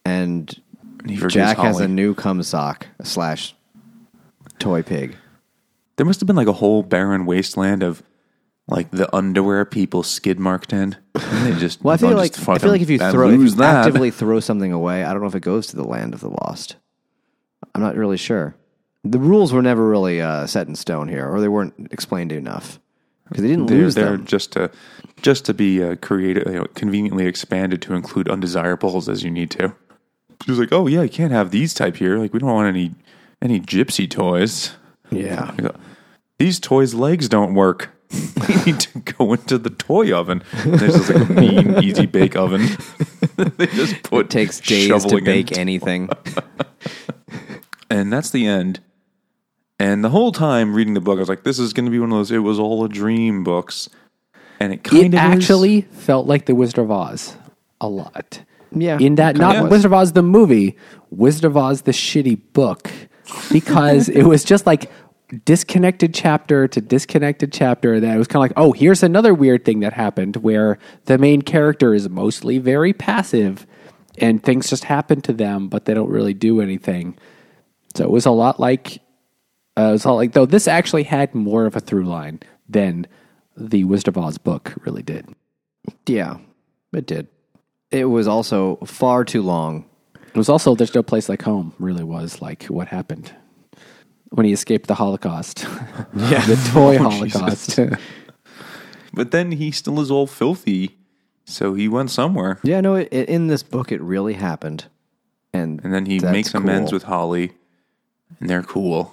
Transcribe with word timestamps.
and 0.05 0.55
And 1.01 1.11
he 1.11 1.17
forgives 1.17 1.35
Jack 1.35 1.57
has 1.59 1.77
Holly. 1.77 1.85
a 1.87 1.89
new 1.89 2.15
cum 2.15 2.43
sock 2.43 2.87
slash 3.03 3.55
toy 4.59 4.83
pig. 4.83 5.17
There 5.97 6.07
must 6.07 6.21
have 6.21 6.27
been 6.27 6.37
like 6.37 6.49
a 6.49 6.53
whole 6.55 6.83
barren 6.83 7.27
wasteland 7.27 7.83
of 7.83 8.03
like 8.71 8.91
the 8.91 9.15
underwear 9.15 9.65
people 9.65 10.03
skid 10.03 10.39
marked 10.39 10.73
in. 10.73 10.97
And 11.15 11.47
they 11.47 11.59
just 11.59 11.81
Well, 11.85 11.95
I 11.95 11.97
feel 11.97 12.17
like 12.17 12.39
I 12.49 12.59
feel 12.59 12.71
like 12.71 12.81
if 12.81 12.91
you 12.91 12.99
throw 12.99 13.31
if 13.31 13.41
you 13.41 13.51
that. 13.51 13.87
actively 13.87 14.11
throw 14.11 14.41
something 14.41 14.73
away, 14.73 15.05
I 15.05 15.13
don't 15.13 15.21
know 15.23 15.29
if 15.29 15.35
it 15.35 15.41
goes 15.41 15.67
to 15.69 15.77
the 15.77 15.85
land 15.85 16.15
of 16.15 16.21
the 16.21 16.31
lost. 16.31 16.77
I'm 17.75 17.83
not 17.83 17.97
really 17.97 18.17
sure. 18.17 18.55
The 19.05 19.19
rules 19.19 19.53
were 19.53 19.63
never 19.63 19.89
really 19.89 20.21
uh, 20.21 20.47
set 20.47 20.69
in 20.69 20.75
stone 20.75 21.09
here, 21.09 21.29
or 21.29 21.41
they 21.41 21.49
weren't 21.49 21.89
explained 21.91 22.33
enough 22.33 22.79
because 23.29 23.43
they 23.43 23.49
didn't 23.49 23.67
they're 23.67 23.79
lose 23.79 23.95
there 23.95 24.17
them. 24.17 24.27
just 24.27 24.53
to 24.53 24.71
just 25.23 25.45
to 25.47 25.55
be 25.55 25.83
uh, 25.83 25.97
creative, 25.97 26.47
you 26.47 26.59
know, 26.59 26.67
conveniently 26.75 27.27
expanded 27.27 27.81
to 27.83 27.95
include 27.95 28.29
undesirables 28.29 29.09
as 29.09 29.23
you 29.23 29.31
need 29.31 29.51
to. 29.53 29.75
She 30.45 30.51
was 30.51 30.59
like, 30.59 30.73
"Oh 30.73 30.87
yeah, 30.87 31.03
you 31.03 31.09
can't 31.09 31.33
have 31.33 31.51
these 31.51 31.75
type 31.75 31.97
here. 31.97 32.19
Like 32.19 32.33
we 32.33 32.39
don't 32.39 32.53
want 32.53 32.69
any 32.69 32.95
any 33.41 33.61
gypsy 33.61 34.09
toys. 34.09 34.75
Yeah, 35.11 35.57
These 36.39 36.61
toys' 36.61 36.95
legs 36.95 37.29
don't 37.29 37.55
work. 37.55 37.91
we 38.49 38.55
need 38.65 38.81
to 38.81 38.99
go 39.01 39.33
into 39.33 39.59
the 39.59 39.71
toy 39.71 40.13
oven. 40.13 40.43
And 40.65 40.75
there's 40.75 40.95
just 40.95 41.11
like 41.11 41.29
a 41.29 41.33
mean, 41.33 41.83
easy 41.85 42.07
bake 42.07 42.35
oven. 42.37 42.67
they 43.37 43.67
just 43.69 44.03
put 44.03 44.27
it 44.27 44.31
takes 44.31 44.61
days 44.61 45.05
to 45.05 45.21
bake 45.23 45.57
anything. 45.57 46.09
And 47.93 48.13
that's 48.13 48.31
the 48.31 48.47
end. 48.47 48.79
And 49.81 50.05
the 50.05 50.11
whole 50.11 50.31
time 50.31 50.75
reading 50.75 50.95
the 50.95 51.01
book, 51.01 51.17
I 51.17 51.21
was 51.21 51.29
like, 51.29 51.43
this 51.43 51.59
is 51.59 51.73
going 51.73 51.87
to 51.87 51.91
be 51.91 51.99
one 51.99 52.13
of 52.13 52.19
those, 52.19 52.31
it 52.31 52.39
was 52.39 52.59
all 52.59 52.85
a 52.85 52.89
dream 52.89 53.43
books. 53.43 53.89
And 54.61 54.73
it 54.73 54.85
kind 54.85 55.03
It 55.03 55.07
of 55.09 55.15
is. 55.15 55.21
actually 55.21 55.81
felt 55.91 56.27
like 56.29 56.47
the 56.47 56.55
Wizard 56.55 56.79
of 56.79 56.91
Oz 56.93 57.37
a 57.81 57.89
lot. 57.89 58.43
Yeah, 58.73 58.99
In 59.01 59.17
that, 59.17 59.35
kinda 59.35 59.55
not 59.55 59.63
was. 59.65 59.71
Wizard 59.73 59.87
of 59.87 59.93
Oz 59.95 60.13
the 60.13 60.23
movie, 60.23 60.77
Wizard 61.11 61.45
of 61.47 61.57
Oz 61.57 61.83
the 61.83 61.91
shitty 61.93 62.39
book, 62.53 62.89
because 63.51 64.09
it 64.09 64.23
was 64.23 64.45
just 64.45 64.67
like 64.67 64.89
disconnected 65.45 66.15
chapter 66.15 66.69
to 66.69 66.81
disconnected 66.81 67.53
chapter. 67.53 68.01
That 68.01 68.15
it 68.15 68.19
was 68.19 68.29
kind 68.29 68.45
of 68.45 68.51
like, 68.51 68.59
oh, 68.59 68.73
here's 68.73 69.03
another 69.03 69.35
weird 69.35 69.65
thing 69.65 69.81
that 69.81 69.93
happened 69.93 70.37
where 70.37 70.79
the 71.07 71.19
main 71.19 71.43
character 71.43 71.95
is 71.95 72.09
mostly 72.09 72.59
very 72.59 72.93
passive, 72.93 73.67
and 74.19 74.43
things 74.43 74.71
just 74.71 74.85
happen 74.85 75.21
to 75.23 75.33
them, 75.33 75.69
but 75.69 75.85
they 75.85 75.95
don't 75.95 76.11
really 76.11 76.35
do 76.35 76.61
anything. 76.61 77.19
So 77.95 78.05
it 78.05 78.11
was 78.11 78.27
a 78.27 78.31
lot 78.31 78.61
like, 78.61 78.99
uh, 79.77 79.83
it 79.83 79.93
was 79.93 80.07
all 80.07 80.17
like 80.17 80.33
though 80.33 80.47
this 80.47 80.69
actually 80.69 81.05
had 81.05 81.35
more 81.35 81.67
of 81.67 81.77
a 81.77 81.81
through 81.81 82.05
line 82.05 82.41
than 82.69 83.07
the 83.57 83.85
Wizard 83.85 84.09
of 84.09 84.19
Oz 84.19 84.39
book 84.39 84.75
really 84.85 85.03
did. 85.03 85.29
Yeah, 86.07 86.39
it 86.93 87.07
did. 87.07 87.29
It 87.91 88.05
was 88.05 88.29
also 88.29 88.77
far 88.87 89.25
too 89.25 89.43
long. 89.43 89.87
It 90.15 90.37
was 90.37 90.49
also 90.49 90.77
There's 90.77 90.95
No 90.95 91.03
Place 91.03 91.29
Like 91.29 91.43
Home, 91.43 91.75
really 91.81 92.05
was 92.05 92.41
like 92.41 92.65
what 92.65 92.87
happened 92.87 93.33
when 94.31 94.47
he 94.47 94.53
escaped 94.53 94.87
the 94.87 94.95
Holocaust. 94.95 95.67
Yeah. 96.15 96.45
the 96.47 96.57
toy 96.73 96.97
Oh, 97.01 97.11
Holocaust. 97.11 97.79
But 99.13 99.33
then 99.33 99.53
he 99.53 99.73
still 99.73 99.99
is 100.01 100.09
all 100.11 100.27
filthy. 100.29 100.97
So 101.45 101.75
he 101.75 101.89
went 101.89 102.11
somewhere. 102.13 102.59
Yeah, 102.63 102.81
no, 102.81 102.95
it, 102.95 103.09
it, 103.11 103.29
in 103.29 103.49
this 103.49 103.65
book, 103.65 103.91
it 103.91 104.01
really 104.01 104.35
happened. 104.35 104.85
and 105.53 105.81
And 105.85 105.93
then 105.93 106.07
he 106.07 106.21
makes 106.21 106.55
amends 106.55 106.93
with 106.93 107.03
Holly, 107.05 107.53
and 108.39 108.49
they're 108.49 108.63
cool. 108.63 109.13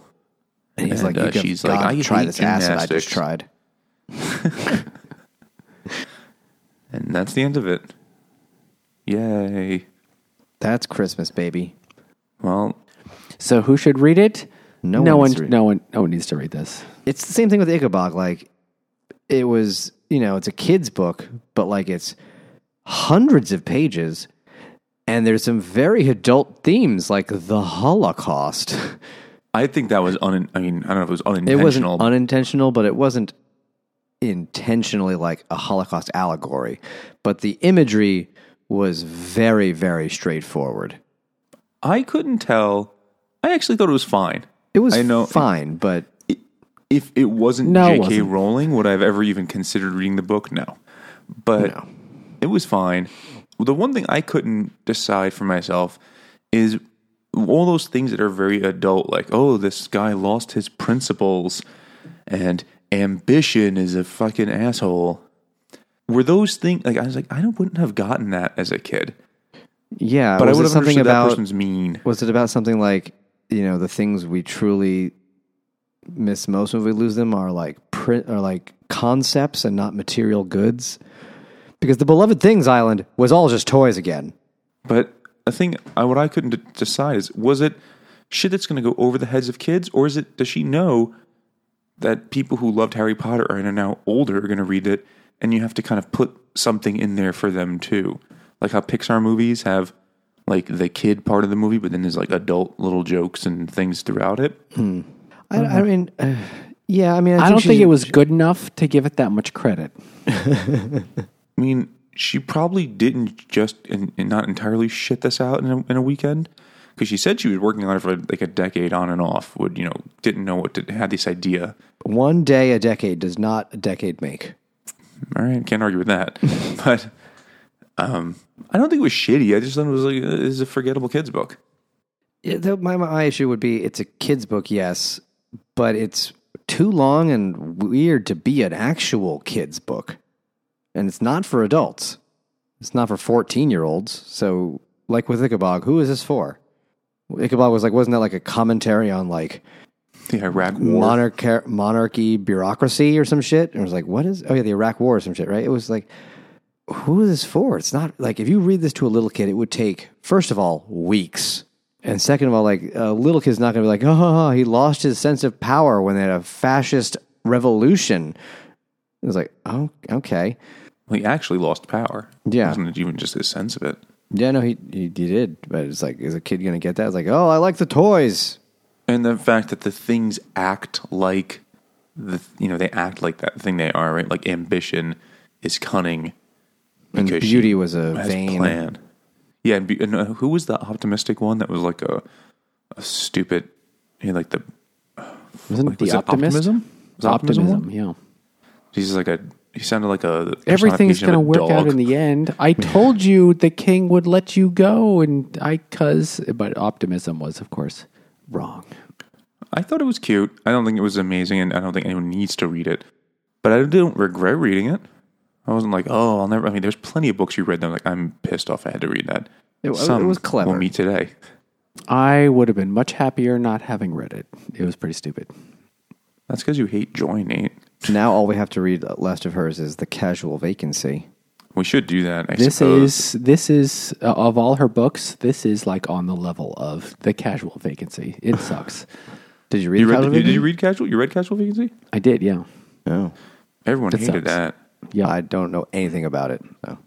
And 0.78 0.92
he's 0.92 1.02
and, 1.02 1.16
like, 1.16 1.36
uh, 1.36 1.40
she's 1.40 1.64
like, 1.64 1.80
I 1.80 2.00
try 2.02 2.26
this 2.26 2.40
acid 2.40 2.78
I 2.78 2.86
just 2.86 3.10
tried. 3.10 3.50
And 6.92 7.14
that's 7.14 7.34
the 7.34 7.42
end 7.42 7.58
of 7.58 7.68
it. 7.68 7.82
Yay. 9.06 9.86
That's 10.60 10.86
Christmas, 10.86 11.32
baby. 11.32 11.76
Well, 12.42 12.78
So 13.40 13.62
who 13.62 13.78
should 13.78 14.00
read 14.00 14.18
it? 14.18 14.48
No 14.84 15.02
no 15.02 15.18
one 15.18 15.20
one. 15.20 15.30
needs 15.30 15.36
to 15.36 15.42
read 15.44 15.52
no 15.52 15.64
one. 15.64 15.82
No 15.94 16.02
one 16.02 16.12
needs 16.12 16.26
to 16.28 16.38
read 16.38 16.52
this. 16.52 16.84
It's 17.06 17.26
the 17.26 17.34
same 17.34 17.50
thing 17.50 17.60
with 17.60 17.70
Ickabog. 17.70 18.14
Like, 18.14 18.50
it 19.30 19.46
was, 19.46 19.92
you 20.10 20.20
know, 20.20 20.38
it's 20.38 20.48
a 20.48 20.52
kid's 20.52 20.90
book, 20.90 21.28
but 21.54 21.66
like 21.66 21.90
it's 21.90 22.16
hundreds 22.86 23.52
of 23.52 23.66
pages, 23.66 24.28
and 25.08 25.26
there's 25.26 25.44
some 25.44 25.60
very 25.60 26.10
adult 26.10 26.64
themes 26.64 27.10
like 27.10 27.28
the 27.30 27.62
Holocaust. 27.62 28.78
I 29.54 29.68
think 29.68 29.90
that 29.90 30.04
was 30.04 30.18
un. 30.22 30.50
I 30.54 30.60
mean, 30.60 30.84
I 30.84 30.90
don't 30.90 30.98
know 30.98 31.04
if 31.04 31.10
it 31.10 31.12
was 31.12 31.22
unintentional. 31.22 31.60
It 31.60 31.64
wasn't 31.64 32.02
unintentional, 32.02 32.72
but 32.72 32.86
it 32.86 32.96
wasn't 32.96 33.34
intentionally 34.22 35.16
like 35.16 35.46
a 35.50 35.56
Holocaust 35.56 36.12
allegory. 36.14 36.80
But 37.24 37.42
the 37.42 37.58
imagery 37.62 38.30
was 38.70 39.04
very, 39.04 39.72
very 39.72 40.10
straightforward. 40.10 41.00
I 41.82 42.04
couldn't 42.04 42.40
tell. 42.40 42.94
I 43.44 43.54
actually 43.54 43.78
thought 43.78 43.90
it 43.90 43.94
was 43.94 44.04
fine. 44.04 44.46
It 44.78 44.82
was 44.82 44.94
I 44.96 45.02
know- 45.02 45.26
fine, 45.26 45.76
but 45.78 46.06
If 46.90 47.12
it 47.16 47.26
wasn't 47.26 47.70
No, 47.70 47.88
J.K. 47.90 48.00
wasn't. 48.00 48.30
Rowling, 48.30 48.72
would 48.76 48.88
I 48.88 48.92
have 48.92 49.02
ever 49.02 49.22
even 49.22 49.46
considered 49.46 49.92
reading 49.94 50.16
the 50.16 50.22
book? 50.22 50.54
No. 50.54 50.78
But 51.44 51.76
No. 51.76 51.86
it 52.40 52.46
was 52.46 52.64
fine. 52.64 53.10
The 53.60 53.74
one 53.74 53.92
thing 53.94 54.06
I 54.08 54.22
couldn't 54.22 54.72
decide 54.86 55.34
for 55.34 55.44
myself 55.44 56.00
is 56.54 56.78
all 57.36 57.66
those 57.66 57.88
things 57.88 58.12
that 58.12 58.22
are 58.22 58.30
very 58.30 58.62
adult, 58.62 59.10
like, 59.10 59.28
oh, 59.34 59.58
this 59.58 59.86
guy 59.88 60.14
lost 60.14 60.54
his 60.54 60.70
principles 60.70 61.62
and 62.26 62.64
ambition 62.94 63.76
is 63.78 63.94
a 63.96 64.04
fucking 64.06 64.50
asshole. 64.50 65.20
Were 66.08 66.24
those 66.24 66.56
things 66.56 66.86
like 66.86 66.96
I 66.98 67.04
was 67.04 67.16
like, 67.18 67.26
I 67.30 67.46
wouldn't 67.48 67.80
have 67.80 67.96
gotten 67.96 68.30
that 68.30 68.54
as 68.56 68.72
a 68.72 68.80
kid. 68.80 69.14
yeah. 69.98 70.38
But 70.38 70.48
I 70.48 70.52
was 70.52 70.58
would 70.60 70.64
have 70.64 70.72
something 70.72 71.00
understood 71.00 71.06
that 71.08 71.12
about 71.12 71.30
person's 71.32 71.54
mean. 71.54 72.00
Was 72.06 72.22
it 72.24 72.30
about 72.30 72.50
something 72.50 72.80
like 72.80 73.14
you 73.50 73.64
know 73.64 73.78
the 73.78 73.88
things 73.88 74.26
we 74.26 74.44
truly 74.44 75.12
miss 76.10 76.48
most 76.48 76.74
when 76.74 76.84
we 76.84 76.92
lose 76.92 77.16
them 77.16 77.34
are 77.34 77.52
like 77.52 77.92
print 77.92 78.30
are 78.30 78.40
like 78.40 78.74
concepts 78.90 79.66
and 79.66 79.76
not 79.76 79.96
material 79.96 80.44
goods? 80.44 81.00
Because 81.80 81.98
the 81.98 82.06
beloved 82.06 82.40
things 82.40 82.68
island 82.68 83.06
was 83.18 83.32
all 83.32 83.50
just 83.50 83.68
toys 83.68 83.98
again. 83.98 84.34
But 84.86 85.14
the 85.46 85.52
thing, 85.52 85.76
I, 85.96 86.04
what 86.06 86.18
I 86.18 86.28
couldn't 86.28 86.50
d- 86.52 86.62
decide 86.74 87.18
is, 87.18 87.32
was 87.34 87.62
it 87.62 87.74
shit 88.30 88.52
that's 88.52 88.66
going 88.66 88.82
to 88.82 88.90
go 88.90 88.96
over 88.98 89.18
the 89.18 89.26
heads 89.26 89.50
of 89.50 89.60
kids, 89.60 89.90
or 89.94 90.06
is 90.06 90.18
it 90.18 90.38
does 90.38 90.48
she 90.48 90.64
know 90.64 91.16
that 91.98 92.30
people 92.30 92.58
who 92.58 92.72
loved 92.72 92.94
Harry 92.94 93.16
Potter 93.16 93.46
and 93.56 93.68
are 93.68 93.72
now 93.72 94.00
older 94.06 94.38
are 94.38 94.48
going 94.48 94.58
to 94.58 94.64
read 94.64 94.88
it, 94.88 95.06
and 95.42 95.54
you 95.54 95.62
have 95.62 95.74
to 95.76 95.82
kind 95.82 96.00
of 96.00 96.12
put 96.12 96.36
something 96.56 96.98
in 96.98 97.16
there 97.16 97.34
for 97.34 97.52
them 97.52 97.80
too, 97.80 98.20
like 98.60 98.72
how 98.72 98.82
Pixar 98.82 99.22
movies 99.22 99.64
have 99.64 99.94
like 100.48 100.66
the 100.68 100.90
kid 100.90 101.26
part 101.26 101.44
of 101.44 101.50
the 101.50 101.56
movie, 101.56 101.78
but 101.78 101.92
then 101.92 102.02
there's 102.02 102.18
like 102.18 102.32
adult 102.32 102.80
little 102.80 103.04
jokes 103.04 103.46
and 103.46 103.70
things 103.70 104.02
throughout 104.02 104.40
it. 104.40 104.60
I, 105.52 105.58
I 105.58 105.82
mean, 105.82 106.10
uh, 106.20 106.36
yeah. 106.88 107.16
I 107.16 107.22
mean, 107.22 107.40
I, 107.40 107.48
I, 107.48 107.50
don't 107.50 107.62
think 107.62 107.82
it 107.82 107.86
was 107.86 108.06
good 108.06 108.30
enough 108.30 108.74
to 108.76 108.88
give 108.88 109.06
it 109.06 109.18
that 109.18 109.32
much 109.32 109.54
credit. 109.54 109.92
I 110.28 111.04
mean, 111.58 111.90
she 112.16 112.40
probably 112.40 112.88
didn't 112.88 113.48
just 113.50 113.76
and, 113.88 114.12
and 114.18 114.30
not 114.30 114.48
entirely 114.48 114.88
shit 114.88 115.22
this 115.22 115.40
out 115.40 115.60
in 115.60 115.72
a, 115.72 115.78
in 115.90 115.98
a 115.98 116.02
weekend 116.02 116.50
because 116.96 117.08
she 117.08 117.18
said 117.18 117.40
she 117.40 117.50
was 117.50 117.60
working 117.60 117.84
on 117.86 117.96
it 117.96 118.00
for 118.00 118.16
like 118.16 118.42
a 118.42 118.48
decade 118.48 118.94
on 118.94 119.10
and 119.10 119.22
off. 119.22 119.56
Would 119.58 119.78
you 119.78 119.86
know? 119.86 119.94
Didn't 120.22 120.46
know 120.46 120.56
what 120.56 120.74
to 120.76 120.94
had 120.94 121.12
this 121.12 121.28
idea. 121.28 121.76
one 122.04 122.44
day 122.44 122.72
a 122.72 122.80
decade 122.80 123.20
does 123.20 123.38
not 123.38 123.74
a 123.74 123.78
decade 123.78 124.22
make. 124.22 124.54
All 125.36 125.44
right, 125.44 125.66
can't 125.66 125.84
argue 125.84 125.98
with 125.98 126.08
that. 126.08 126.40
but 126.86 127.10
um, 127.98 128.36
I 128.72 128.78
don't 128.78 128.90
think 128.90 129.00
it 129.00 129.04
was 129.04 129.12
shitty. 129.12 129.56
I 129.56 129.60
just 129.60 129.76
thought 129.76 129.88
it 129.88 129.92
was 129.92 130.04
like 130.04 130.24
uh, 130.24 130.46
it's 130.46 130.60
a 130.60 130.66
forgettable 130.66 131.10
kids 131.10 131.30
book. 131.30 131.58
Yeah, 132.44 132.58
the, 132.58 132.78
my 132.78 132.98
my 132.98 133.24
issue 133.24 133.50
would 133.50 133.60
be 133.60 133.84
it's 133.84 134.00
a 134.00 134.06
kids 134.06 134.46
book, 134.46 134.70
yes, 134.70 135.20
but 135.76 135.96
it's 135.96 136.34
too 136.68 136.92
long 136.92 137.32
and 137.32 137.82
weird 137.82 138.26
to 138.28 138.36
be 138.36 138.62
an 138.64 138.74
actual 138.74 139.40
kids 139.42 139.80
book, 139.80 140.18
and 140.94 141.08
it's 141.08 141.22
not 141.22 141.46
for 141.46 141.64
adults. 141.64 142.18
It's 142.80 142.94
not 142.94 143.08
for 143.08 143.18
fourteen 143.18 143.72
year 143.72 143.84
olds. 143.84 144.24
So, 144.28 144.82
like 145.08 145.28
with 145.28 145.42
Ickabog, 145.42 145.84
who 145.84 146.00
is 146.00 146.08
this 146.10 146.24
for? 146.24 146.60
Ickabog 147.32 147.72
was 147.72 147.84
like, 147.84 147.94
wasn't 147.94 148.14
that 148.14 148.20
like 148.20 148.34
a 148.34 148.40
commentary 148.40 149.12
on 149.12 149.28
like 149.28 149.64
The 150.30 150.44
Iraq 150.44 150.76
War. 150.76 151.00
monarch 151.02 151.68
monarchy 151.68 152.38
bureaucracy 152.38 153.18
or 153.18 153.26
some 153.26 153.42
shit? 153.42 153.72
And 153.72 153.82
it 153.82 153.84
was 153.84 153.94
like, 153.94 154.06
what 154.06 154.26
is? 154.26 154.44
Oh 154.48 154.54
yeah, 154.54 154.62
the 154.62 154.72
Iraq 154.72 155.00
War 155.00 155.18
or 155.18 155.20
some 155.20 155.34
shit, 155.34 155.48
right? 155.48 155.64
It 155.64 155.70
was 155.70 155.90
like, 155.90 156.08
who 156.88 157.22
is 157.22 157.30
this 157.30 157.44
for? 157.44 157.78
It's 157.78 157.94
not 157.94 158.14
like 158.18 158.40
if 158.40 158.48
you 158.48 158.60
read 158.60 158.82
this 158.82 158.94
to 158.94 159.08
a 159.08 159.10
little 159.10 159.30
kid, 159.30 159.50
it 159.50 159.54
would 159.54 159.72
take 159.72 160.10
first 160.22 160.52
of 160.52 160.60
all 160.60 160.86
weeks, 160.88 161.64
and 162.04 162.22
second 162.22 162.48
of 162.48 162.54
all, 162.54 162.64
like 162.64 162.92
a 162.96 163.12
little 163.12 163.42
kid's 163.42 163.60
not 163.60 163.74
going 163.74 163.84
to 163.84 163.88
be 163.88 163.90
like, 163.90 164.04
oh, 164.04 164.52
he 164.52 164.64
lost 164.64 165.04
his 165.04 165.20
sense 165.20 165.44
of 165.44 165.60
power 165.60 166.02
when 166.02 166.16
they 166.16 166.22
had 166.22 166.30
a 166.32 166.42
fascist 166.42 167.18
revolution. 167.44 168.36
It 169.22 169.26
was 169.26 169.36
like, 169.36 169.52
oh, 169.66 169.90
okay, 170.10 170.58
Well, 171.10 171.20
he 171.20 171.26
actually 171.26 171.60
lost 171.60 171.88
power. 171.88 172.30
Yeah. 172.46 172.68
It 172.68 172.78
wasn't 172.78 172.98
even 172.98 173.18
just 173.18 173.34
his 173.34 173.48
sense 173.48 173.76
of 173.76 173.84
it. 173.84 173.98
yeah, 174.32 174.52
no, 174.52 174.62
he 174.62 174.78
he, 174.92 175.00
he 175.02 175.10
did, 175.10 175.58
but 175.68 175.86
it's 175.86 176.02
like, 176.02 176.20
is 176.20 176.36
a 176.36 176.40
kid 176.42 176.62
going 176.62 176.74
to 176.74 176.80
get 176.80 176.96
that? 176.98 177.08
It's 177.08 177.16
like, 177.16 177.28
oh, 177.28 177.50
I 177.50 177.58
like 177.58 177.78
the 177.78 177.86
toys. 177.86 178.60
And 179.10 179.26
the 179.26 179.38
fact 179.38 179.70
that 179.70 179.82
the 179.82 179.92
things 179.92 180.40
act 180.56 181.00
like 181.12 181.62
the 182.16 182.42
you 182.60 182.68
know 182.68 182.78
they 182.78 182.90
act 182.92 183.22
like 183.22 183.38
that 183.38 183.60
thing 183.62 183.78
they 183.78 183.92
are 183.92 184.14
right 184.14 184.30
like 184.30 184.48
ambition 184.48 185.16
is 185.62 185.78
cunning 185.78 186.34
And 187.18 187.28
because 187.28 187.42
beauty 187.50 187.74
was 187.76 187.94
a 187.94 188.14
vain. 188.14 188.58
plan. 188.58 188.98
Yeah, 189.64 189.76
and, 189.76 189.88
be, 189.88 189.98
and 190.02 190.16
uh, 190.16 190.26
who 190.26 190.48
was 190.48 190.66
the 190.68 190.80
optimistic 190.80 191.42
one 191.42 191.58
that 191.58 191.70
was 191.70 191.82
like 191.82 192.02
a 192.02 192.22
a 192.96 193.02
stupid 193.02 193.70
like 194.24 194.50
the 194.50 194.64
Wasn't 195.70 195.90
like, 195.90 195.94
it 195.94 196.00
the 196.00 196.06
was 196.06 196.14
it 196.14 196.18
optimist? 196.18 196.58
optimism? 196.58 196.90
Was 197.18 197.26
it 197.26 197.28
optimism? 197.28 197.66
One? 197.68 197.90
yeah. 197.90 198.14
He's 198.92 199.16
like 199.16 199.28
a 199.28 199.40
he 199.74 199.84
sounded 199.84 200.08
like 200.08 200.24
a 200.24 200.56
Everything's 200.66 201.20
going 201.20 201.34
to 201.34 201.40
work 201.40 201.70
out 201.70 201.88
in 201.88 201.98
the 201.98 202.16
end. 202.16 202.56
I 202.58 202.74
told 202.94 203.22
you 203.24 203.54
the 203.54 203.70
king 203.70 204.10
would 204.10 204.26
let 204.26 204.58
you 204.58 204.72
go, 204.72 205.22
and 205.22 205.56
I, 205.62 205.78
cuz, 205.78 206.42
but 206.56 206.76
optimism 206.78 207.40
was, 207.40 207.62
of 207.62 207.70
course, 207.70 208.06
wrong. 208.50 208.86
I 209.74 209.84
thought 209.84 210.02
it 210.02 210.06
was 210.06 210.18
cute. 210.18 210.58
I 210.66 210.72
don't 210.72 210.84
think 210.84 210.98
it 210.98 211.02
was 211.02 211.18
amazing, 211.18 211.60
and 211.60 211.74
I 211.74 211.80
don't 211.80 211.94
think 211.94 212.06
anyone 212.06 212.30
needs 212.30 212.56
to 212.56 212.68
read 212.68 212.88
it. 212.88 213.04
But 213.62 213.72
I 213.72 213.84
don't 213.84 214.18
regret 214.18 214.58
reading 214.58 214.88
it. 214.88 215.02
I 215.68 215.74
wasn't 215.74 215.92
like, 215.94 216.08
oh, 216.10 216.40
I'll 216.40 216.48
never. 216.48 216.68
I 216.68 216.72
mean, 216.72 216.82
there's 216.82 216.96
plenty 216.96 217.30
of 217.30 217.38
books 217.38 217.58
you 217.58 217.64
read 217.64 217.82
that 217.82 217.88
I'm 217.88 217.92
like, 217.92 218.06
I'm 218.08 218.32
pissed 218.44 218.70
off 218.70 218.88
I 218.88 218.92
had 218.92 219.02
to 219.02 219.10
read 219.10 219.28
that. 219.28 219.50
It- 219.84 219.90
it 219.90 220.24
was 220.26 220.38
clever. 220.38 220.70
We'll 220.72 220.80
meet 220.80 220.94
today. 220.94 221.30
I 222.08 222.48
would 222.48 222.68
have 222.68 222.78
been 222.78 222.92
much 222.92 223.14
happier 223.14 223.58
not 223.60 223.82
having 223.82 224.14
read 224.14 224.34
it. 224.34 224.46
It 224.76 224.84
was 224.86 224.96
pretty 224.96 225.14
stupid. 225.14 225.48
That's 226.48 226.62
because 226.62 226.78
you 226.78 226.86
hate 226.86 227.14
Joy, 227.14 227.44
Nate. 227.44 227.72
Now 228.10 228.32
all 228.32 228.48
we 228.48 228.56
have 228.56 228.70
to 228.72 228.82
read 228.82 229.04
left 229.18 229.46
of 229.46 229.54
hers 229.54 229.80
is 229.80 229.98
the 229.98 230.06
casual 230.06 230.58
vacancy. 230.58 231.28
We 231.76 231.84
should 231.84 232.08
do 232.08 232.24
that. 232.24 232.46
I 232.50 232.56
This 232.56 232.76
suppose. 232.78 233.34
is 233.36 233.42
this 233.42 233.70
is 233.70 234.14
uh, 234.22 234.32
of 234.34 234.58
all 234.58 234.76
her 234.78 234.88
books. 234.88 235.36
This 235.36 235.66
is 235.66 235.86
like 235.86 236.10
on 236.10 236.26
the 236.28 236.36
level 236.36 236.74
of 236.78 237.18
the 237.20 237.34
casual 237.34 237.78
vacancy. 237.80 238.38
It 238.42 238.58
sucks. 238.60 239.06
Did 239.70 239.82
you 239.82 239.90
read? 239.90 240.00
You 240.00 240.08
read, 240.08 240.16
Casual 240.16 240.32
the, 240.32 240.44
did 240.44 240.54
you 240.54 240.62
read 240.62 240.78
Casual? 240.78 241.08
You 241.10 241.18
read 241.18 241.30
Casual 241.32 241.58
Vacancy? 241.58 241.92
I 242.14 242.20
did, 242.20 242.42
yeah, 242.42 242.64
Oh, 243.06 243.34
Everyone 243.86 244.12
That 244.12 244.20
hated 244.22 244.46
sucks. 244.46 244.46
that. 244.46 244.76
Yeah. 245.12 245.28
I 245.28 245.42
don't 245.42 245.72
know 245.72 245.88
anything 245.94 246.26
about 246.26 246.52
it. 246.52 246.62
So. 246.86 246.98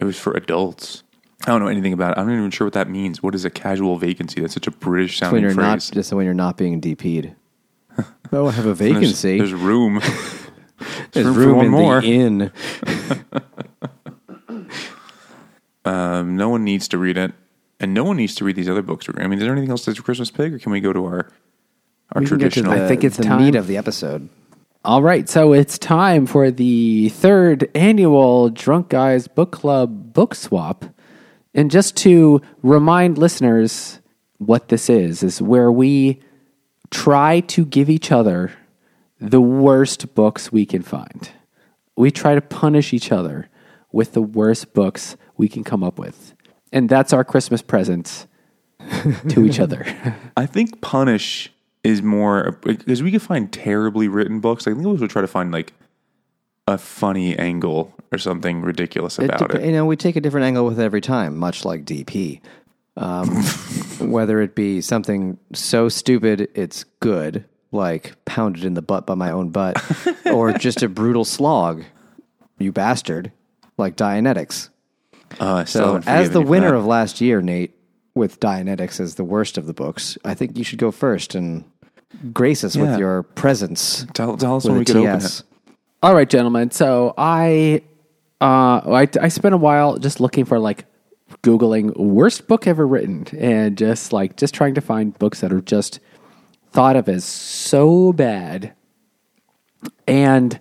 It 0.00 0.04
was 0.04 0.18
for 0.18 0.32
adults. 0.34 1.02
I 1.42 1.50
don't 1.50 1.60
know 1.60 1.68
anything 1.68 1.92
about 1.92 2.12
it. 2.12 2.20
I'm 2.20 2.26
not 2.26 2.36
even 2.36 2.50
sure 2.50 2.66
what 2.66 2.74
that 2.74 2.90
means. 2.90 3.22
What 3.22 3.34
is 3.34 3.44
a 3.44 3.50
casual 3.50 3.96
vacancy? 3.96 4.40
That's 4.40 4.54
such 4.54 4.66
a 4.66 4.70
British 4.70 5.20
when 5.20 5.30
sounding 5.30 5.42
you're 5.44 5.54
not 5.54 5.78
phrase. 5.78 5.90
just 5.90 6.12
when 6.12 6.24
you're 6.24 6.34
not 6.34 6.56
being 6.56 6.80
DP'd. 6.80 7.34
oh, 8.32 8.48
I 8.48 8.52
have 8.52 8.66
a 8.66 8.74
vacancy. 8.74 9.38
There's, 9.38 9.52
room. 9.52 10.00
There's 11.12 11.26
room 11.26 11.50
for 11.50 11.54
one 11.54 11.66
in 11.66 11.70
more. 11.70 12.00
the 12.00 12.12
inn. 12.12 12.52
Um, 15.84 16.36
no 16.36 16.50
one 16.50 16.64
needs 16.64 16.86
to 16.88 16.98
read 16.98 17.16
it, 17.16 17.32
and 17.80 17.94
no 17.94 18.04
one 18.04 18.18
needs 18.18 18.34
to 18.34 18.44
read 18.44 18.56
these 18.56 18.68
other 18.68 18.82
books. 18.82 19.08
I 19.16 19.26
mean, 19.26 19.38
is 19.38 19.44
there 19.44 19.52
anything 19.52 19.70
else 19.70 19.86
that's 19.86 19.98
a 19.98 20.02
Christmas 20.02 20.30
pig, 20.30 20.52
or 20.52 20.58
can 20.58 20.70
we 20.70 20.80
go 20.80 20.92
to 20.92 21.02
our 21.06 21.30
our 22.12 22.20
We 22.20 22.26
can 22.26 22.38
to 22.38 22.50
traditional? 22.50 22.74
the, 22.74 22.84
I 22.84 22.88
think 22.88 23.04
it's 23.04 23.16
the 23.16 23.22
time. 23.22 23.42
meat 23.42 23.54
of 23.54 23.66
the 23.66 23.78
episode. 23.78 24.28
All 24.88 25.02
right, 25.02 25.28
so 25.28 25.52
it's 25.52 25.76
time 25.76 26.24
for 26.24 26.50
the 26.50 27.10
third 27.10 27.70
annual 27.74 28.48
Drunk 28.48 28.88
Guys 28.88 29.28
Book 29.28 29.52
Club 29.52 30.14
book 30.14 30.34
swap. 30.34 30.86
And 31.52 31.70
just 31.70 31.94
to 31.98 32.40
remind 32.62 33.18
listeners 33.18 34.00
what 34.38 34.68
this 34.68 34.88
is, 34.88 35.22
is 35.22 35.42
where 35.42 35.70
we 35.70 36.22
try 36.90 37.40
to 37.40 37.66
give 37.66 37.90
each 37.90 38.10
other 38.10 38.52
the 39.20 39.42
worst 39.42 40.14
books 40.14 40.50
we 40.50 40.64
can 40.64 40.80
find. 40.80 41.32
We 41.94 42.10
try 42.10 42.34
to 42.34 42.40
punish 42.40 42.94
each 42.94 43.12
other 43.12 43.50
with 43.92 44.14
the 44.14 44.22
worst 44.22 44.72
books 44.72 45.18
we 45.36 45.50
can 45.50 45.64
come 45.64 45.84
up 45.84 45.98
with. 45.98 46.32
And 46.72 46.88
that's 46.88 47.12
our 47.12 47.24
Christmas 47.24 47.60
present 47.60 48.26
to 49.28 49.44
each 49.44 49.60
other. 49.60 49.84
I 50.34 50.46
think 50.46 50.80
Punish 50.80 51.52
is 51.84 52.02
more 52.02 52.58
because 52.62 53.02
we 53.02 53.10
could 53.10 53.22
find 53.22 53.52
terribly 53.52 54.08
written 54.08 54.40
books. 54.40 54.66
I 54.66 54.72
think 54.74 54.84
we 54.84 54.98
should 54.98 55.10
try 55.10 55.22
to 55.22 55.28
find 55.28 55.52
like 55.52 55.72
a 56.66 56.76
funny 56.78 57.36
angle 57.38 57.94
or 58.12 58.18
something 58.18 58.60
ridiculous 58.62 59.18
about 59.18 59.38
dep- 59.38 59.54
it. 59.56 59.64
You 59.66 59.72
know, 59.72 59.86
we 59.86 59.96
take 59.96 60.16
a 60.16 60.20
different 60.20 60.44
angle 60.46 60.66
with 60.66 60.78
it 60.78 60.82
every 60.82 61.00
time, 61.00 61.36
much 61.36 61.64
like 61.64 61.84
DP. 61.84 62.40
Um, 62.96 63.28
whether 64.00 64.40
it 64.40 64.54
be 64.54 64.80
something 64.80 65.38
so 65.54 65.88
stupid 65.88 66.48
it's 66.54 66.84
good, 67.00 67.44
like 67.70 68.16
pounded 68.24 68.64
in 68.64 68.74
the 68.74 68.82
butt 68.82 69.06
by 69.06 69.14
my 69.14 69.30
own 69.30 69.50
butt, 69.50 69.80
or 70.26 70.52
just 70.52 70.82
a 70.82 70.88
brutal 70.88 71.24
slog, 71.24 71.84
you 72.58 72.72
bastard, 72.72 73.30
like 73.76 73.96
Dianetics. 73.96 74.70
Uh, 75.38 75.64
So, 75.64 76.00
as 76.06 76.30
the 76.30 76.40
winner 76.40 76.74
of 76.74 76.86
last 76.86 77.20
year, 77.20 77.40
Nate, 77.40 77.77
with 78.18 78.38
Dianetics 78.40 79.00
as 79.00 79.14
the 79.14 79.24
worst 79.24 79.56
of 79.56 79.66
the 79.66 79.72
books, 79.72 80.18
I 80.24 80.34
think 80.34 80.56
you 80.58 80.64
should 80.64 80.78
go 80.78 80.90
first 80.90 81.34
and 81.34 81.64
grace 82.32 82.64
us 82.64 82.76
Yeah. 82.76 82.82
with 82.90 82.98
your 82.98 83.22
presence. 83.22 84.06
tell, 84.14 84.36
tell 84.36 84.56
us 84.56 84.64
when 84.64 84.78
we 84.78 84.84
could 84.84 84.96
open 84.96 85.16
it. 85.24 85.42
All 86.02 86.14
right, 86.14 86.28
gentlemen. 86.28 86.70
So 86.70 87.14
I, 87.16 87.82
uh, 88.40 88.80
I, 88.84 89.08
I 89.20 89.28
spent 89.28 89.54
a 89.54 89.58
while 89.58 89.96
just 89.98 90.20
looking 90.20 90.44
for 90.44 90.58
like 90.58 90.84
googling 91.42 91.96
worst 91.96 92.46
book 92.46 92.66
ever 92.66 92.86
written, 92.86 93.26
and 93.38 93.76
just 93.76 94.12
like 94.12 94.36
just 94.36 94.54
trying 94.54 94.74
to 94.74 94.80
find 94.80 95.18
books 95.18 95.40
that 95.40 95.52
are 95.52 95.60
just 95.60 96.00
thought 96.72 96.96
of 96.96 97.08
as 97.08 97.24
so 97.24 98.12
bad. 98.12 98.74
And 100.06 100.58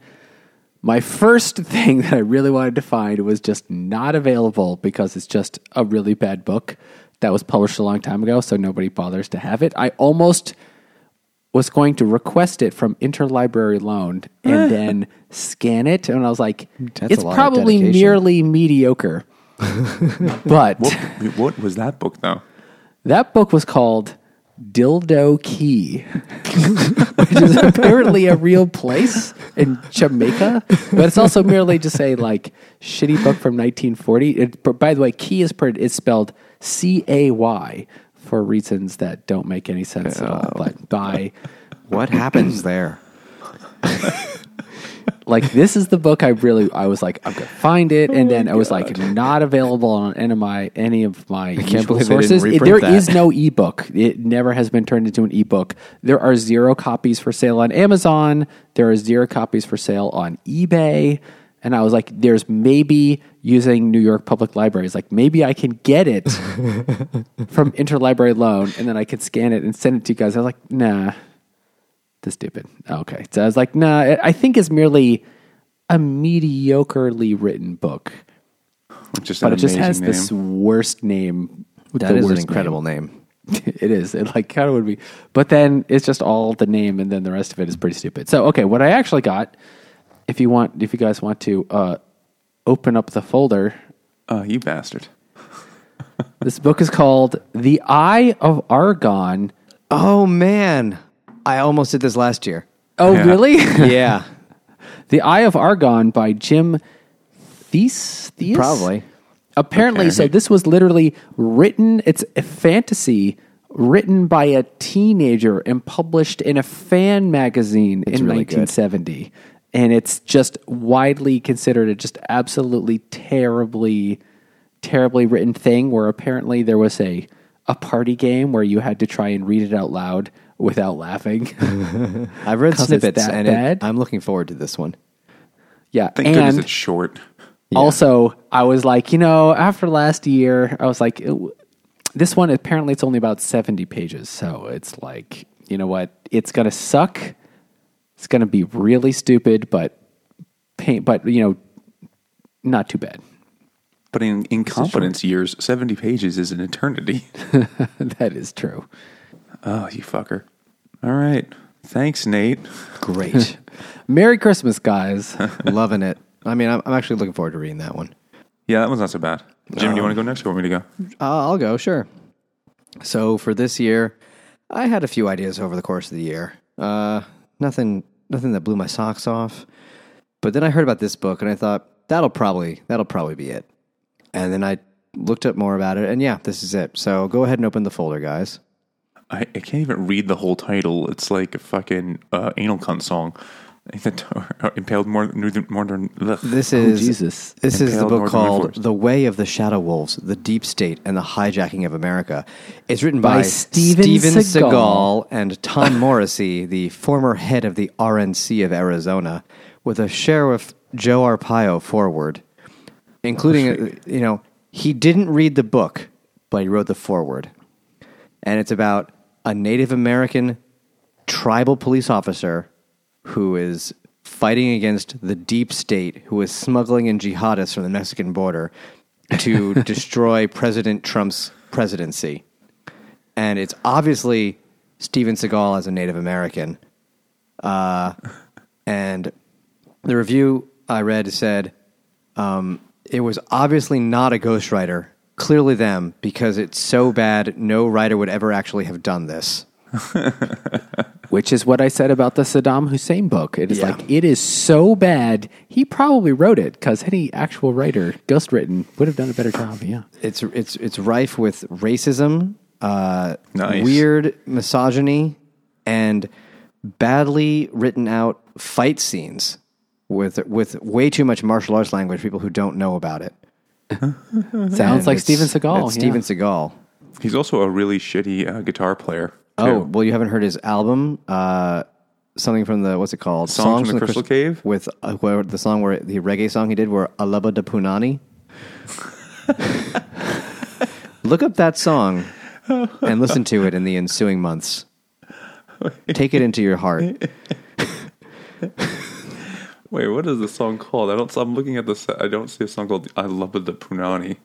my 0.82 0.99
first 0.99 1.55
thing 1.58 2.01
that 2.01 2.14
I 2.14 2.18
really 2.20 2.49
wanted 2.51 2.76
to 2.76 2.82
find 2.82 3.20
was 3.20 3.39
just 3.39 3.70
not 3.70 4.16
available 4.16 4.76
because 4.78 5.16
it's 5.16 5.28
just 5.28 5.60
a 5.74 5.84
really 5.86 6.14
bad 6.14 6.43
book 6.45 6.78
that 7.22 7.32
was 7.32 7.43
published 7.43 7.80
a 7.80 7.84
long 7.84 8.01
time 8.01 8.24
ago, 8.24 8.41
so 8.41 8.55
nobody 8.55 8.89
bothers 8.89 9.28
to 9.30 9.39
have 9.39 9.63
it. 9.63 9.74
I 9.76 9.89
almost 9.97 10.53
was 11.53 11.70
going 11.70 11.95
to 11.95 12.05
request 12.05 12.61
it 12.61 12.74
from 12.74 12.95
interlibrary 12.95 13.82
loan 13.82 14.22
and 14.43 14.53
eh. 14.53 14.68
then 14.68 15.07
scan 15.32 15.88
it 15.88 16.07
and 16.07 16.24
i 16.26 16.30
was 16.30 16.39
like 16.39 16.70
That's 16.80 17.13
it's 17.13 17.24
a 17.24 17.26
lot 17.26 17.32
of 17.32 17.36
probably 17.36 17.78
dedication. 17.80 17.99
merely 18.01 18.43
mediocre 18.43 19.24
but 20.45 20.80
What, 20.80 20.93
what 21.38 21.59
was 21.59 21.76
that 21.76 21.99
book 21.99 22.22
though? 22.22 22.41
that 23.05 23.34
book 23.34 23.51
was 23.51 23.65
called 23.65 24.15
dildo 24.72 25.41
key 25.41 25.99
which 27.15 27.41
is 27.41 27.55
apparently 27.57 28.28
a 28.28 28.36
real 28.36 28.68
place 28.68 29.34
in 29.55 29.80
jamaica 29.89 30.63
but 30.91 31.05
it's 31.05 31.18
also 31.18 31.41
merely 31.43 31.80
just 31.80 31.99
a 31.99 32.15
like 32.15 32.53
shitty 32.82 33.15
book 33.24 33.36
from 33.38 33.57
1940 33.57 34.32
it, 34.32 34.80
by 34.80 34.93
the 34.93 35.01
way 35.01 35.11
key 35.11 35.41
is, 35.41 35.51
per, 35.51 35.70
is 35.70 35.93
spelled 35.93 36.34
c-a-y 36.60 37.88
for 38.16 38.43
reasons 38.43 38.97
that 38.97 39.26
don't 39.28 39.47
make 39.47 39.70
any 39.70 39.84
sense 39.84 40.22
at 40.22 40.30
all 40.30 40.45
oh. 40.45 40.58
but 40.58 40.89
by 40.89 41.32
What 41.89 42.10
happens 42.10 42.64
there? 42.64 42.99
like 45.26 45.51
this 45.51 45.76
is 45.76 45.88
the 45.89 45.97
book 45.97 46.24
I 46.24 46.30
really 46.30 46.72
I 46.72 46.88
was 46.88 47.01
like 47.01 47.20
I'm 47.26 47.34
gonna 47.34 47.45
find 47.45 47.91
it, 47.91 48.10
and 48.10 48.30
oh 48.30 48.34
then 48.34 48.47
I 48.47 48.55
was 48.55 48.72
like 48.72 48.97
not 48.97 49.41
available 49.41 49.89
on 49.89 50.14
any 50.16 50.32
of 50.34 50.38
my 50.38 50.72
any 50.76 51.03
of 51.03 51.30
my 51.30 51.51
usual 51.51 51.84
believe 51.84 52.08
they 52.08 52.16
didn't 52.18 52.30
sources. 52.30 52.43
It- 52.43 52.64
there 52.64 52.80
that. 52.80 52.93
is 52.93 53.10
no 53.10 53.32
ebook. 53.32 53.89
It 53.93 54.20
never 54.20 54.53
has 54.53 54.70
been 54.70 54.86
turned 54.86 55.08
into 55.08 55.24
an 55.24 55.32
ebook. 55.32 55.76
There 56.01 56.20
are 56.20 56.36
zero 56.36 56.76
copies 56.76 57.20
for 57.20 57.32
sale 57.32 57.60
on 57.60 57.72
Amazon. 57.72 58.47
There 58.76 58.89
are 58.89 58.95
zero 58.95 59.28
copies 59.28 59.66
for 59.66 59.78
sale 59.78 60.10
on 60.14 60.38
eBay. 60.45 61.20
And 61.64 61.76
I 61.76 61.82
was 61.82 61.91
like, 61.91 62.10
there's 62.14 62.47
maybe 62.47 63.22
using 63.41 63.89
New 63.91 63.99
York 63.99 64.26
Public 64.26 64.55
Libraries, 64.55 64.93
like 64.93 65.12
maybe 65.12 65.43
I 65.43 65.53
can 65.53 65.72
get 65.84 66.08
it 66.08 66.30
from 67.47 67.72
interlibrary 67.74 68.38
loan 68.38 68.72
and 68.78 68.88
then 68.88 68.95
I 68.95 69.05
could 69.05 69.22
scan 69.22 69.53
it 69.53 69.64
and 69.64 69.76
send 69.76 69.97
it 69.97 70.05
to 70.05 70.14
you 70.14 70.18
guys. 70.18 70.36
I 70.36 70.39
was 70.39 70.45
like, 70.45 70.72
nah, 70.72 71.14
that's 72.22 72.36
stupid. 72.36 72.68
Okay. 72.89 73.26
So 73.32 73.41
I 73.41 73.45
was 73.45 73.58
like, 73.58 73.74
nah, 73.76 73.99
I- 74.01 74.20
I 74.28 74.32
think 74.32 74.55
it's 74.58 74.70
merely 74.70 75.26
a 75.89 75.97
mediocrely 75.97 77.36
written 77.39 77.76
book, 77.76 78.12
Just 79.22 79.41
but 79.41 79.53
it 79.53 79.58
just 79.58 79.76
has 79.78 79.99
amazing 79.99 80.05
this 80.14 80.32
worst 80.32 81.03
name. 81.03 81.66
That 81.93 82.10
the 82.14 82.18
is 82.18 82.30
an 82.30 82.38
incredible 82.39 82.82
name. 82.82 83.24
name. 83.47 83.64
it 83.66 83.91
is. 83.91 84.14
It 84.14 84.36
like 84.36 84.49
kind 84.49 84.68
of 84.68 84.74
would 84.76 84.86
be, 84.86 84.97
but 85.32 85.47
then 85.49 85.86
it's 85.88 86.05
just 86.05 86.22
all 86.22 86.53
the 86.53 86.68
name, 86.68 86.99
and 86.99 87.10
then 87.10 87.24
the 87.24 87.32
rest 87.32 87.53
of 87.53 87.60
it 87.60 87.70
is 87.70 87.78
pretty 87.78 87.95
stupid. 87.95 88.28
So 88.28 88.45
okay, 88.47 88.66
what 88.66 88.82
I 88.82 88.89
actually 88.89 89.22
got, 89.22 89.55
if 90.28 90.39
you 90.39 90.49
want, 90.49 90.82
if 90.82 90.93
you 90.93 90.99
guys 90.99 91.21
want 91.21 91.39
to 91.41 91.65
uh, 91.69 91.97
open 92.65 92.95
up 92.97 93.11
the 93.11 93.21
folder, 93.21 93.73
Oh, 94.30 94.43
you 94.43 94.59
bastard! 94.59 95.07
this 96.39 96.59
book 96.59 96.82
is 96.82 96.89
called 96.89 97.41
"The 97.53 97.82
Eye 97.86 98.36
of 98.41 98.65
Argon." 98.69 99.51
Oh 99.89 100.25
man, 100.25 100.97
I 101.45 101.59
almost 101.59 101.91
did 101.91 102.01
this 102.01 102.15
last 102.15 102.45
year. 102.45 102.65
Oh, 102.99 103.13
Yeah. 103.13 103.25
really? 103.25 103.53
yeah, 103.93 104.23
The 105.09 105.21
Eye 105.21 105.41
of 105.41 105.55
Argon 105.55 106.09
by 106.11 106.34
Jim 106.34 106.80
Theis. 107.71 108.32
Theis? 108.32 108.55
probably. 108.55 109.03
Apparently, 109.55 110.05
Okay. 110.07 110.11
so 110.11 110.28
this 110.28 110.49
was 110.51 110.67
literally 110.67 111.15
written. 111.36 112.01
It's 112.05 112.23
a 112.36 112.41
fantasy 112.43 113.38
written 113.69 114.28
by 114.28 114.45
a 114.45 114.63
teenager 114.80 115.59
and 115.59 115.84
published 115.84 116.41
in 116.41 116.57
a 116.57 116.63
fan 116.63 117.32
magazine 117.32 118.03
in 118.03 118.25
really 118.25 118.45
good. 118.45 118.57
1970, 118.59 119.32
and 119.74 119.93
it's 119.93 120.20
just 120.20 120.57
widely 120.68 121.39
considered 121.39 121.89
a 121.89 121.95
just 121.95 122.18
absolutely 122.30 122.99
terribly, 122.99 124.20
terribly 124.82 125.26
written 125.26 125.53
thing. 125.53 125.91
Where 125.91 126.07
apparently 126.07 126.63
there 126.63 126.78
was 126.78 126.99
a 127.01 127.28
a 127.68 127.76
party 127.76 128.15
game 128.15 128.53
where 128.53 128.63
you 128.63 128.80
had 128.80 128.99
to 128.99 129.07
try 129.07 129.30
and 129.30 129.47
read 129.47 129.61
it 129.61 129.74
out 129.74 129.91
loud 129.91 130.32
without 130.57 130.93
laughing. 130.93 131.47
I've 132.45 132.61
read 132.61 132.74
it's 132.74 132.86
snippets, 132.86 133.26
that 133.26 133.34
and 133.34 133.47
it. 133.47 133.84
I'm 133.84 133.97
looking 133.97 134.22
forward 134.22 134.47
to 134.49 134.53
this 134.53 134.78
one. 134.78 134.95
yeah, 135.91 136.09
Thank 136.09 136.30
goodness 136.30 136.55
and 136.55 136.63
it's 136.63 136.70
short. 136.70 137.20
Also, 137.76 138.34
I 138.51 138.63
was 138.63 138.86
like, 138.86 139.11
you 139.11 139.18
know, 139.18 139.53
after 139.53 139.89
last 139.89 140.26
year, 140.26 140.78
I 140.80 140.86
was 140.86 141.01
like, 141.01 141.20
it, 141.20 141.38
this 142.15 142.36
one 142.36 142.49
apparently 142.49 142.93
it's 142.93 143.03
only 143.03 143.18
about 143.18 143.41
70 143.41 143.86
pages. 143.86 144.30
So 144.30 144.68
it's 144.68 144.97
like, 145.01 145.47
you 145.68 145.78
know 145.78 145.88
what? 145.88 146.11
It's 146.32 146.51
going 146.51 146.65
to 146.65 146.72
suck. 146.72 147.36
It's 148.18 148.28
going 148.28 148.39
to 148.39 148.45
be 148.47 148.63
really 148.63 149.11
stupid, 149.11 149.70
but 149.70 149.99
pain, 150.78 151.03
but 151.03 151.26
you 151.26 151.41
know, 151.41 152.09
not 152.63 152.89
too 152.89 152.97
bad. 152.97 153.22
But 154.11 154.24
in 154.24 154.47
incompetence 154.49 155.24
years, 155.24 155.55
seventy 155.59 155.95
pages 155.95 156.38
is 156.38 156.51
an 156.51 156.59
eternity. 156.59 157.26
that 157.99 158.34
is 158.34 158.51
true. 158.51 158.88
oh, 159.63 159.88
you 159.89 160.01
fucker! 160.01 160.43
All 161.03 161.11
right, 161.11 161.45
thanks, 161.84 162.26
Nate. 162.26 162.59
Great, 163.01 163.57
Merry 164.07 164.38
Christmas, 164.38 164.80
guys. 164.80 165.38
loving 165.63 166.01
it. 166.01 166.18
I 166.45 166.55
mean, 166.55 166.70
I'm, 166.70 166.82
I'm 166.86 166.93
actually 166.93 167.18
looking 167.18 167.34
forward 167.34 167.51
to 167.51 167.59
reading 167.59 167.78
that 167.80 167.95
one. 167.95 168.15
Yeah, 168.68 168.80
that 168.80 168.89
one's 168.89 169.01
not 169.01 169.09
so 169.11 169.20
bad. 169.20 169.43
Jim, 169.76 169.91
do 169.91 169.97
you 169.97 170.01
want 170.01 170.11
to 170.11 170.15
go 170.15 170.22
next, 170.24 170.45
or 170.45 170.49
want 170.49 170.63
me 170.63 170.70
to 170.70 170.80
go? 170.80 170.84
Uh, 171.20 171.49
I'll 171.49 171.57
go, 171.57 171.78
sure. 171.78 172.07
So 173.03 173.38
for 173.38 173.53
this 173.53 173.80
year, 173.80 174.18
I 174.70 174.88
had 174.88 175.03
a 175.03 175.07
few 175.07 175.28
ideas 175.28 175.59
over 175.59 175.76
the 175.76 175.82
course 175.82 176.11
of 176.11 176.18
the 176.18 176.24
year. 176.24 176.53
Uh, 176.78 177.22
nothing, 177.60 178.03
nothing 178.30 178.51
that 178.53 178.62
blew 178.62 178.76
my 178.76 178.88
socks 178.88 179.28
off. 179.28 179.66
But 180.41 180.53
then 180.53 180.64
I 180.64 180.70
heard 180.70 180.84
about 180.84 180.99
this 180.99 181.16
book, 181.16 181.41
and 181.41 181.49
I 181.49 181.55
thought 181.55 181.88
that'll 182.08 182.30
probably 182.30 182.82
that'll 182.88 183.05
probably 183.05 183.36
be 183.36 183.49
it. 183.49 183.70
And 184.34 184.53
then 184.53 184.64
I 184.64 184.78
looked 185.16 185.45
up 185.45 185.55
more 185.55 185.76
about 185.76 185.97
it, 185.97 186.10
and 186.10 186.22
yeah, 186.22 186.39
this 186.43 186.64
is 186.64 186.74
it. 186.74 186.97
So 186.97 187.28
go 187.28 187.43
ahead 187.43 187.60
and 187.60 187.66
open 187.66 187.84
the 187.84 187.91
folder, 187.91 188.20
guys. 188.20 188.60
I, 189.30 189.41
I 189.41 189.60
can't 189.60 189.82
even 189.82 190.08
read 190.08 190.28
the 190.28 190.38
whole 190.38 190.55
title. 190.55 191.10
It's 191.10 191.30
like 191.30 191.55
a 191.55 191.60
fucking 191.60 192.20
uh, 192.32 192.51
anal 192.58 192.78
cunt 192.78 193.01
song. 193.01 193.36
Impaled 194.75 195.07
more, 195.07 195.31
more 195.69 195.85
than. 195.85 196.09
This 196.43 196.73
is 196.73 196.99
Jesus. 196.99 197.53
This 197.53 197.79
is 197.79 197.97
the 197.97 198.05
book 198.05 198.29
called 198.29 198.75
"The 198.75 198.91
Way 198.91 199.25
of 199.25 199.38
the 199.38 199.45
Shadow 199.45 199.79
Wolves: 199.79 200.17
The 200.17 200.35
Deep 200.35 200.65
State 200.65 200.99
and 201.05 201.15
the 201.15 201.21
Hijacking 201.21 201.85
of 201.85 201.93
America." 201.93 202.45
It's 202.88 203.01
written 203.01 203.21
by, 203.21 203.38
By 203.38 203.41
Steven 203.43 204.05
Seagal. 204.05 204.41
Seagal 204.43 205.27
and 205.31 205.61
Tom 205.63 205.99
Morrissey, 205.99 206.65
the 206.65 206.89
former 206.89 207.35
head 207.35 207.63
of 207.63 207.75
the 207.75 207.89
RNC 207.97 208.65
of 208.65 208.73
Arizona, 208.73 209.43
with 209.83 209.99
a 209.99 210.07
Sheriff 210.09 210.73
Joe 210.93 211.21
Arpaio 211.21 211.81
forward, 211.81 212.41
including 213.23 213.69
uh, 213.69 213.95
you 214.05 214.19
know 214.19 214.41
he 214.71 214.91
didn't 214.91 215.29
read 215.29 215.55
the 215.55 215.63
book, 215.63 216.09
but 216.49 216.61
he 216.61 216.67
wrote 216.67 216.88
the 216.88 216.95
foreword, 216.95 217.51
and 218.43 218.59
it's 218.59 218.71
about 218.71 219.11
a 219.45 219.53
Native 219.53 219.93
American 219.93 220.57
tribal 221.25 221.77
police 221.77 222.09
officer 222.09 222.69
who 223.28 223.55
is 223.55 223.93
fighting 224.23 224.71
against 224.71 225.19
the 225.21 225.36
deep 225.36 225.73
state 225.73 226.23
who 226.25 226.41
is 226.41 226.51
smuggling 226.51 227.07
in 227.07 227.19
jihadists 227.19 227.73
from 227.73 227.84
the 227.84 227.89
Mexican 227.89 228.34
border 228.34 228.71
to 229.39 229.73
destroy 229.84 230.47
President 230.47 231.03
Trump's 231.03 231.51
presidency. 231.71 232.43
And 233.36 233.59
it's 233.59 233.73
obviously 233.84 234.57
Steven 234.99 235.36
Seagal 235.36 235.78
as 235.78 235.88
a 235.88 235.91
Native 235.91 236.15
American. 236.15 236.78
Uh, 237.61 238.13
and 238.86 239.32
the 240.03 240.15
review 240.15 240.69
I 240.88 241.01
read 241.01 241.32
said 241.34 241.73
um, 242.36 242.80
it 243.05 243.21
was 243.21 243.39
obviously 243.51 243.99
not 243.99 244.34
a 244.34 244.39
ghostwriter 244.39 245.07
clearly 245.36 245.75
them 245.75 246.13
because 246.21 246.57
it's 246.57 246.80
so 246.80 247.11
bad. 247.11 247.57
No 247.57 247.88
writer 247.88 248.17
would 248.17 248.30
ever 248.30 248.51
actually 248.51 248.86
have 248.86 249.03
done 249.03 249.28
this. 249.28 249.65
Which 251.29 251.51
is 251.51 251.65
what 251.65 251.81
I 251.81 251.89
said 251.89 252.09
about 252.09 252.35
the 252.35 252.43
Saddam 252.43 252.89
Hussein 252.89 253.27
book. 253.27 253.57
It 253.59 253.71
is 253.71 253.79
Yeah. 253.79 253.91
like 253.91 254.09
it 254.09 254.23
is 254.23 254.39
so 254.39 254.95
bad. 254.95 255.49
He 255.67 255.83
probably 255.83 256.31
wrote 256.31 256.57
it 256.57 256.73
because 256.73 257.03
any 257.03 257.31
actual 257.33 257.73
writer, 257.73 258.15
ghost 258.27 258.53
written, 258.53 258.85
would 258.97 259.07
have 259.09 259.17
done 259.17 259.29
a 259.29 259.33
better 259.33 259.51
job. 259.51 259.81
Yeah. 259.83 260.03
It's 260.21 260.41
it's 260.43 260.77
it's 260.77 260.97
rife 260.97 261.37
with 261.37 261.65
racism, 261.69 262.55
uh, 262.81 263.35
Nice. 263.53 263.83
weird 263.83 264.35
misogyny, 264.45 265.35
and 265.85 266.29
badly 266.83 267.69
written 267.73 268.07
out 268.07 268.41
fight 268.57 268.99
scenes 268.99 269.57
with 270.07 270.37
with 270.47 270.81
way 270.81 271.09
too 271.09 271.25
much 271.25 271.43
martial 271.43 271.75
arts 271.75 271.91
language. 271.91 272.21
People 272.21 272.39
who 272.39 272.49
don't 272.49 272.77
know 272.77 272.95
about 272.95 273.21
it. 273.21 273.33
Sounds 273.99 274.79
And 274.79 274.79
like 275.07 275.17
it's- 275.17 275.23
Steven 275.23 275.47
Seagal. 275.47 275.87
It's 275.87 275.95
yeah. 275.97 276.01
Steven 276.01 276.21
Seagal. 276.21 276.71
He's 277.21 277.35
also 277.35 277.61
a 277.63 277.69
really 277.69 277.97
shitty 277.99 278.47
uh, 278.47 278.61
guitar 278.61 278.95
player. 278.95 279.33
Oh 279.58 279.80
well, 279.80 280.03
you 280.03 280.12
haven't 280.12 280.30
heard 280.30 280.43
his 280.43 280.58
album. 280.64 281.20
Uh, 281.28 281.84
something 282.38 282.66
from 282.66 282.84
the 282.84 282.99
what's 282.99 283.14
it 283.14 283.18
called? 283.18 283.49
Songs 283.49 283.89
from 283.89 283.99
the 283.99 284.05
Crystal 284.05 284.24
Cave? 284.24 284.62
with 284.64 284.88
uh, 285.01 285.16
where 285.16 285.41
the 285.43 285.58
song 285.58 285.82
where 285.82 285.99
the 285.99 286.20
reggae 286.20 286.49
song 286.49 286.70
he 286.70 286.76
did 286.76 286.89
where 286.89 287.08
Alaba 287.20 287.53
de 287.53 287.64
Punani. 287.64 288.20
Look 291.24 291.41
up 291.43 291.55
that 291.55 291.78
song 291.78 292.24
and 292.68 293.20
listen 293.20 293.43
to 293.45 293.66
it 293.66 293.74
in 293.74 293.84
the 293.84 293.97
ensuing 293.97 294.39
months. 294.41 294.86
Take 296.08 296.34
it 296.34 296.41
into 296.41 296.62
your 296.62 296.78
heart. 296.78 297.03
Wait, 299.89 300.08
what 300.10 300.28
is 300.28 300.39
the 300.39 300.47
song 300.47 300.78
called? 300.78 301.10
I 301.10 301.16
don't. 301.16 301.36
I'm 301.38 301.53
looking 301.55 301.78
at 301.78 301.86
this. 301.86 302.08
I 302.20 302.28
don't 302.28 302.49
see 302.49 302.64
a 302.66 302.68
song 302.68 302.88
called 302.88 303.12
"I 303.16 303.22
Love 303.24 303.53
the 303.53 303.74
Punani," 303.74 304.38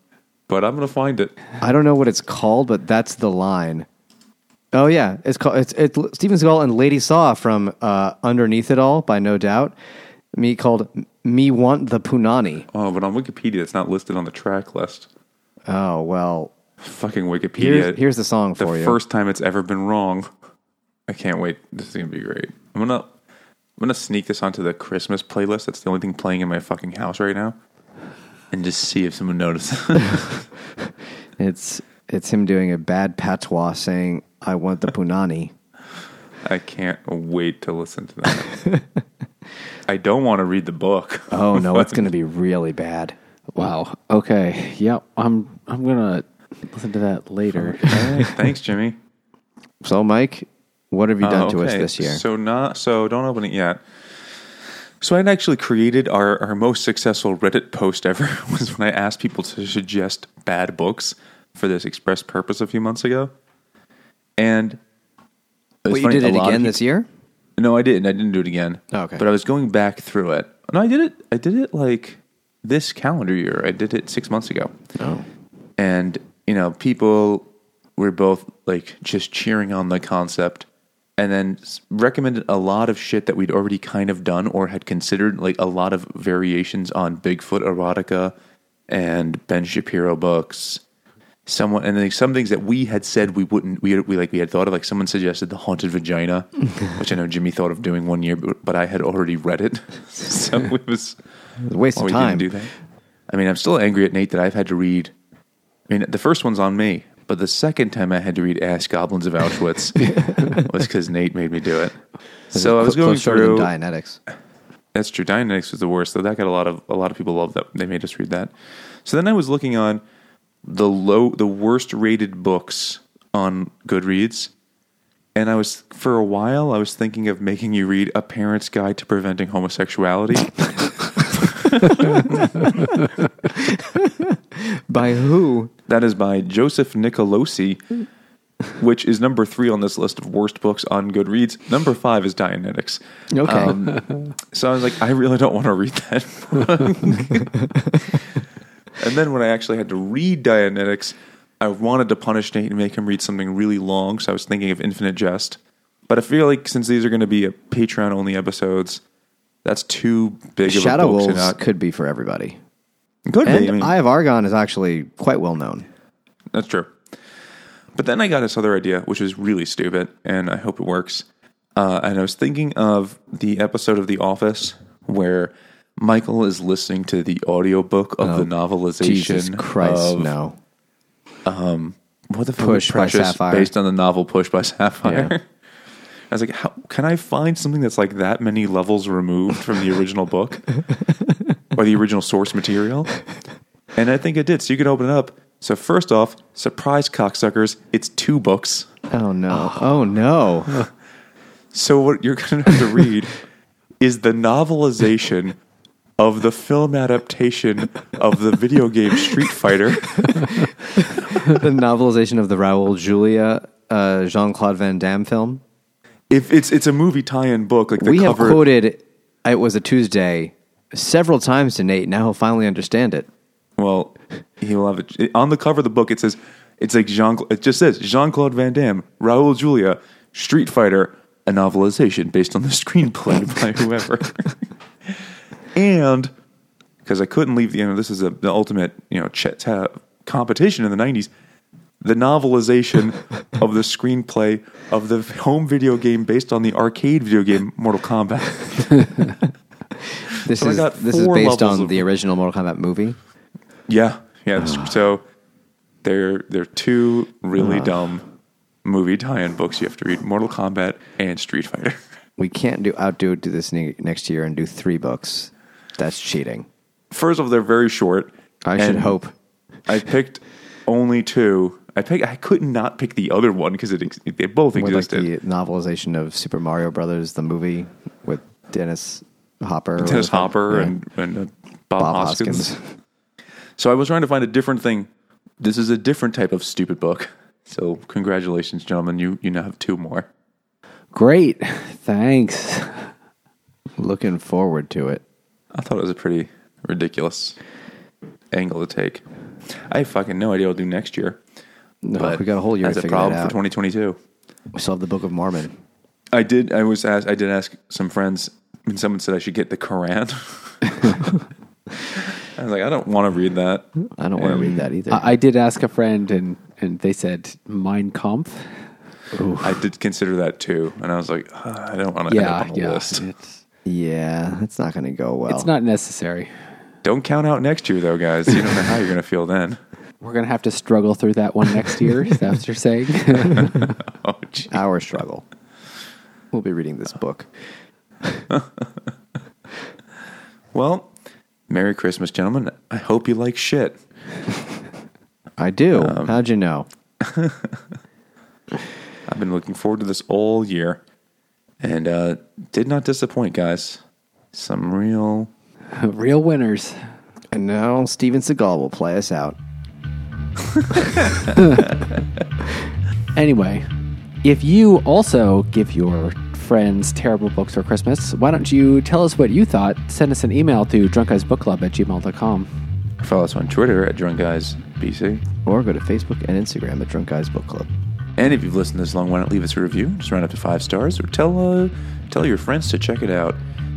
but 0.49 0.65
I'm 0.65 0.75
gonna 0.75 0.89
find 0.89 1.21
it. 1.21 1.37
I 1.61 1.73
don't 1.73 1.85
know 1.85 1.95
what 1.95 2.09
it's 2.09 2.21
called, 2.21 2.69
but 2.69 2.87
that's 2.87 3.17
the 3.17 3.31
line. 3.31 3.87
Oh 4.73 4.87
yeah, 4.87 5.19
it's 5.25 5.37
called 5.37 5.57
it's 5.59 5.73
it's 5.75 5.99
Steven 6.15 6.37
Seagal 6.39 6.63
and 6.65 6.75
Lady 6.77 6.99
Saw 6.99 7.35
from 7.35 7.75
uh, 7.83 8.15
Underneath 8.23 8.71
It 8.71 8.79
All 8.79 9.03
by 9.03 9.19
No 9.19 9.37
Doubt. 9.39 9.75
Me 10.37 10.57
called 10.57 10.89
Me 11.25 11.51
Want 11.51 11.91
the 11.91 12.01
Punani. 12.01 12.65
Oh, 12.75 12.91
but 12.91 13.05
on 13.05 13.13
Wikipedia, 13.15 13.57
it's 13.57 13.75
not 13.75 13.91
listed 13.91 14.17
on 14.17 14.25
the 14.25 14.31
track 14.31 14.75
list. 14.75 15.09
Oh 15.69 16.01
well, 16.03 16.53
Fucking 16.79 17.25
Wikipedia. 17.25 17.63
here's 17.63 17.99
here's 17.99 18.17
the 18.17 18.25
song 18.25 18.55
the 18.55 18.67
you. 18.73 18.85
first 18.85 19.11
time 19.11 19.29
it's 19.29 19.41
ever 19.43 19.63
been 19.63 19.83
wrong. 19.83 20.27
I 21.09 21.13
can't 21.13 21.39
wait. 21.39 21.59
This 21.73 21.89
is 21.89 21.95
gonna 21.95 22.07
be 22.09 22.21
great. 22.21 22.47
I'm 22.75 22.81
gonna 22.81 23.01
I'm 23.05 23.81
gonna 23.81 23.93
sneak 23.95 24.27
this 24.27 24.43
onto 24.43 24.63
the 24.63 24.73
Christmas 24.73 25.23
playlist. 25.23 25.67
That's 25.67 25.81
the 25.81 25.91
only 25.91 26.01
thing 26.01 26.15
playing 26.15 26.41
in 26.41 26.49
my 26.49 26.61
fucking 26.61 26.93
house 26.93 27.21
right 27.21 27.35
now, 27.37 27.55
and 28.53 28.65
just 28.65 28.81
see 28.81 29.05
if 29.05 29.15
someone 29.15 29.37
notices. 29.39 29.79
It's 31.39 31.83
it's 32.09 32.31
him 32.31 32.45
doing 32.45 32.71
a 32.73 32.79
bad 32.79 33.17
patois 33.17 33.73
saying 33.73 34.23
I 34.45 34.55
want 34.55 34.81
the 34.81 34.89
punani. 34.89 35.53
I 36.47 36.59
can't 36.59 36.99
wait 37.09 37.63
to 37.63 37.73
listen 37.73 38.07
to 38.09 38.15
that. 38.17 38.83
I 39.89 39.97
don't 39.97 40.25
want 40.25 40.41
to 40.41 40.45
read 40.45 40.67
the 40.67 40.73
book. 40.73 41.21
Oh 41.33 41.59
no, 41.59 41.79
it's 41.79 41.93
going 41.93 42.05
to 42.07 42.11
be 42.11 42.23
really 42.25 42.73
bad. 42.73 43.15
Wow. 43.55 43.97
Okay. 44.11 44.73
Yep. 44.79 45.03
I'm. 45.17 45.61
I'm 45.67 45.85
gonna 45.85 46.25
listen 46.73 46.93
to 46.93 46.99
that 47.01 47.31
later. 47.31 47.79
Thanks, 47.83 48.61
Jimmy. 48.61 48.97
So 49.85 50.05
Mike, 50.05 50.49
what 50.91 51.09
have 51.09 51.21
you 51.21 51.29
done 51.29 51.43
Oh, 51.49 51.51
to 51.51 51.65
us 51.65 51.73
this 51.73 51.99
year? 51.99 52.11
So 52.11 52.37
not 52.37 52.77
so 52.77 53.09
don't 53.09 53.25
open 53.25 53.45
it 53.45 53.53
yet. 53.53 53.79
So 55.01 55.17
I'd 55.17 55.27
actually 55.27 55.57
created 55.57 56.09
our, 56.09 56.41
our 56.41 56.55
most 56.55 56.85
successful 56.85 57.37
Reddit 57.37 57.73
post 57.73 58.07
ever 58.07 58.25
was 58.53 58.79
when 58.79 58.87
I 58.87 58.93
asked 58.93 59.19
people 59.19 59.43
to 59.43 59.67
suggest 59.67 60.29
bad 60.45 60.77
books 60.77 61.17
for 61.55 61.67
this 61.67 61.85
express 61.85 62.23
purpose 62.23 62.61
a 62.61 62.69
few 62.69 62.81
months 62.81 63.05
ago. 63.05 63.31
And 64.39 64.75
it 65.85 65.89
was 65.89 65.93
Wait, 65.95 65.99
you 66.01 66.03
funny, 66.09 66.21
did 66.21 66.35
it 66.35 66.39
again 66.39 66.61
peop- 66.61 66.63
this 66.63 66.81
year? 66.81 67.07
No, 67.59 67.77
I 67.77 67.83
didn't. 67.83 68.07
I 68.07 68.13
didn't 68.13 68.33
do 68.33 68.41
it 68.41 68.47
again. 68.47 68.81
Oh, 68.93 69.03
okay. 69.03 69.17
But 69.19 69.29
I 69.29 69.31
was 69.31 69.45
going 69.45 69.69
back 69.71 70.01
through 70.01 70.33
it. 70.33 70.47
No, 70.73 70.81
I 70.81 70.87
did 70.87 71.01
it. 71.01 71.15
I 71.31 71.37
did 71.37 71.55
it 71.55 71.75
like 71.75 72.17
this 72.65 72.93
calendar 72.93 73.35
year. 73.35 73.63
I 73.65 73.71
did 73.73 73.93
it 73.95 74.09
six 74.09 74.31
months 74.31 74.49
ago 74.51 74.71
Oh. 75.01 75.23
and 75.77 76.17
you 76.47 76.55
know 76.55 76.71
people 76.73 77.47
were 77.97 78.11
both 78.11 78.49
like 78.67 78.97
just 79.03 79.33
cheering 79.33 79.73
on 79.73 79.89
the 79.91 80.01
concept 80.01 80.65
and 81.19 81.31
then 81.31 81.59
recommended 81.91 82.45
a 82.49 82.57
lot 82.57 82.89
of 82.89 82.99
shit 82.99 83.27
that 83.27 83.37
we'd 83.37 83.51
already 83.51 83.79
kind 83.79 84.09
of 84.11 84.25
done 84.25 84.47
or 84.47 84.69
had 84.69 84.87
considered 84.87 85.39
like 85.39 85.57
a 85.59 85.67
lot 85.67 85.93
of 85.93 86.07
variations 86.15 86.91
on 86.93 87.17
bigfoot 87.19 87.61
erotica 87.63 88.33
and 88.89 89.45
ben 89.47 89.65
shapiro 89.65 90.17
books 90.17 90.81
someone 91.45 91.85
and 91.85 91.97
then 91.97 92.11
some 92.11 92.33
things 92.33 92.51
that 92.51 92.63
we 92.63 92.85
had 92.85 93.05
said 93.05 93.35
we 93.35 93.43
wouldn't 93.45 93.83
we, 93.83 93.99
we 94.01 94.17
like 94.17 94.31
we 94.31 94.39
had 94.39 94.49
thought 94.49 94.69
of 94.69 94.73
like 94.73 94.85
someone 94.85 95.09
suggested 95.09 95.51
the 95.51 95.57
haunted 95.57 95.91
vagina 95.91 96.47
which 96.99 97.11
i 97.11 97.17
know 97.17 97.27
jimmy 97.27 97.51
thought 97.51 97.73
of 97.73 97.83
doing 97.83 98.07
one 98.07 98.23
year 98.23 98.37
but, 98.37 98.65
but 98.65 98.77
i 98.77 98.87
had 98.87 99.03
already 99.03 99.35
read 99.35 99.61
it 99.61 99.81
so 100.09 100.57
it 100.59 100.87
was 100.87 101.17
It 101.59 101.65
was 101.65 101.73
a 101.75 101.79
waste 101.79 102.01
of 102.01 102.09
time. 102.11 102.39
do 102.39 102.49
that. 102.51 102.63
I 103.33 103.37
mean, 103.37 103.49
I'm 103.49 103.57
still 103.57 103.79
angry 103.79 104.05
at 104.05 104.13
Nate 104.13 104.31
that 104.31 104.41
I've 104.41 104.53
had 104.55 104.67
to 104.69 104.75
read. 104.75 105.11
I 105.35 105.39
mean, 105.99 106.05
the 106.09 106.19
first 106.19 106.45
one's 106.45 106.59
on 106.59 106.77
me, 106.77 107.05
but 107.27 107.39
the 107.39 107.47
second 107.47 107.91
time 107.91 108.13
I 108.13 108.21
had 108.21 108.35
to 108.37 108.43
read 108.43 108.63
Ass 108.63 108.87
Goblins 108.87 109.27
of 109.27 109.33
Auschwitz 109.33 109.93
was 110.73 110.87
because 110.87 111.09
Nate 111.09 111.35
made 111.35 111.51
me 111.51 111.59
do 111.61 111.81
it. 111.83 111.93
So 112.51 112.79
I 112.79 112.83
was 112.83 112.95
going 112.95 113.09
close 113.11 113.23
shorter 113.23 113.47
than 113.47 113.57
through. 113.57 113.65
Dianetics. 113.65 114.21
That's 114.93 115.09
true. 115.11 115.25
Dianetics 115.25 115.71
was 115.71 115.81
the 115.81 115.89
worst, 115.89 116.13
though. 116.15 116.21
That 116.23 116.37
got 116.37 116.47
a 116.47 116.51
lot 116.51 116.67
of 116.67 116.83
a 116.91 116.95
lot 116.95 117.11
of 117.11 117.17
people 117.17 117.35
love 117.35 117.55
that. 117.55 117.67
They 117.75 117.87
made 117.87 118.05
us 118.05 118.19
read 118.19 118.31
that. 118.31 118.51
So 119.05 119.17
then 119.17 119.27
I 119.27 119.33
was 119.33 119.49
looking 119.49 119.77
on 119.77 120.03
the 120.65 120.89
low, 120.89 121.31
the 121.31 121.47
worst 121.47 121.93
rated 121.93 122.43
books 122.43 123.01
on 123.35 123.71
Goodreads, 123.87 124.51
and 125.35 125.49
I 125.51 125.55
was 125.55 125.83
for 125.91 126.17
a 126.17 126.25
while 126.25 126.73
I 126.73 126.79
was 126.79 126.95
thinking 126.95 127.29
of 127.29 127.41
making 127.41 127.73
you 127.73 127.87
read 127.87 128.11
A 128.15 128.23
Parent's 128.23 128.69
Guide 128.69 128.97
to 128.99 129.07
Preventing 129.07 129.49
Homosexuality. 129.49 130.35
By 134.89 135.15
who? 135.15 135.71
That 135.89 136.05
is 136.05 136.15
by 136.15 136.41
Joseph 136.43 136.93
Nicolosi, 136.93 138.07
which 138.81 139.05
is 139.07 139.21
number 139.21 139.45
three 139.47 139.69
on 139.71 139.81
this 139.81 139.99
list 139.99 140.19
of 140.19 140.27
worst 140.27 140.61
books 140.61 140.85
on 140.87 141.11
Goodreads. 141.11 141.59
Number 141.71 141.95
five 141.95 142.25
is 142.25 142.35
Dianetics. 142.35 143.01
Okay. 143.33 143.53
Um, 143.53 144.35
so 144.53 144.71
I 144.71 144.75
was 144.75 144.83
like, 144.83 145.01
I 145.03 145.11
really 145.11 145.39
don't 145.39 145.55
want 145.55 145.65
to 145.65 145.73
read 145.73 145.93
that 146.11 146.25
book. 148.43 148.62
And 149.05 149.15
then 149.17 149.33
when 149.33 149.43
I 149.43 149.49
actually 149.49 149.79
had 149.79 149.89
to 149.91 149.97
read 149.97 150.45
Dianetics, 150.45 151.15
I 151.61 151.69
wanted 151.69 152.09
to 152.09 152.17
punish 152.17 152.55
Nate 152.55 152.67
and 152.71 152.77
make 152.77 152.97
him 152.97 153.07
read 153.07 153.23
something 153.23 153.55
really 153.55 153.79
long. 153.79 154.19
So 154.19 154.33
I 154.33 154.35
was 154.35 154.45
thinking 154.45 154.71
of 154.71 154.81
Infinite 154.81 155.15
Jest. 155.15 155.59
But 156.09 156.19
I 156.19 156.21
feel 156.21 156.47
like 156.47 156.69
since 156.69 156.89
these 156.89 157.05
are 157.05 157.09
going 157.09 157.21
to 157.21 157.27
be 157.27 157.45
a 157.45 157.53
Patreon 157.53 158.11
only 158.13 158.37
episodes, 158.37 159.01
that's 159.65 159.83
too 159.85 160.31
big 160.57 160.75
of 160.77 160.83
Shadow 160.83 161.05
a 161.05 161.07
book 161.13 161.21
to 161.21 161.27
Wolves 161.27 161.37
not. 161.37 161.59
could 161.61 161.79
be 161.79 161.91
for 161.91 162.07
everybody. 162.07 162.59
Could 163.33 163.47
be. 163.47 163.53
I 163.53 163.71
mean- 163.71 163.83
Eye 163.83 163.97
of 163.97 164.07
Argon 164.07 164.45
is 164.45 164.53
actually 164.53 165.05
quite 165.17 165.41
well 165.41 165.55
known. 165.55 165.87
That's 166.53 166.67
true. 166.67 166.87
But 167.95 168.07
then 168.07 168.21
I 168.21 168.29
got 168.29 168.41
this 168.41 168.57
other 168.57 168.77
idea, 168.77 169.01
which 169.03 169.21
is 169.21 169.39
really 169.39 169.65
stupid, 169.65 170.09
and 170.25 170.51
I 170.51 170.57
hope 170.57 170.81
it 170.81 170.87
works. 170.87 171.25
Uh, 171.77 172.01
and 172.03 172.19
I 172.19 172.23
was 172.23 172.35
thinking 172.35 172.73
of 172.75 173.19
the 173.33 173.59
episode 173.61 173.99
of 173.99 174.07
The 174.07 174.19
Office 174.19 174.75
where 175.07 175.53
Michael 176.03 176.45
is 176.45 176.61
listening 176.61 177.05
to 177.05 177.23
the 177.23 177.41
audiobook 177.47 178.19
of 178.19 178.37
the 178.37 178.43
oh, 178.43 178.45
novelization 178.45 179.05
Jesus 179.05 179.51
Christ, 179.51 180.15
of 180.15 180.21
no. 180.21 180.57
Um, 181.47 181.95
what 182.29 182.47
the 182.47 182.53
fuck 182.53 182.67
Push 182.67 182.89
by 182.89 182.93
Precious, 182.93 183.29
Sapphire. 183.29 183.53
based 183.53 183.77
on 183.77 183.85
the 183.85 183.93
novel 183.93 184.25
Push 184.25 184.51
by 184.51 184.63
Sapphire. 184.63 185.29
Yeah. 185.31 185.39
I 186.31 186.35
was 186.35 186.41
like, 186.41 186.51
how 186.51 186.73
can 186.89 187.05
I 187.05 187.17
find 187.17 187.57
something 187.57 187.81
that's 187.81 187.99
like 187.99 188.17
that 188.17 188.41
many 188.41 188.67
levels 188.67 189.07
removed 189.07 189.59
from 189.59 189.81
the 189.81 189.97
original 189.97 190.27
book 190.27 190.61
or 191.77 191.85
the 191.85 191.95
original 191.95 192.23
source 192.23 192.55
material? 192.55 193.07
And 193.97 194.11
I 194.11 194.17
think 194.17 194.37
it 194.37 194.47
did. 194.47 194.63
So 194.63 194.73
you 194.73 194.79
can 194.79 194.87
open 194.87 195.07
it 195.07 195.13
up. 195.13 195.39
So 195.61 195.77
first 195.77 196.11
off, 196.11 196.35
surprise 196.55 197.09
cocksuckers, 197.09 197.77
it's 197.93 198.09
two 198.09 198.41
books. 198.41 198.87
Oh 199.13 199.33
no. 199.33 199.71
Oh, 199.75 199.79
oh 199.81 200.05
no. 200.05 200.89
So 201.75 202.03
what 202.03 202.23
you're 202.23 202.35
going 202.35 202.63
to 202.63 202.71
have 202.71 202.81
to 202.81 202.87
read 202.87 203.27
is 203.99 204.21
the 204.21 204.33
novelization 204.33 205.55
of 206.23 206.43
the 206.43 206.53
film 206.53 206.95
adaptation 206.95 207.89
of 208.21 208.41
the 208.41 208.55
video 208.55 208.89
game 208.89 209.17
Street 209.17 209.51
Fighter. 209.51 209.91
the 211.51 211.73
novelization 211.75 212.39
of 212.39 212.49
the 212.49 212.55
Raul 212.55 212.97
Julia 212.97 213.69
uh, 213.91 214.27
Jean 214.27 214.53
Claude 214.53 214.77
Van 214.77 214.99
Damme 215.01 215.25
film. 215.25 215.61
If 216.31 216.53
it's 216.53 216.71
it's 216.71 216.87
a 216.87 216.93
movie 216.93 217.23
tie-in 217.25 217.67
book, 217.67 217.91
like 217.91 218.01
the 218.01 218.11
we 218.11 218.19
have 218.19 218.37
quoted 218.37 219.03
it 219.45 219.55
was 219.57 219.75
a 219.75 219.81
Tuesday 219.81 220.55
several 220.95 221.41
times 221.41 221.75
to 221.75 221.85
Nate. 221.85 222.09
Now 222.09 222.25
he'll 222.25 222.35
finally 222.35 222.69
understand 222.69 223.15
it. 223.15 223.29
Well, 223.77 224.17
he 224.57 224.77
will 224.77 224.87
have 224.87 225.01
it 225.01 225.17
it- 225.19 225.31
on 225.35 225.49
the 225.49 225.57
cover 225.57 225.81
of 225.81 225.85
the 225.85 225.91
book. 225.91 226.13
It 226.13 226.21
says 226.21 226.37
it's 226.79 226.95
like 226.95 227.07
Jean. 227.07 227.37
It 227.51 227.63
just 227.63 227.81
says 227.81 227.99
Jean 227.99 228.31
Claude 228.31 228.55
Van 228.55 228.73
Damme, 228.73 229.03
Raul 229.21 229.59
Julia, 229.59 229.99
Street 230.33 230.71
Fighter, 230.71 231.15
a 231.49 231.51
novelization 231.51 232.31
based 232.31 232.55
on 232.55 232.63
the 232.63 232.69
screenplay 232.69 233.45
by 233.61 233.73
whoever. 233.73 234.19
and 235.77 236.31
because 236.99 237.21
I 237.21 237.27
couldn't 237.27 237.55
leave 237.55 237.73
the 237.73 237.79
you 237.79 237.87
know 237.87 237.97
this 237.97 238.11
is 238.11 238.23
a, 238.23 238.31
the 238.31 238.51
ultimate 238.51 238.93
you 239.11 239.21
know 239.21 239.29
ch- 239.29 239.47
ta- 239.59 239.89
competition 240.27 240.85
in 240.85 240.91
the 240.91 240.97
90s. 241.03 241.29
The 242.05 242.15
novelization 242.15 243.11
of 243.63 243.75
the 243.75 243.83
screenplay 243.83 244.61
of 244.91 245.09
the 245.09 245.23
home 245.43 245.69
video 245.69 245.97
game 245.97 246.25
based 246.25 246.53
on 246.53 246.63
the 246.63 246.73
arcade 246.75 247.23
video 247.23 247.43
game 247.45 247.73
Mortal 247.77 248.01
Kombat. 248.01 249.49
This 250.47 250.59
So 250.61 250.69
is 250.71 250.77
this 251.01 251.17
is 251.17 251.29
based 251.29 251.63
on 251.63 251.83
of- 251.83 251.89
the 251.89 252.01
original 252.03 252.35
Mortal 252.35 252.63
Kombat 252.65 252.79
movie. 252.79 253.15
Yeah, 253.87 254.19
yeah. 254.45 254.65
Ah. 254.67 254.85
so 254.87 255.21
they're 256.03 256.39
they're 256.49 256.65
two 256.65 257.29
really 257.43 257.79
ah. 257.79 257.85
dumb 257.85 258.41
movie 258.85 259.17
tie-in 259.17 259.55
books 259.55 259.81
you 259.81 259.87
have 259.87 259.97
to 259.99 260.05
read: 260.05 260.21
Mortal 260.23 260.49
Kombat 260.49 260.97
and 261.21 261.39
Street 261.39 261.67
Fighter. 261.67 261.95
We 262.37 262.49
can't 262.49 262.83
do 262.83 262.93
outdo 262.99 263.37
do 263.37 263.51
this 263.51 263.73
ne- 263.73 263.95
next 264.01 264.29
year 264.29 264.43
and 264.43 264.57
do 264.57 264.67
three 264.67 264.97
books. 264.99 265.52
That's 265.99 266.21
cheating. 266.21 266.67
First 267.11 267.39
of 267.41 267.47
all, 267.47 267.51
they're 267.51 267.61
very 267.63 267.89
short. 267.89 268.33
I 268.65 268.79
should 268.79 268.97
hope. 268.97 269.27
I 269.89 269.99
picked 269.99 270.41
only 270.87 271.23
two. 271.23 271.79
I 271.97 272.03
picked. 272.03 272.25
I 272.25 272.37
could 272.37 272.63
not 272.63 272.99
pick 272.99 273.15
the 273.17 273.31
other 273.31 273.53
one 273.53 273.73
because 273.73 273.93
it 273.93 274.03
ex- 274.03 274.19
they 274.25 274.47
both 274.47 274.75
With 274.75 274.85
like 274.85 274.95
existed. 274.95 275.43
the 275.43 275.47
novelization 275.47 276.19
of 276.19 276.35
Super 276.35 276.59
Mario 276.61 276.91
Brothers, 276.91 277.35
the 277.35 277.43
movie 277.43 277.85
with 278.25 278.41
Dennis 278.71 279.23
Hopper, 279.63 279.97
or 279.97 279.99
Dennis 279.99 280.33
whatever. 280.33 280.37
Hopper 280.37 280.77
Yeah. 280.77 280.83
and, 280.87 281.11
and 281.17 281.39
uh, 281.39 281.45
Bob, 281.89 282.01
Bob 282.01 282.17
Hoskins. 282.29 282.71
Hoskins. 282.75 282.97
So 283.77 283.91
I 283.91 283.95
was 283.95 284.09
trying 284.09 284.23
to 284.23 284.27
find 284.29 284.43
a 284.45 284.47
different 284.47 284.81
thing. 284.81 285.09
This 285.61 285.77
is 285.77 285.91
a 285.91 285.99
different 285.99 286.35
type 286.35 286.53
of 286.53 286.65
stupid 286.65 286.99
book. 287.01 287.29
So 287.65 287.97
congratulations, 288.09 288.85
gentlemen. 288.85 289.19
You 289.19 289.39
you 289.43 289.51
now 289.51 289.63
have 289.63 289.79
two 289.79 289.97
more. 289.97 290.27
Great. 291.11 291.61
Thanks. 291.67 292.81
Looking 293.99 294.39
forward 294.39 294.89
to 294.91 295.09
it. 295.09 295.23
I 295.75 295.83
thought 295.83 295.99
it 295.99 296.03
was 296.03 296.11
a 296.11 296.15
pretty 296.15 296.49
ridiculous 296.89 297.55
angle 298.53 298.85
to 298.85 298.95
take. 298.95 299.23
I 299.91 299.99
have 299.99 300.09
fucking 300.09 300.39
no 300.39 300.53
idea 300.53 300.67
what 300.67 300.73
I'll 300.73 300.77
do 300.79 300.87
next 300.87 301.17
year. 301.17 301.41
No, 302.03 302.37
we 302.39 302.45
got 302.45 302.59
a 302.59 302.61
whole 302.61 302.77
year 302.77 302.87
That's 302.89 302.97
to 302.97 302.99
a 303.01 303.03
figure 303.03 303.17
problem 303.17 303.35
that 303.35 303.45
for 303.45 303.51
2022. 303.51 304.17
We 304.73 304.81
still 304.81 304.95
have 304.95 305.01
the 305.01 305.07
Book 305.07 305.23
of 305.23 305.31
Mormon. 305.31 305.77
I 306.33 306.43
did. 306.43 306.73
I 306.73 306.83
was 306.83 307.05
asked. 307.05 307.29
I 307.29 307.35
did 307.35 307.49
ask 307.51 307.75
some 307.91 308.09
friends, 308.09 308.51
and 308.87 308.99
someone 308.99 309.21
said 309.21 309.35
I 309.35 309.39
should 309.39 309.55
get 309.55 309.71
the 309.71 309.77
Quran. 309.77 310.33
I 312.59 312.63
was 312.65 312.73
like, 312.73 312.83
I 312.83 312.91
don't 312.91 313.07
want 313.09 313.33
to 313.33 313.39
read 313.39 313.55
that. 313.55 313.87
I 314.19 314.29
don't 314.29 314.41
want 314.41 314.55
to 314.55 314.59
read 314.61 314.77
that 314.77 314.93
either. 314.93 315.13
I, 315.13 315.33
I 315.33 315.37
did 315.37 315.57
ask 315.57 315.83
a 315.83 315.89
friend, 315.89 316.31
and, 316.31 316.57
and 316.81 316.99
they 317.01 317.13
said 317.13 317.55
Mein 317.67 318.11
Kampf. 318.11 318.53
I 319.39 319.75
did 319.81 319.99
consider 320.01 320.37
that 320.37 320.61
too, 320.61 320.93
and 321.03 321.11
I 321.11 321.17
was 321.17 321.31
like, 321.31 321.49
"Ah, 321.55 321.93
I 321.93 321.97
don't 321.97 322.15
want 322.15 322.31
to 322.31 322.37
end 322.37 322.45
Yeah, 322.47 322.57
up 322.57 322.69
on 322.69 322.75
the 322.75 322.81
yeah. 322.81 322.91
list. 322.93 323.23
It's, 323.23 323.62
yeah, 323.85 324.63
it's 324.63 324.79
not 324.79 324.95
going 324.95 325.05
to 325.05 325.11
go 325.11 325.35
well. 325.35 325.55
it's 325.55 325.65
not 325.67 325.83
necessary. 325.83 326.49
Don't 327.03 327.23
count 327.23 327.47
out 327.47 327.63
next 327.63 327.89
year, 327.89 328.01
though, 328.01 328.17
guys. 328.17 328.47
You 328.47 328.63
don't 328.63 328.75
know 328.75 328.83
how 328.83 328.97
you're 328.97 329.07
going 329.07 329.17
to 329.17 329.23
feel 329.23 329.45
then. 329.47 329.77
We're 330.21 330.33
going 330.33 330.45
to 330.45 330.49
have 330.51 330.63
to 330.63 330.71
struggle 330.71 331.15
through 331.15 331.33
that 331.35 331.55
one 331.57 331.73
next 331.75 332.01
year. 332.01 332.23
Is 332.23 332.39
that 332.39 332.53
what 332.53 332.67
you're 332.69 332.75
saying? 332.77 333.07
Oh, 334.25 334.39
gee. 334.53 334.69
our 334.73 335.01
struggle. 335.01 335.45
We'll 336.53 336.63
be 336.63 336.73
reading 336.73 336.99
this 336.99 337.13
book. 337.13 337.47
Well, 340.75 341.13
Merry 341.69 341.95
Christmas, 341.95 342.31
gentlemen. 342.31 342.71
I 342.91 342.97
hope 342.97 343.29
you 343.29 343.35
like 343.35 343.57
shit. 343.57 343.97
I 345.59 345.71
do. 345.71 346.03
Um, 346.03 346.27
How'd 346.27 346.49
you 346.49 346.57
know? 346.57 346.87
I've 347.21 347.51
been 349.39 349.53
looking 349.53 349.75
forward 349.75 350.01
to 350.01 350.07
this 350.07 350.23
all 350.29 350.65
year, 350.65 351.05
and 351.83 352.09
uh, 352.09 352.37
did 352.73 352.89
not 352.89 353.05
disappoint, 353.05 353.55
guys. 353.55 353.99
Some 354.53 354.95
real 354.95 355.49
Real 356.03 356.43
winners. 356.43 356.95
And 357.51 357.67
now 357.67 358.05
Steven 358.07 358.41
Seagal 358.41 358.79
will 358.79 358.91
play 358.91 359.17
us 359.17 359.31
out. 359.31 359.57
Anyway, 363.37 363.83
if 364.45 364.63
you 364.63 364.99
also 365.07 365.63
give 365.65 365.93
your 365.93 366.31
friends 366.55 367.13
terrible 367.15 367.49
books 367.49 367.73
for 367.75 367.83
Christmas, 367.83 368.35
why 368.35 368.51
don't 368.51 368.71
you 368.71 369.01
tell 369.01 369.25
us 369.25 369.39
what 369.39 369.49
you 369.49 369.65
thought? 369.65 369.97
Send 370.09 370.31
us 370.33 370.45
an 370.45 370.53
email 370.53 370.85
to 370.87 371.09
drunkguysbookclub 371.09 371.81
at 371.83 371.93
gmail.com. 371.93 372.67
follow 373.25 373.45
us 373.45 373.57
on 373.57 373.69
Twitter 373.69 374.05
at 374.05 374.17
Drunk 374.17 374.39
Guys 374.39 374.75
BC. 374.99 375.43
Or 375.65 375.83
go 375.83 375.95
to 375.95 376.01
Facebook 376.01 376.45
and 376.47 376.63
Instagram 376.63 377.01
at 377.01 377.09
Drunk 377.09 377.29
Guys 377.29 377.49
Book 377.49 377.67
Club. 377.67 377.87
And 378.43 378.53
if 378.53 378.65
you've 378.65 378.75
listened 378.75 378.99
this 378.99 379.15
long, 379.15 379.31
why 379.31 379.39
not 379.39 379.53
leave 379.53 379.63
us 379.63 379.77
a 379.77 379.81
review? 379.81 380.09
Just 380.19 380.33
round 380.33 380.43
up 380.43 380.51
to 380.51 380.57
five 380.57 380.83
stars, 380.83 381.21
or 381.21 381.29
tell 381.29 381.57
uh, 381.61 381.89
tell 382.33 382.45
your 382.45 382.59
friends 382.59 382.91
to 382.91 382.99
check 382.99 383.23
it 383.23 383.31
out. 383.31 383.55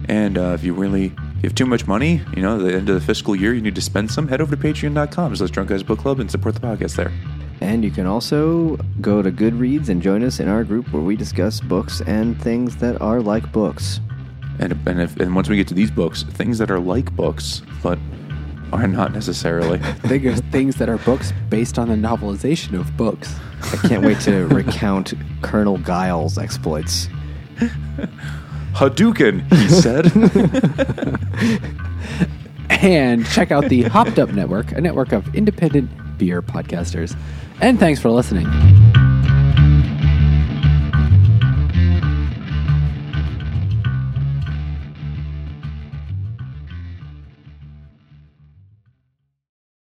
And 0.08 0.38
uh, 0.38 0.52
if 0.54 0.64
you 0.64 0.76
really 0.76 1.06
if 1.06 1.14
you 1.16 1.50
have 1.50 1.56
too 1.56 1.66
much 1.66 1.88
money, 1.88 2.22
you 2.36 2.44
know, 2.44 2.58
at 2.58 2.62
the 2.62 2.76
end 2.76 2.88
of 2.88 2.94
the 2.94 3.02
fiscal 3.02 3.36
year, 3.36 3.56
you 3.56 3.62
need 3.62 3.74
to 3.74 3.82
spend 3.82 4.12
some. 4.12 4.28
Head 4.28 4.42
over 4.42 4.56
to 4.56 4.62
Patreon.com 4.62 5.36
slash 5.36 5.50
Drunk 5.50 5.70
Guys 5.70 5.82
Book 5.82 5.98
Club 5.98 6.20
and 6.20 6.30
support 6.30 6.54
the 6.54 6.62
podcast 6.62 6.96
there. 6.96 7.12
And 7.60 7.84
you 7.84 7.90
can 7.90 8.06
also 8.06 8.76
go 9.02 9.24
to 9.24 9.32
Goodreads 9.32 9.90
and 9.90 10.00
join 10.00 10.24
us 10.24 10.40
in 10.40 10.48
our 10.48 10.64
group 10.64 10.94
where 10.94 11.02
we 11.02 11.16
discuss 11.16 11.60
books 11.60 12.02
and 12.02 12.40
things 12.40 12.76
that 12.76 13.02
are 13.02 13.22
like 13.22 13.52
books. 13.52 14.00
And 14.60 14.74
and 14.88 15.02
if 15.02 15.18
and 15.18 15.34
once 15.34 15.50
we 15.50 15.56
get 15.56 15.68
to 15.70 15.74
these 15.74 15.90
books, 15.90 16.22
things 16.22 16.60
that 16.60 16.70
are 16.70 16.80
like 16.80 17.12
books 17.16 17.64
but 17.82 17.98
are 18.74 18.88
not 18.88 19.14
necessarily. 19.14 19.78
Think 20.08 20.26
of 20.26 20.40
things 20.52 20.76
that 20.78 20.90
are 20.90 20.98
books 21.00 21.34
based 21.50 21.78
on 21.80 21.90
the 21.90 21.96
novelization 21.96 22.80
of 22.80 22.96
books. 22.98 23.36
I 23.74 23.88
can't 23.88 24.04
wait 24.04 24.20
to 24.22 24.48
recount 24.50 25.14
Colonel 25.42 25.78
Guile's 25.80 26.38
exploits. 26.38 27.08
Hadouken, 28.74 29.42
he 29.54 29.70
said. 29.70 30.12
And 32.70 33.26
check 33.28 33.52
out 33.52 33.70
the 33.70 33.84
Hopped 33.84 34.20
Up 34.20 34.30
Network, 34.32 34.72
a 34.72 34.82
network 34.82 35.12
of 35.12 35.34
independent 35.36 35.90
beer 36.18 36.42
podcasters. 36.42 37.16
And 37.62 37.80
thanks 37.80 38.00
for 38.02 38.10
listening. 38.10 38.48